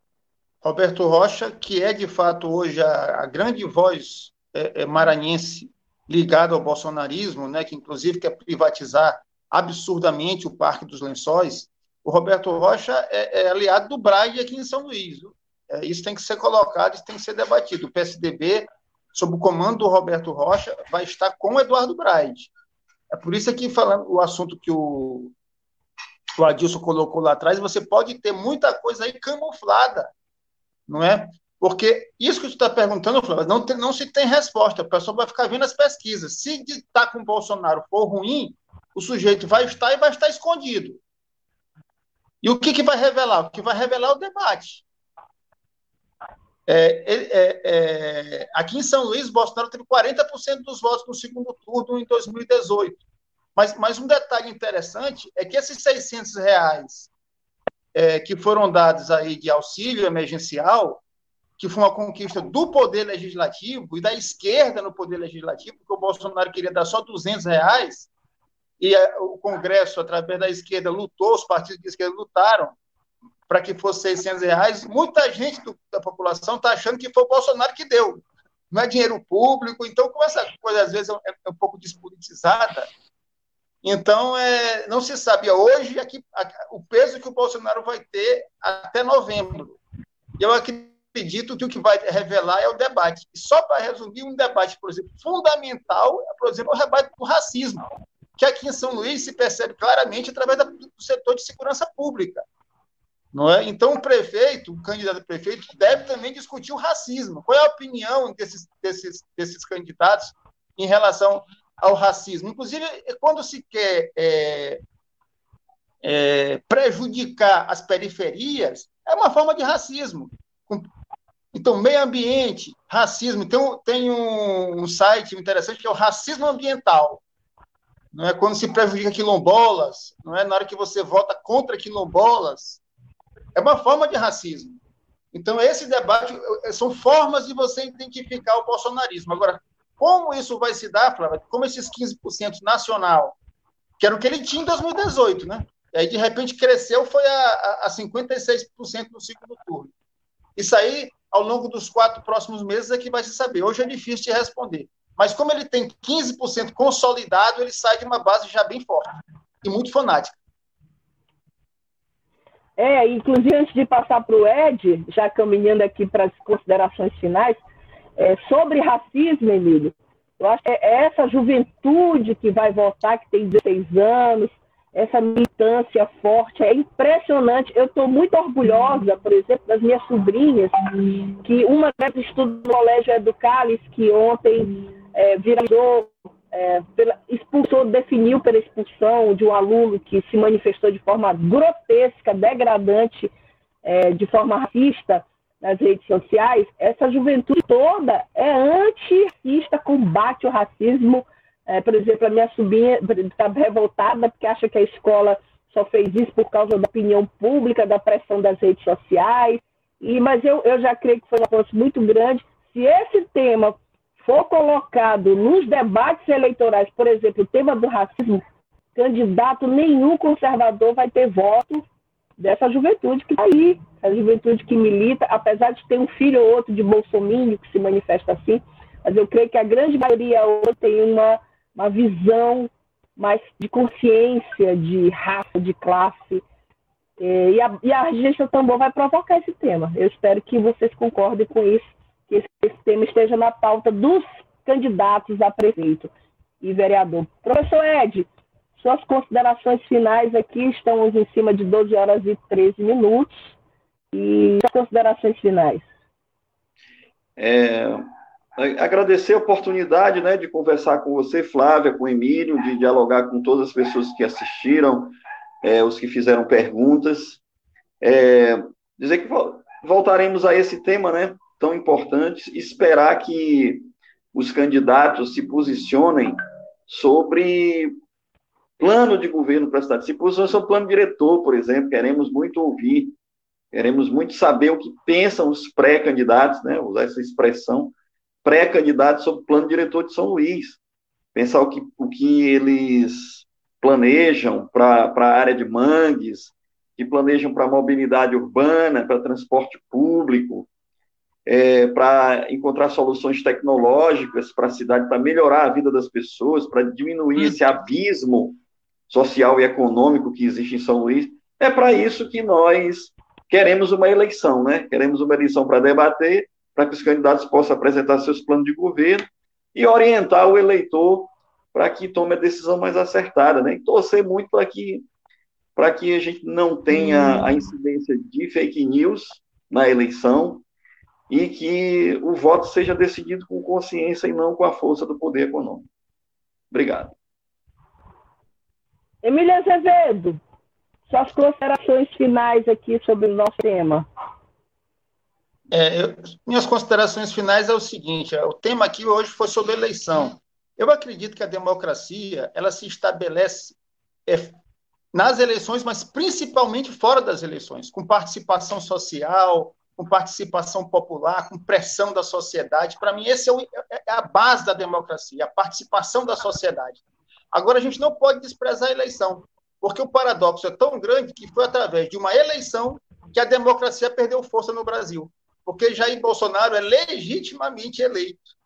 Roberto 0.63 1.07
Rocha, 1.07 1.51
que 1.51 1.83
é 1.83 1.93
de 1.93 2.07
fato 2.07 2.47
hoje 2.47 2.83
a, 2.83 3.23
a 3.23 3.27
grande 3.27 3.65
voz 3.65 4.33
é, 4.53 4.83
é, 4.83 4.87
maranhense 4.87 5.71
ligada 6.07 6.55
ao 6.55 6.63
bolsonarismo, 6.63 7.49
né, 7.49 7.65
que 7.65 7.75
inclusive 7.75 8.21
quer 8.21 8.37
privatizar 8.37 9.23
absurdamente 9.49 10.47
o 10.47 10.55
Parque 10.55 10.85
dos 10.85 11.01
Lençóis. 11.01 11.69
O 12.05 12.11
Roberto 12.11 12.51
Rocha 12.51 12.93
é, 13.11 13.43
é 13.43 13.51
aliado 13.51 13.89
do 13.89 13.97
Braille 13.97 14.41
aqui 14.41 14.57
em 14.57 14.65
São 14.65 14.83
Luís. 14.83 15.21
É, 15.71 15.85
isso 15.85 16.03
tem 16.03 16.15
que 16.15 16.23
ser 16.23 16.37
colocado, 16.37 16.95
isso 16.95 17.05
tem 17.05 17.17
que 17.17 17.23
ser 17.23 17.35
debatido. 17.35 17.87
O 17.87 17.93
PSDB, 17.93 18.67
sob 19.13 19.35
o 19.35 19.39
comando 19.39 19.79
do 19.79 19.89
Roberto 19.89 20.33
Rocha, 20.33 20.77
vai 20.91 21.05
estar 21.05 21.35
com 21.39 21.55
o 21.55 21.61
Eduardo 21.61 21.95
Braide. 21.95 22.51
É 23.13 23.17
por 23.17 23.35
isso 23.35 23.55
que, 23.55 23.69
falando 23.69 24.11
o 24.11 24.21
assunto 24.21 24.59
que 24.59 24.71
o, 24.71 25.31
o 26.39 26.45
Adilson 26.45 26.81
colocou 26.81 27.21
lá 27.21 27.33
atrás, 27.33 27.59
você 27.59 27.81
pode 27.81 28.19
ter 28.21 28.33
muita 28.33 28.73
coisa 28.75 29.05
aí 29.05 29.13
camuflada, 29.13 30.09
não 30.87 31.03
é? 31.03 31.29
Porque 31.59 32.11
isso 32.19 32.41
que 32.41 32.47
você 32.47 32.55
está 32.55 32.71
perguntando, 32.71 33.23
Flávio, 33.23 33.47
não, 33.47 33.65
tem, 33.65 33.77
não 33.77 33.93
se 33.93 34.07
tem 34.07 34.27
resposta. 34.27 34.81
O 34.81 34.89
pessoal 34.89 35.17
vai 35.17 35.27
ficar 35.27 35.47
vendo 35.47 35.65
as 35.65 35.75
pesquisas. 35.75 36.41
Se 36.41 36.63
estar 36.63 37.07
tá 37.07 37.07
com 37.09 37.21
o 37.21 37.25
Bolsonaro 37.25 37.85
for 37.91 38.07
ruim, 38.07 38.57
o 38.95 39.01
sujeito 39.01 39.47
vai 39.47 39.65
estar 39.65 39.93
e 39.93 39.99
vai 39.99 40.09
estar 40.09 40.29
escondido. 40.29 40.99
E 42.43 42.49
o 42.49 42.59
que, 42.59 42.73
que 42.73 42.83
vai 42.83 42.97
revelar? 42.97 43.41
O 43.41 43.51
que 43.51 43.61
vai 43.61 43.77
revelar 43.77 44.09
é 44.09 44.13
o 44.13 44.19
debate. 44.19 44.87
É, 46.73 47.03
é, 47.13 47.63
é, 47.65 48.49
aqui 48.55 48.79
em 48.79 48.83
São 48.83 49.03
Luís, 49.03 49.29
Bolsonaro 49.29 49.69
teve 49.69 49.83
40% 49.85 50.63
dos 50.63 50.81
votos 50.81 51.05
no 51.05 51.15
segundo 51.15 51.53
turno 51.65 51.99
em 51.99 52.05
2018. 52.05 52.97
Mas, 53.57 53.77
mas 53.77 53.99
um 53.99 54.07
detalhe 54.07 54.49
interessante 54.49 55.29
é 55.35 55.45
que 55.45 55.57
esses 55.57 55.83
600 55.83 56.37
reais 56.37 57.11
é, 57.93 58.21
que 58.21 58.37
foram 58.37 58.71
dados 58.71 59.11
aí 59.11 59.35
de 59.35 59.51
auxílio 59.51 60.07
emergencial, 60.07 61.03
que 61.59 61.69
foi 61.69 61.83
uma 61.83 61.93
conquista 61.93 62.41
do 62.41 62.71
Poder 62.71 63.03
Legislativo 63.03 63.99
e 63.99 64.01
da 64.01 64.15
esquerda 64.15 64.81
no 64.81 64.95
Poder 64.95 65.17
Legislativo, 65.17 65.77
porque 65.77 65.93
o 65.93 65.99
Bolsonaro 65.99 66.53
queria 66.53 66.73
dar 66.73 66.85
só 66.85 67.01
200 67.01 67.47
reais, 67.47 68.09
e 68.81 68.97
o 69.19 69.37
Congresso, 69.39 70.01
através 70.01 70.39
da 70.39 70.49
esquerda, 70.49 70.89
lutou, 70.89 71.35
os 71.35 71.45
partidos 71.45 71.83
de 71.83 71.89
esquerda 71.89 72.15
lutaram 72.15 72.71
para 73.51 73.61
que 73.61 73.75
fosse 73.75 74.03
600 74.03 74.43
reais, 74.43 74.85
muita 74.85 75.29
gente 75.33 75.61
do, 75.65 75.77
da 75.91 76.01
população 76.01 76.55
está 76.55 76.71
achando 76.71 76.97
que 76.97 77.13
foi 77.13 77.25
o 77.25 77.29
Bolsonaro 77.29 77.75
que 77.75 77.85
deu. 77.85 78.23
Não 78.71 78.81
é 78.81 78.87
dinheiro 78.87 79.21
público, 79.29 79.85
então, 79.85 80.09
como 80.09 80.23
essa 80.23 80.47
coisa 80.61 80.83
às 80.83 80.93
vezes 80.93 81.09
é, 81.09 81.31
é 81.45 81.51
um 81.51 81.55
pouco 81.55 81.77
despolitizada, 81.77 82.89
então 83.83 84.37
é, 84.37 84.87
não 84.87 85.01
se 85.01 85.17
sabia 85.17 85.53
hoje 85.53 85.99
aqui, 85.99 86.25
o 86.71 86.81
peso 86.81 87.19
que 87.19 87.27
o 87.27 87.33
Bolsonaro 87.33 87.83
vai 87.83 87.99
ter 87.99 88.47
até 88.61 89.03
novembro. 89.03 89.81
Eu 90.39 90.53
acredito 90.53 91.57
que 91.57 91.65
o 91.65 91.69
que 91.69 91.81
vai 91.81 91.99
revelar 91.99 92.63
é 92.63 92.69
o 92.69 92.79
debate. 92.79 93.27
Só 93.35 93.63
para 93.63 93.83
resumir, 93.83 94.23
um 94.23 94.37
debate, 94.37 94.79
por 94.81 94.91
exemplo, 94.91 95.11
fundamental, 95.21 96.21
é, 96.21 96.35
por 96.39 96.51
exemplo, 96.51 96.73
o 96.73 96.79
debate 96.79 97.11
do 97.19 97.25
racismo, 97.25 97.85
que 98.39 98.45
aqui 98.45 98.69
em 98.69 98.73
São 98.73 98.95
Luís 98.95 99.25
se 99.25 99.33
percebe 99.33 99.75
claramente 99.75 100.31
através 100.31 100.57
do 100.57 100.89
setor 101.01 101.35
de 101.35 101.43
segurança 101.43 101.85
pública. 101.97 102.45
Não 103.33 103.49
é? 103.49 103.65
Então, 103.65 103.95
o 103.95 104.01
prefeito, 104.01 104.73
o 104.73 104.83
candidato 104.83 105.21
a 105.21 105.25
prefeito, 105.25 105.67
deve 105.77 106.05
também 106.05 106.33
discutir 106.33 106.73
o 106.73 106.77
racismo. 106.77 107.43
Qual 107.43 107.57
é 107.57 107.63
a 107.65 107.69
opinião 107.69 108.33
desses, 108.33 108.67
desses, 108.83 109.25
desses 109.37 109.65
candidatos 109.65 110.33
em 110.77 110.87
relação 110.87 111.45
ao 111.77 111.95
racismo? 111.95 112.49
Inclusive, 112.49 112.85
quando 113.21 113.43
se 113.45 113.65
quer 113.71 114.11
é, 114.17 114.81
é, 116.03 116.63
prejudicar 116.69 117.71
as 117.71 117.81
periferias, 117.81 118.89
é 119.07 119.15
uma 119.15 119.31
forma 119.31 119.55
de 119.55 119.63
racismo. 119.63 120.29
Então, 121.55 121.79
meio 121.79 122.03
ambiente, 122.03 122.73
racismo. 122.89 123.43
Então, 123.43 123.81
tem 123.85 124.11
um, 124.11 124.83
um 124.83 124.89
site 124.89 125.37
interessante 125.37 125.81
que 125.81 125.87
é 125.87 125.91
o 125.91 125.95
racismo 125.95 126.47
ambiental. 126.47 127.23
Não 128.13 128.27
é 128.27 128.35
quando 128.35 128.57
se 128.57 128.73
prejudica 128.73 129.13
quilombolas, 129.13 130.15
não 130.25 130.37
é 130.37 130.45
na 130.45 130.57
hora 130.57 130.65
que 130.65 130.75
você 130.75 131.01
vota 131.03 131.39
contra 131.45 131.77
quilombolas, 131.77 132.80
é 133.55 133.61
uma 133.61 133.79
forma 133.79 134.09
de 134.09 134.17
racismo. 134.17 134.79
Então, 135.33 135.61
esse 135.61 135.87
debate 135.87 136.39
são 136.73 136.93
formas 136.93 137.47
de 137.47 137.55
você 137.55 137.85
identificar 137.85 138.57
o 138.59 138.65
bolsonarismo. 138.65 139.33
Agora, 139.33 139.61
como 139.97 140.35
isso 140.35 140.59
vai 140.59 140.75
se 140.75 140.91
dar, 140.91 141.15
Flávia? 141.17 141.41
Como 141.49 141.65
esses 141.65 141.89
15% 141.91 142.59
nacional, 142.63 143.37
que 143.99 144.07
era 144.07 144.15
o 144.15 144.19
que 144.19 144.27
ele 144.27 144.43
tinha 144.43 144.63
em 144.63 144.67
2018, 144.67 145.47
né? 145.47 145.65
E 145.93 145.99
aí, 145.99 146.09
de 146.09 146.17
repente, 146.17 146.55
cresceu, 146.55 147.05
foi 147.05 147.25
a, 147.27 147.81
a 147.83 147.91
56% 147.91 148.67
no 149.13 149.21
segundo 149.21 149.57
turno. 149.67 149.91
Isso 150.57 150.75
aí, 150.75 151.11
ao 151.31 151.43
longo 151.43 151.69
dos 151.69 151.89
quatro 151.89 152.23
próximos 152.23 152.63
meses, 152.63 152.91
é 152.91 152.99
que 152.99 153.11
vai 153.11 153.23
se 153.23 153.35
saber. 153.35 153.63
Hoje 153.63 153.83
é 153.83 153.87
difícil 153.87 154.25
de 154.25 154.33
responder. 154.33 154.89
Mas 155.17 155.35
como 155.35 155.53
ele 155.53 155.65
tem 155.65 155.89
15% 155.89 156.73
consolidado, 156.73 157.61
ele 157.61 157.73
sai 157.73 157.99
de 157.99 158.05
uma 158.05 158.19
base 158.19 158.49
já 158.49 158.65
bem 158.65 158.81
forte 158.81 159.11
e 159.65 159.69
muito 159.69 159.93
fanática. 159.93 160.37
É, 162.81 163.07
inclusive 163.07 163.55
antes 163.55 163.75
de 163.75 163.85
passar 163.85 164.25
para 164.25 164.35
o 164.35 164.47
Ed, 164.49 165.05
já 165.09 165.29
caminhando 165.29 165.83
aqui 165.83 166.07
para 166.07 166.25
as 166.25 166.39
considerações 166.39 167.13
finais, 167.21 167.55
é, 168.17 168.37
sobre 168.49 168.81
racismo, 168.81 169.51
Emílio, 169.51 169.93
eu 170.39 170.49
acho 170.49 170.63
que 170.63 170.71
é 170.71 171.05
essa 171.05 171.29
juventude 171.29 172.35
que 172.37 172.51
vai 172.51 172.73
votar, 172.73 173.19
que 173.19 173.31
tem 173.31 173.51
16 173.51 173.85
anos, 173.99 174.51
essa 174.95 175.21
militância 175.21 176.09
forte, 176.23 176.63
é 176.63 176.73
impressionante. 176.73 177.71
Eu 177.77 177.85
estou 177.85 178.09
muito 178.09 178.35
orgulhosa, 178.35 179.15
por 179.19 179.31
exemplo, 179.31 179.67
das 179.67 179.83
minhas 179.83 180.03
sobrinhas, 180.07 180.71
que 181.45 181.63
uma 181.67 181.93
delas 181.99 182.17
estuda 182.17 182.51
no 182.51 182.63
Colégio 182.63 183.13
Educalis, 183.13 183.81
que 183.93 184.11
ontem 184.11 184.89
é, 185.13 185.37
é, 186.53 186.83
pela, 186.97 187.19
expulsou, 187.29 187.85
definiu 187.85 188.41
pela 188.41 188.59
expulsão 188.59 189.35
de 189.35 189.45
um 189.45 189.55
aluno 189.55 190.01
que 190.01 190.23
se 190.31 190.37
manifestou 190.37 190.91
de 190.91 190.99
forma 191.01 191.33
grotesca, 191.33 192.35
degradante, 192.35 193.31
é, 193.83 194.11
de 194.11 194.27
forma 194.27 194.57
racista 194.57 195.25
nas 195.61 195.79
redes 195.79 196.07
sociais. 196.07 196.67
Essa 196.79 197.11
juventude 197.11 197.61
toda 197.67 198.25
é 198.35 198.53
antirracista, 198.53 199.79
combate 199.79 200.47
o 200.47 200.51
racismo. 200.51 201.27
É, 201.67 201.81
por 201.81 201.95
exemplo, 201.95 202.27
a 202.27 202.31
minha 202.31 202.49
sobrinha 202.51 202.99
está 202.99 203.47
revoltada 203.49 204.29
porque 204.29 204.47
acha 204.47 204.69
que 204.69 204.79
a 204.79 204.83
escola 204.83 205.39
só 205.73 205.85
fez 205.85 206.09
isso 206.15 206.33
por 206.33 206.51
causa 206.51 206.77
da 206.77 206.89
opinião 206.89 207.25
pública, 207.39 207.87
da 207.87 207.99
pressão 207.99 208.41
das 208.41 208.59
redes 208.59 208.83
sociais. 208.83 209.61
E, 210.01 210.19
mas 210.19 210.43
eu, 210.43 210.63
eu 210.65 210.81
já 210.81 210.97
creio 210.97 211.21
que 211.21 211.29
foi 211.29 211.39
um 211.39 211.45
avanço 211.45 211.77
muito 211.77 212.01
grande. 212.01 212.45
Se 212.73 212.81
esse 212.81 213.23
tema 213.33 213.75
for 214.31 214.45
colocado 214.45 215.35
nos 215.35 215.67
debates 215.69 216.29
eleitorais, 216.29 216.89
por 216.97 217.09
exemplo, 217.09 217.43
o 217.43 217.47
tema 217.47 217.75
do 217.75 217.89
racismo, 217.89 218.41
candidato 218.95 219.67
nenhum 219.67 220.17
conservador 220.17 220.95
vai 220.95 221.11
ter 221.11 221.29
voto 221.29 221.85
dessa 222.39 222.71
juventude 222.71 223.25
que 223.25 223.33
está 223.33 223.43
aí, 223.43 223.81
a 224.01 224.15
juventude 224.15 224.65
que 224.65 224.77
milita, 224.77 225.25
apesar 225.25 225.73
de 225.73 225.85
ter 225.89 225.99
um 225.99 226.07
filho 226.07 226.41
ou 226.41 226.55
outro 226.55 226.73
de 226.73 226.83
bolsomínio 226.83 227.59
que 227.59 227.73
se 227.73 227.81
manifesta 227.81 228.33
assim, 228.33 228.63
mas 229.05 229.17
eu 229.17 229.27
creio 229.27 229.49
que 229.49 229.59
a 229.59 229.65
grande 229.65 229.99
maioria 229.99 230.47
hoje 230.47 230.77
tem 230.79 231.13
uma, 231.13 231.41
uma 231.75 231.91
visão 231.91 232.71
mais 233.17 233.41
de 233.59 233.69
consciência, 233.69 234.77
de 234.77 235.09
raça, 235.11 235.59
de 235.59 235.75
classe, 235.75 236.43
e 237.19 237.61
a, 237.61 237.79
e 237.83 237.93
a 237.93 238.05
Regência 238.05 238.47
Tambor 238.47 238.79
vai 238.79 238.93
provocar 238.93 239.39
esse 239.39 239.53
tema. 239.53 239.93
Eu 239.97 240.07
espero 240.07 240.41
que 240.41 240.59
vocês 240.59 240.95
concordem 240.95 241.47
com 241.47 241.63
isso 241.65 242.00
que 242.31 242.43
esse 242.63 242.79
tema 242.85 243.05
esteja 243.05 243.37
na 243.37 243.51
pauta 243.51 243.91
dos 243.91 244.25
candidatos 244.65 245.43
a 245.43 245.51
prefeito 245.51 246.09
e 246.63 246.73
vereador. 246.73 247.27
Professor 247.43 247.85
Ed, 247.85 248.27
suas 248.81 249.03
considerações 249.05 249.83
finais 249.87 250.35
aqui, 250.35 250.71
estamos 250.71 251.15
em 251.15 251.27
cima 251.35 251.53
de 251.53 251.65
12 251.65 251.95
horas 251.95 252.25
e 252.25 252.39
13 252.49 252.83
minutos. 252.83 253.37
E 254.15 254.59
suas 254.61 254.73
considerações 254.73 255.39
finais. 255.39 255.81
É, 257.37 257.85
agradecer 258.79 259.35
a 259.35 259.39
oportunidade 259.39 260.21
né, 260.21 260.37
de 260.37 260.49
conversar 260.49 260.99
com 260.99 261.15
você, 261.15 261.43
Flávia, 261.43 261.93
com 261.93 262.05
o 262.05 262.09
Emílio, 262.09 262.61
de 262.63 262.77
dialogar 262.77 263.29
com 263.29 263.41
todas 263.41 263.69
as 263.69 263.73
pessoas 263.73 264.13
que 264.15 264.25
assistiram, 264.25 265.11
é, 265.63 265.83
os 265.83 265.99
que 265.99 266.09
fizeram 266.09 266.45
perguntas. 266.45 267.41
É, 268.03 268.61
dizer 268.99 269.19
que 269.19 269.29
voltaremos 269.85 270.45
a 270.45 270.55
esse 270.55 270.83
tema, 270.83 271.13
né? 271.13 271.37
Tão 271.61 271.75
importantes, 271.75 272.49
esperar 272.49 273.17
que 273.19 273.83
os 274.33 274.51
candidatos 274.51 275.35
se 275.35 275.43
posicionem 275.43 276.35
sobre 276.87 277.93
plano 278.79 279.19
de 279.19 279.29
governo 279.29 279.71
para 279.71 279.81
a 279.81 279.83
cidade, 279.83 280.07
se 280.07 280.15
posicionem 280.15 280.51
sobre 280.51 280.69
plano 280.69 280.89
diretor, 280.89 281.43
por 281.43 281.55
exemplo, 281.55 281.91
queremos 281.91 282.33
muito 282.33 282.61
ouvir, 282.61 283.13
queremos 283.71 284.09
muito 284.09 284.33
saber 284.33 284.71
o 284.71 284.79
que 284.79 284.91
pensam 285.05 285.51
os 285.51 285.69
pré-candidatos, 285.69 286.65
né, 286.65 286.81
usar 286.81 287.05
essa 287.05 287.21
expressão, 287.21 287.93
pré-candidatos 288.43 289.23
sobre 289.23 289.43
o 289.43 289.45
plano 289.45 289.69
diretor 289.69 290.05
de 290.05 290.15
São 290.15 290.25
Luís, 290.25 290.79
pensar 291.35 291.61
o 291.61 291.69
que, 291.69 291.83
o 291.99 292.09
que 292.09 292.49
eles 292.49 293.45
planejam 293.83 294.67
para 294.73 295.13
a 295.15 295.39
área 295.39 295.55
de 295.55 295.65
mangues, 295.65 296.53
que 296.97 297.05
planejam 297.05 297.53
para 297.53 297.69
mobilidade 297.69 298.35
urbana, 298.35 299.07
para 299.07 299.21
transporte 299.21 299.79
público, 299.91 300.67
é, 301.53 301.89
para 301.89 302.47
encontrar 302.49 302.91
soluções 302.91 303.43
tecnológicas 303.43 304.53
para 304.53 304.69
a 304.69 304.71
cidade, 304.71 305.09
para 305.09 305.19
melhorar 305.19 305.65
a 305.65 305.73
vida 305.73 305.91
das 305.91 306.09
pessoas, 306.09 306.65
para 306.69 306.85
diminuir 306.85 307.47
esse 307.47 307.65
abismo 307.65 308.55
social 309.09 309.59
e 309.59 309.65
econômico 309.65 310.33
que 310.33 310.45
existe 310.45 310.77
em 310.77 310.79
São 310.79 310.99
Luís. 310.99 311.29
É 311.59 311.69
para 311.69 311.93
isso 311.93 312.31
que 312.31 312.41
nós 312.41 313.11
queremos 313.49 313.91
uma 313.91 314.09
eleição, 314.09 314.63
né? 314.63 314.87
Queremos 314.89 315.21
uma 315.21 315.35
eleição 315.35 315.67
para 315.67 315.81
debater, 315.81 316.49
para 316.73 316.87
que 316.87 316.95
os 316.95 317.03
candidatos 317.03 317.45
possam 317.47 317.75
apresentar 317.75 318.21
seus 318.21 318.41
planos 318.41 318.65
de 318.65 318.73
governo 318.73 319.27
e 319.75 319.85
orientar 319.85 320.47
o 320.47 320.57
eleitor 320.57 321.27
para 321.73 321.91
que 321.91 322.07
tome 322.07 322.37
a 322.37 322.39
decisão 322.39 322.79
mais 322.79 322.97
acertada, 322.97 323.61
né? 323.61 323.75
E 323.75 323.81
torcer 323.81 324.23
muito 324.23 324.49
para 324.51 324.65
que 324.65 325.03
para 325.75 325.93
que 325.93 326.15
a 326.15 326.21
gente 326.21 326.47
não 326.47 326.81
tenha 326.81 327.45
a 327.45 327.53
incidência 327.53 328.17
de 328.17 328.51
fake 328.51 328.85
news 328.85 329.25
na 329.69 329.89
eleição, 329.89 330.61
e 331.31 331.49
que 331.49 332.19
o 332.23 332.35
voto 332.35 332.67
seja 332.67 332.95
decidido 332.95 333.47
com 333.47 333.63
consciência 333.63 334.27
e 334.27 334.33
não 334.33 334.57
com 334.57 334.65
a 334.65 334.73
força 334.73 335.07
do 335.07 335.19
poder 335.19 335.49
econômico. 335.49 335.89
Obrigado. 336.71 337.13
Emília 339.23 339.59
Azevedo, 339.59 340.41
suas 341.09 341.31
considerações 341.33 342.09
finais 342.17 342.67
aqui 342.67 343.01
sobre 343.05 343.27
o 343.29 343.35
nosso 343.35 343.57
tema. 343.59 344.07
É, 345.71 346.03
eu, 346.03 346.17
minhas 346.47 346.67
considerações 346.67 347.33
finais 347.33 347.69
é 347.69 347.75
o 347.75 347.81
seguinte: 347.81 348.35
é, 348.35 348.45
o 348.45 348.53
tema 348.53 348.85
aqui 348.85 349.07
hoje 349.07 349.31
foi 349.31 349.47
sobre 349.47 349.73
eleição. 349.73 350.41
Eu 350.77 350.91
acredito 350.91 351.37
que 351.37 351.43
a 351.43 351.47
democracia 351.47 352.51
ela 352.55 352.73
se 352.73 352.87
estabelece 352.87 353.77
é, 354.27 354.51
nas 355.13 355.39
eleições, 355.39 355.85
mas 355.85 356.03
principalmente 356.03 356.91
fora 356.91 357.21
das 357.21 357.43
eleições, 357.43 357.91
com 357.91 358.07
participação 358.07 358.81
social, 358.81 359.77
com 359.97 360.05
participação 360.05 360.89
popular, 360.89 361.49
com 361.49 361.59
pressão 361.59 362.13
da 362.13 362.23
sociedade. 362.23 362.99
Para 362.99 363.13
mim, 363.13 363.27
esse 363.27 363.51
é, 363.51 363.53
o, 363.53 363.61
é, 363.61 364.03
a 364.09 364.23
base 364.23 364.65
da 364.65 364.73
democracia, 364.73 365.45
a 365.45 365.49
participação 365.49 366.25
da 366.25 366.37
sociedade. 366.37 367.03
Agora, 367.53 367.79
a 367.79 367.83
gente 367.83 368.01
não 368.01 368.15
pode 368.15 368.41
desprezar 368.41 368.89
a 368.89 368.93
eleição, 368.93 369.45
porque 369.81 370.01
o 370.01 370.09
paradoxo 370.09 370.67
é 370.67 370.71
tão 370.71 370.99
grande 370.99 371.33
que 371.33 371.49
foi 371.49 371.65
através 371.65 372.09
de 372.09 372.17
uma 372.17 372.35
eleição 372.35 373.01
que 373.33 373.41
a 373.41 373.45
democracia 373.45 374.09
perdeu 374.09 374.43
força 374.43 374.73
no 374.73 374.85
Brasil. 374.85 375.31
Porque 375.65 375.95
Jair 375.95 376.21
Bolsonaro 376.21 376.75
é 376.75 376.81
legitimamente 376.81 378.03
eleito 378.03 378.57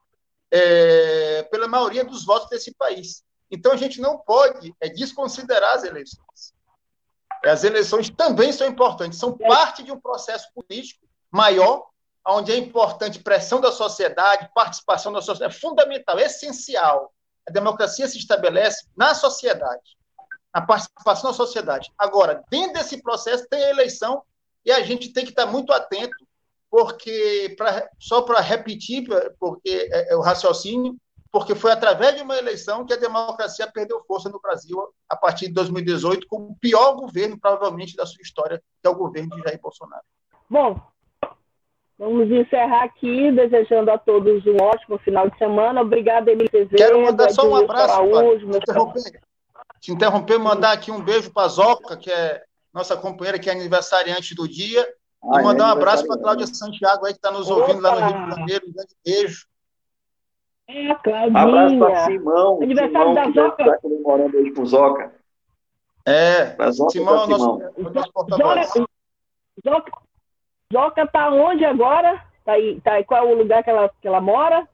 é, 0.50 1.42
pela 1.44 1.66
maioria 1.66 2.04
dos 2.04 2.24
votos 2.24 2.48
desse 2.48 2.72
país. 2.74 3.24
Então, 3.50 3.72
a 3.72 3.76
gente 3.76 4.00
não 4.00 4.18
pode 4.18 4.74
é, 4.80 4.88
desconsiderar 4.88 5.74
as 5.74 5.84
eleições. 5.84 6.54
As 7.44 7.62
eleições 7.62 8.08
também 8.08 8.52
são 8.52 8.66
importantes, 8.66 9.18
são 9.18 9.36
parte 9.36 9.82
de 9.82 9.92
um 9.92 10.00
processo 10.00 10.48
político 10.54 11.03
maior, 11.34 11.84
onde 12.26 12.52
é 12.52 12.56
importante 12.56 13.18
pressão 13.18 13.60
da 13.60 13.72
sociedade, 13.72 14.48
participação 14.54 15.12
da 15.12 15.20
sociedade, 15.20 15.56
é 15.56 15.60
fundamental, 15.60 16.16
é 16.16 16.26
essencial. 16.26 17.12
A 17.46 17.50
democracia 17.50 18.06
se 18.06 18.18
estabelece 18.18 18.86
na 18.96 19.14
sociedade, 19.16 19.98
na 20.54 20.62
participação 20.62 21.30
da 21.30 21.36
sociedade. 21.36 21.92
Agora, 21.98 22.44
dentro 22.48 22.74
desse 22.74 23.02
processo 23.02 23.48
tem 23.48 23.64
a 23.64 23.70
eleição 23.70 24.22
e 24.64 24.70
a 24.70 24.80
gente 24.82 25.12
tem 25.12 25.24
que 25.24 25.32
estar 25.32 25.44
muito 25.44 25.72
atento, 25.72 26.16
porque 26.70 27.52
pra, 27.58 27.88
só 27.98 28.22
para 28.22 28.40
repetir, 28.40 29.04
porque 29.40 29.88
é, 29.92 30.12
é 30.12 30.16
o 30.16 30.20
raciocínio, 30.20 30.96
porque 31.32 31.56
foi 31.56 31.72
através 31.72 32.14
de 32.14 32.22
uma 32.22 32.36
eleição 32.36 32.86
que 32.86 32.92
a 32.92 32.96
democracia 32.96 33.70
perdeu 33.70 34.04
força 34.06 34.28
no 34.28 34.40
Brasil 34.40 34.78
a 35.08 35.16
partir 35.16 35.48
de 35.48 35.54
2018, 35.54 36.28
com 36.28 36.36
o 36.36 36.56
pior 36.60 36.94
governo, 36.94 37.38
provavelmente, 37.38 37.96
da 37.96 38.06
sua 38.06 38.22
história, 38.22 38.62
que 38.80 38.86
é 38.86 38.90
o 38.90 38.94
governo 38.94 39.30
de 39.30 39.42
Jair 39.42 39.60
Bolsonaro. 39.60 40.04
Bom, 40.48 40.93
Vamos 41.98 42.28
encerrar 42.28 42.84
aqui, 42.84 43.30
desejando 43.30 43.90
a 43.90 43.98
todos 43.98 44.44
um 44.46 44.56
ótimo 44.56 44.98
final 44.98 45.30
de 45.30 45.38
semana. 45.38 45.80
Obrigada, 45.80 46.30
Emílio 46.30 46.50
Azevedo. 46.52 46.76
Quero 46.76 47.02
mandar 47.02 47.30
só 47.30 47.48
um 47.48 47.54
abraço, 47.54 48.02
te, 48.02 48.46
interromper, 48.46 49.02
te 49.80 49.92
interromper, 49.92 50.38
mandar 50.38 50.72
aqui 50.72 50.90
um 50.90 51.00
beijo 51.00 51.32
para 51.32 51.44
a 51.44 51.48
Zoca, 51.48 51.96
que 51.96 52.10
é 52.10 52.42
nossa 52.72 52.96
companheira 52.96 53.38
que 53.38 53.48
é 53.48 53.52
aniversariante 53.52 54.34
do 54.34 54.48
dia. 54.48 54.84
Ah, 55.22 55.40
e 55.40 55.44
mandar 55.44 55.64
é 55.64 55.68
um 55.68 55.70
abraço 55.70 56.06
para 56.06 56.16
a 56.16 56.18
Cláudia 56.18 56.46
Santiago 56.48 57.06
aí, 57.06 57.12
que 57.12 57.18
está 57.18 57.30
nos 57.30 57.48
Opa! 57.48 57.60
ouvindo 57.60 57.80
lá 57.80 57.94
no 57.94 58.06
Rio 58.06 58.24
de 58.24 58.30
Janeiro. 58.34 58.66
Um 58.68 58.72
grande 58.72 58.96
beijo. 59.04 59.46
É, 60.66 60.90
a 60.90 60.94
Claudinha. 60.96 61.40
Abraço 61.40 61.78
para 61.78 62.04
Simão. 62.06 62.62
Aniversário 62.62 63.08
Simão, 63.08 63.14
da 63.14 63.42
Zoca. 63.42 63.62
Está 63.62 63.78
comemorando 63.78 64.38
aí 64.38 64.52
com 64.52 64.66
Zoca. 64.66 65.14
É, 66.06 66.70
Zoca 66.72 66.90
Simão, 66.90 67.24
é 67.24 67.26
nosso, 67.28 67.58
nosso 67.78 68.12
porta-voz. 68.12 68.72
Zoca, 69.64 69.92
Zoca 70.74 71.06
tá 71.06 71.30
onde 71.30 71.64
agora? 71.64 72.20
Tá 72.44 72.52
aí, 72.52 72.80
tá 72.80 72.94
aí, 72.94 73.04
qual 73.04 73.28
é 73.28 73.32
o 73.32 73.38
lugar 73.38 73.62
que 73.62 73.70
ela, 73.70 73.88
que 74.02 74.08
ela 74.08 74.20
mora? 74.20 74.68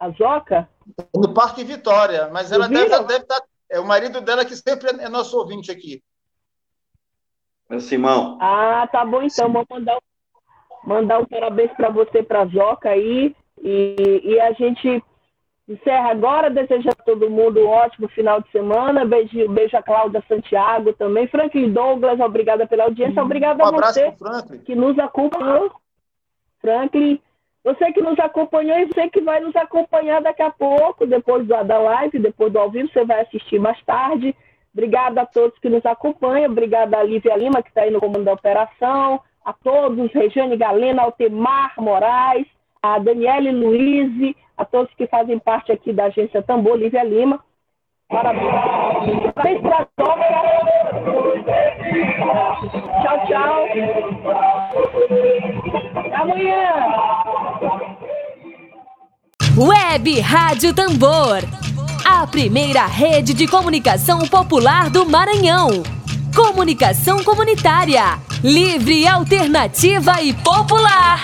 A 0.00 0.08
Zoca? 0.10 0.66
No 1.14 1.34
Parque 1.34 1.62
Vitória, 1.62 2.28
mas 2.32 2.50
ela 2.50 2.66
deve, 2.66 2.88
deve 2.88 3.22
estar. 3.22 3.40
Tá, 3.40 3.46
é 3.70 3.78
o 3.78 3.86
marido 3.86 4.20
dela 4.22 4.44
que 4.44 4.56
sempre 4.56 4.90
é 4.90 5.08
nosso 5.08 5.36
ouvinte 5.38 5.70
aqui. 5.70 6.02
É 7.68 7.78
Simão. 7.78 8.38
Ah, 8.40 8.88
tá 8.90 9.04
bom 9.04 9.22
então. 9.22 9.52
Vou 9.52 9.66
mandar, 9.70 9.98
mandar 10.84 11.18
um 11.20 11.26
parabéns 11.26 11.72
para 11.72 11.90
você, 11.90 12.22
para 12.22 12.46
Joca 12.46 12.90
aí. 12.90 13.34
E, 13.62 14.20
e 14.24 14.40
a 14.40 14.52
gente 14.52 15.02
encerra 15.68 16.10
agora. 16.10 16.50
Desejo 16.50 16.88
a 16.90 16.94
todo 16.94 17.30
mundo 17.30 17.60
um 17.60 17.68
ótimo 17.68 18.08
final 18.08 18.40
de 18.40 18.50
semana. 18.50 19.04
Beijo, 19.04 19.48
beijo 19.48 19.76
a 19.76 19.82
Cláudia 19.82 20.22
Santiago 20.28 20.92
também. 20.92 21.26
Franklin 21.26 21.72
Douglas, 21.72 22.20
obrigada 22.20 22.66
pela 22.66 22.84
audiência. 22.84 23.22
Obrigada 23.22 23.64
um 23.64 23.66
a 23.68 23.70
você 23.70 24.14
que 24.64 24.74
nos 24.74 24.98
acompanhou. 24.98 25.72
Franklin, 26.60 27.20
você 27.62 27.92
que 27.92 28.02
nos 28.02 28.18
acompanhou 28.18 28.78
e 28.78 28.86
você 28.86 29.08
que 29.08 29.20
vai 29.20 29.40
nos 29.40 29.56
acompanhar 29.56 30.20
daqui 30.20 30.42
a 30.42 30.50
pouco, 30.50 31.06
depois 31.06 31.46
da, 31.46 31.62
da 31.62 31.78
live, 31.78 32.18
depois 32.18 32.52
do 32.52 32.58
ao 32.58 32.70
vivo, 32.70 32.90
você 32.92 33.04
vai 33.04 33.22
assistir 33.22 33.58
mais 33.58 33.82
tarde. 33.84 34.34
Obrigada 34.74 35.22
a 35.22 35.26
todos 35.26 35.58
que 35.60 35.68
nos 35.68 35.84
acompanham. 35.86 36.50
Obrigada 36.50 36.98
a 36.98 37.02
Lívia 37.02 37.36
Lima, 37.36 37.62
que 37.62 37.68
está 37.68 37.82
aí 37.82 37.90
no 37.90 38.00
comando 38.00 38.24
da 38.24 38.32
operação. 38.32 39.20
A 39.44 39.52
todos, 39.52 40.12
Regiane 40.12 40.56
Galena, 40.56 41.02
Altemar 41.02 41.74
Moraes, 41.78 42.46
a 42.82 42.98
Daniele 42.98 43.52
Luiz, 43.52 44.34
a 44.56 44.64
todos 44.64 44.92
que 44.94 45.06
fazem 45.06 45.38
parte 45.38 45.72
aqui 45.72 45.92
da 45.92 46.06
agência 46.06 46.42
Tambor, 46.42 46.76
Lívia 46.76 47.02
Lima. 47.02 47.40
Parabéns. 48.08 48.50
Parabéns 49.34 49.60
para 49.60 49.86
todos. 49.96 50.24
Tchau, 53.02 53.26
tchau. 53.26 53.66
Até 55.96 56.14
amanhã. 56.14 56.72
Web 59.56 60.20
Rádio 60.20 60.74
Tambor. 60.74 61.38
A 62.04 62.26
primeira 62.26 62.86
rede 62.86 63.32
de 63.32 63.46
comunicação 63.46 64.20
popular 64.28 64.90
do 64.90 65.06
Maranhão. 65.06 65.82
Comunicação 66.34 67.22
comunitária. 67.22 68.18
Livre, 68.42 69.06
alternativa 69.06 70.20
e 70.20 70.34
popular. 70.34 71.22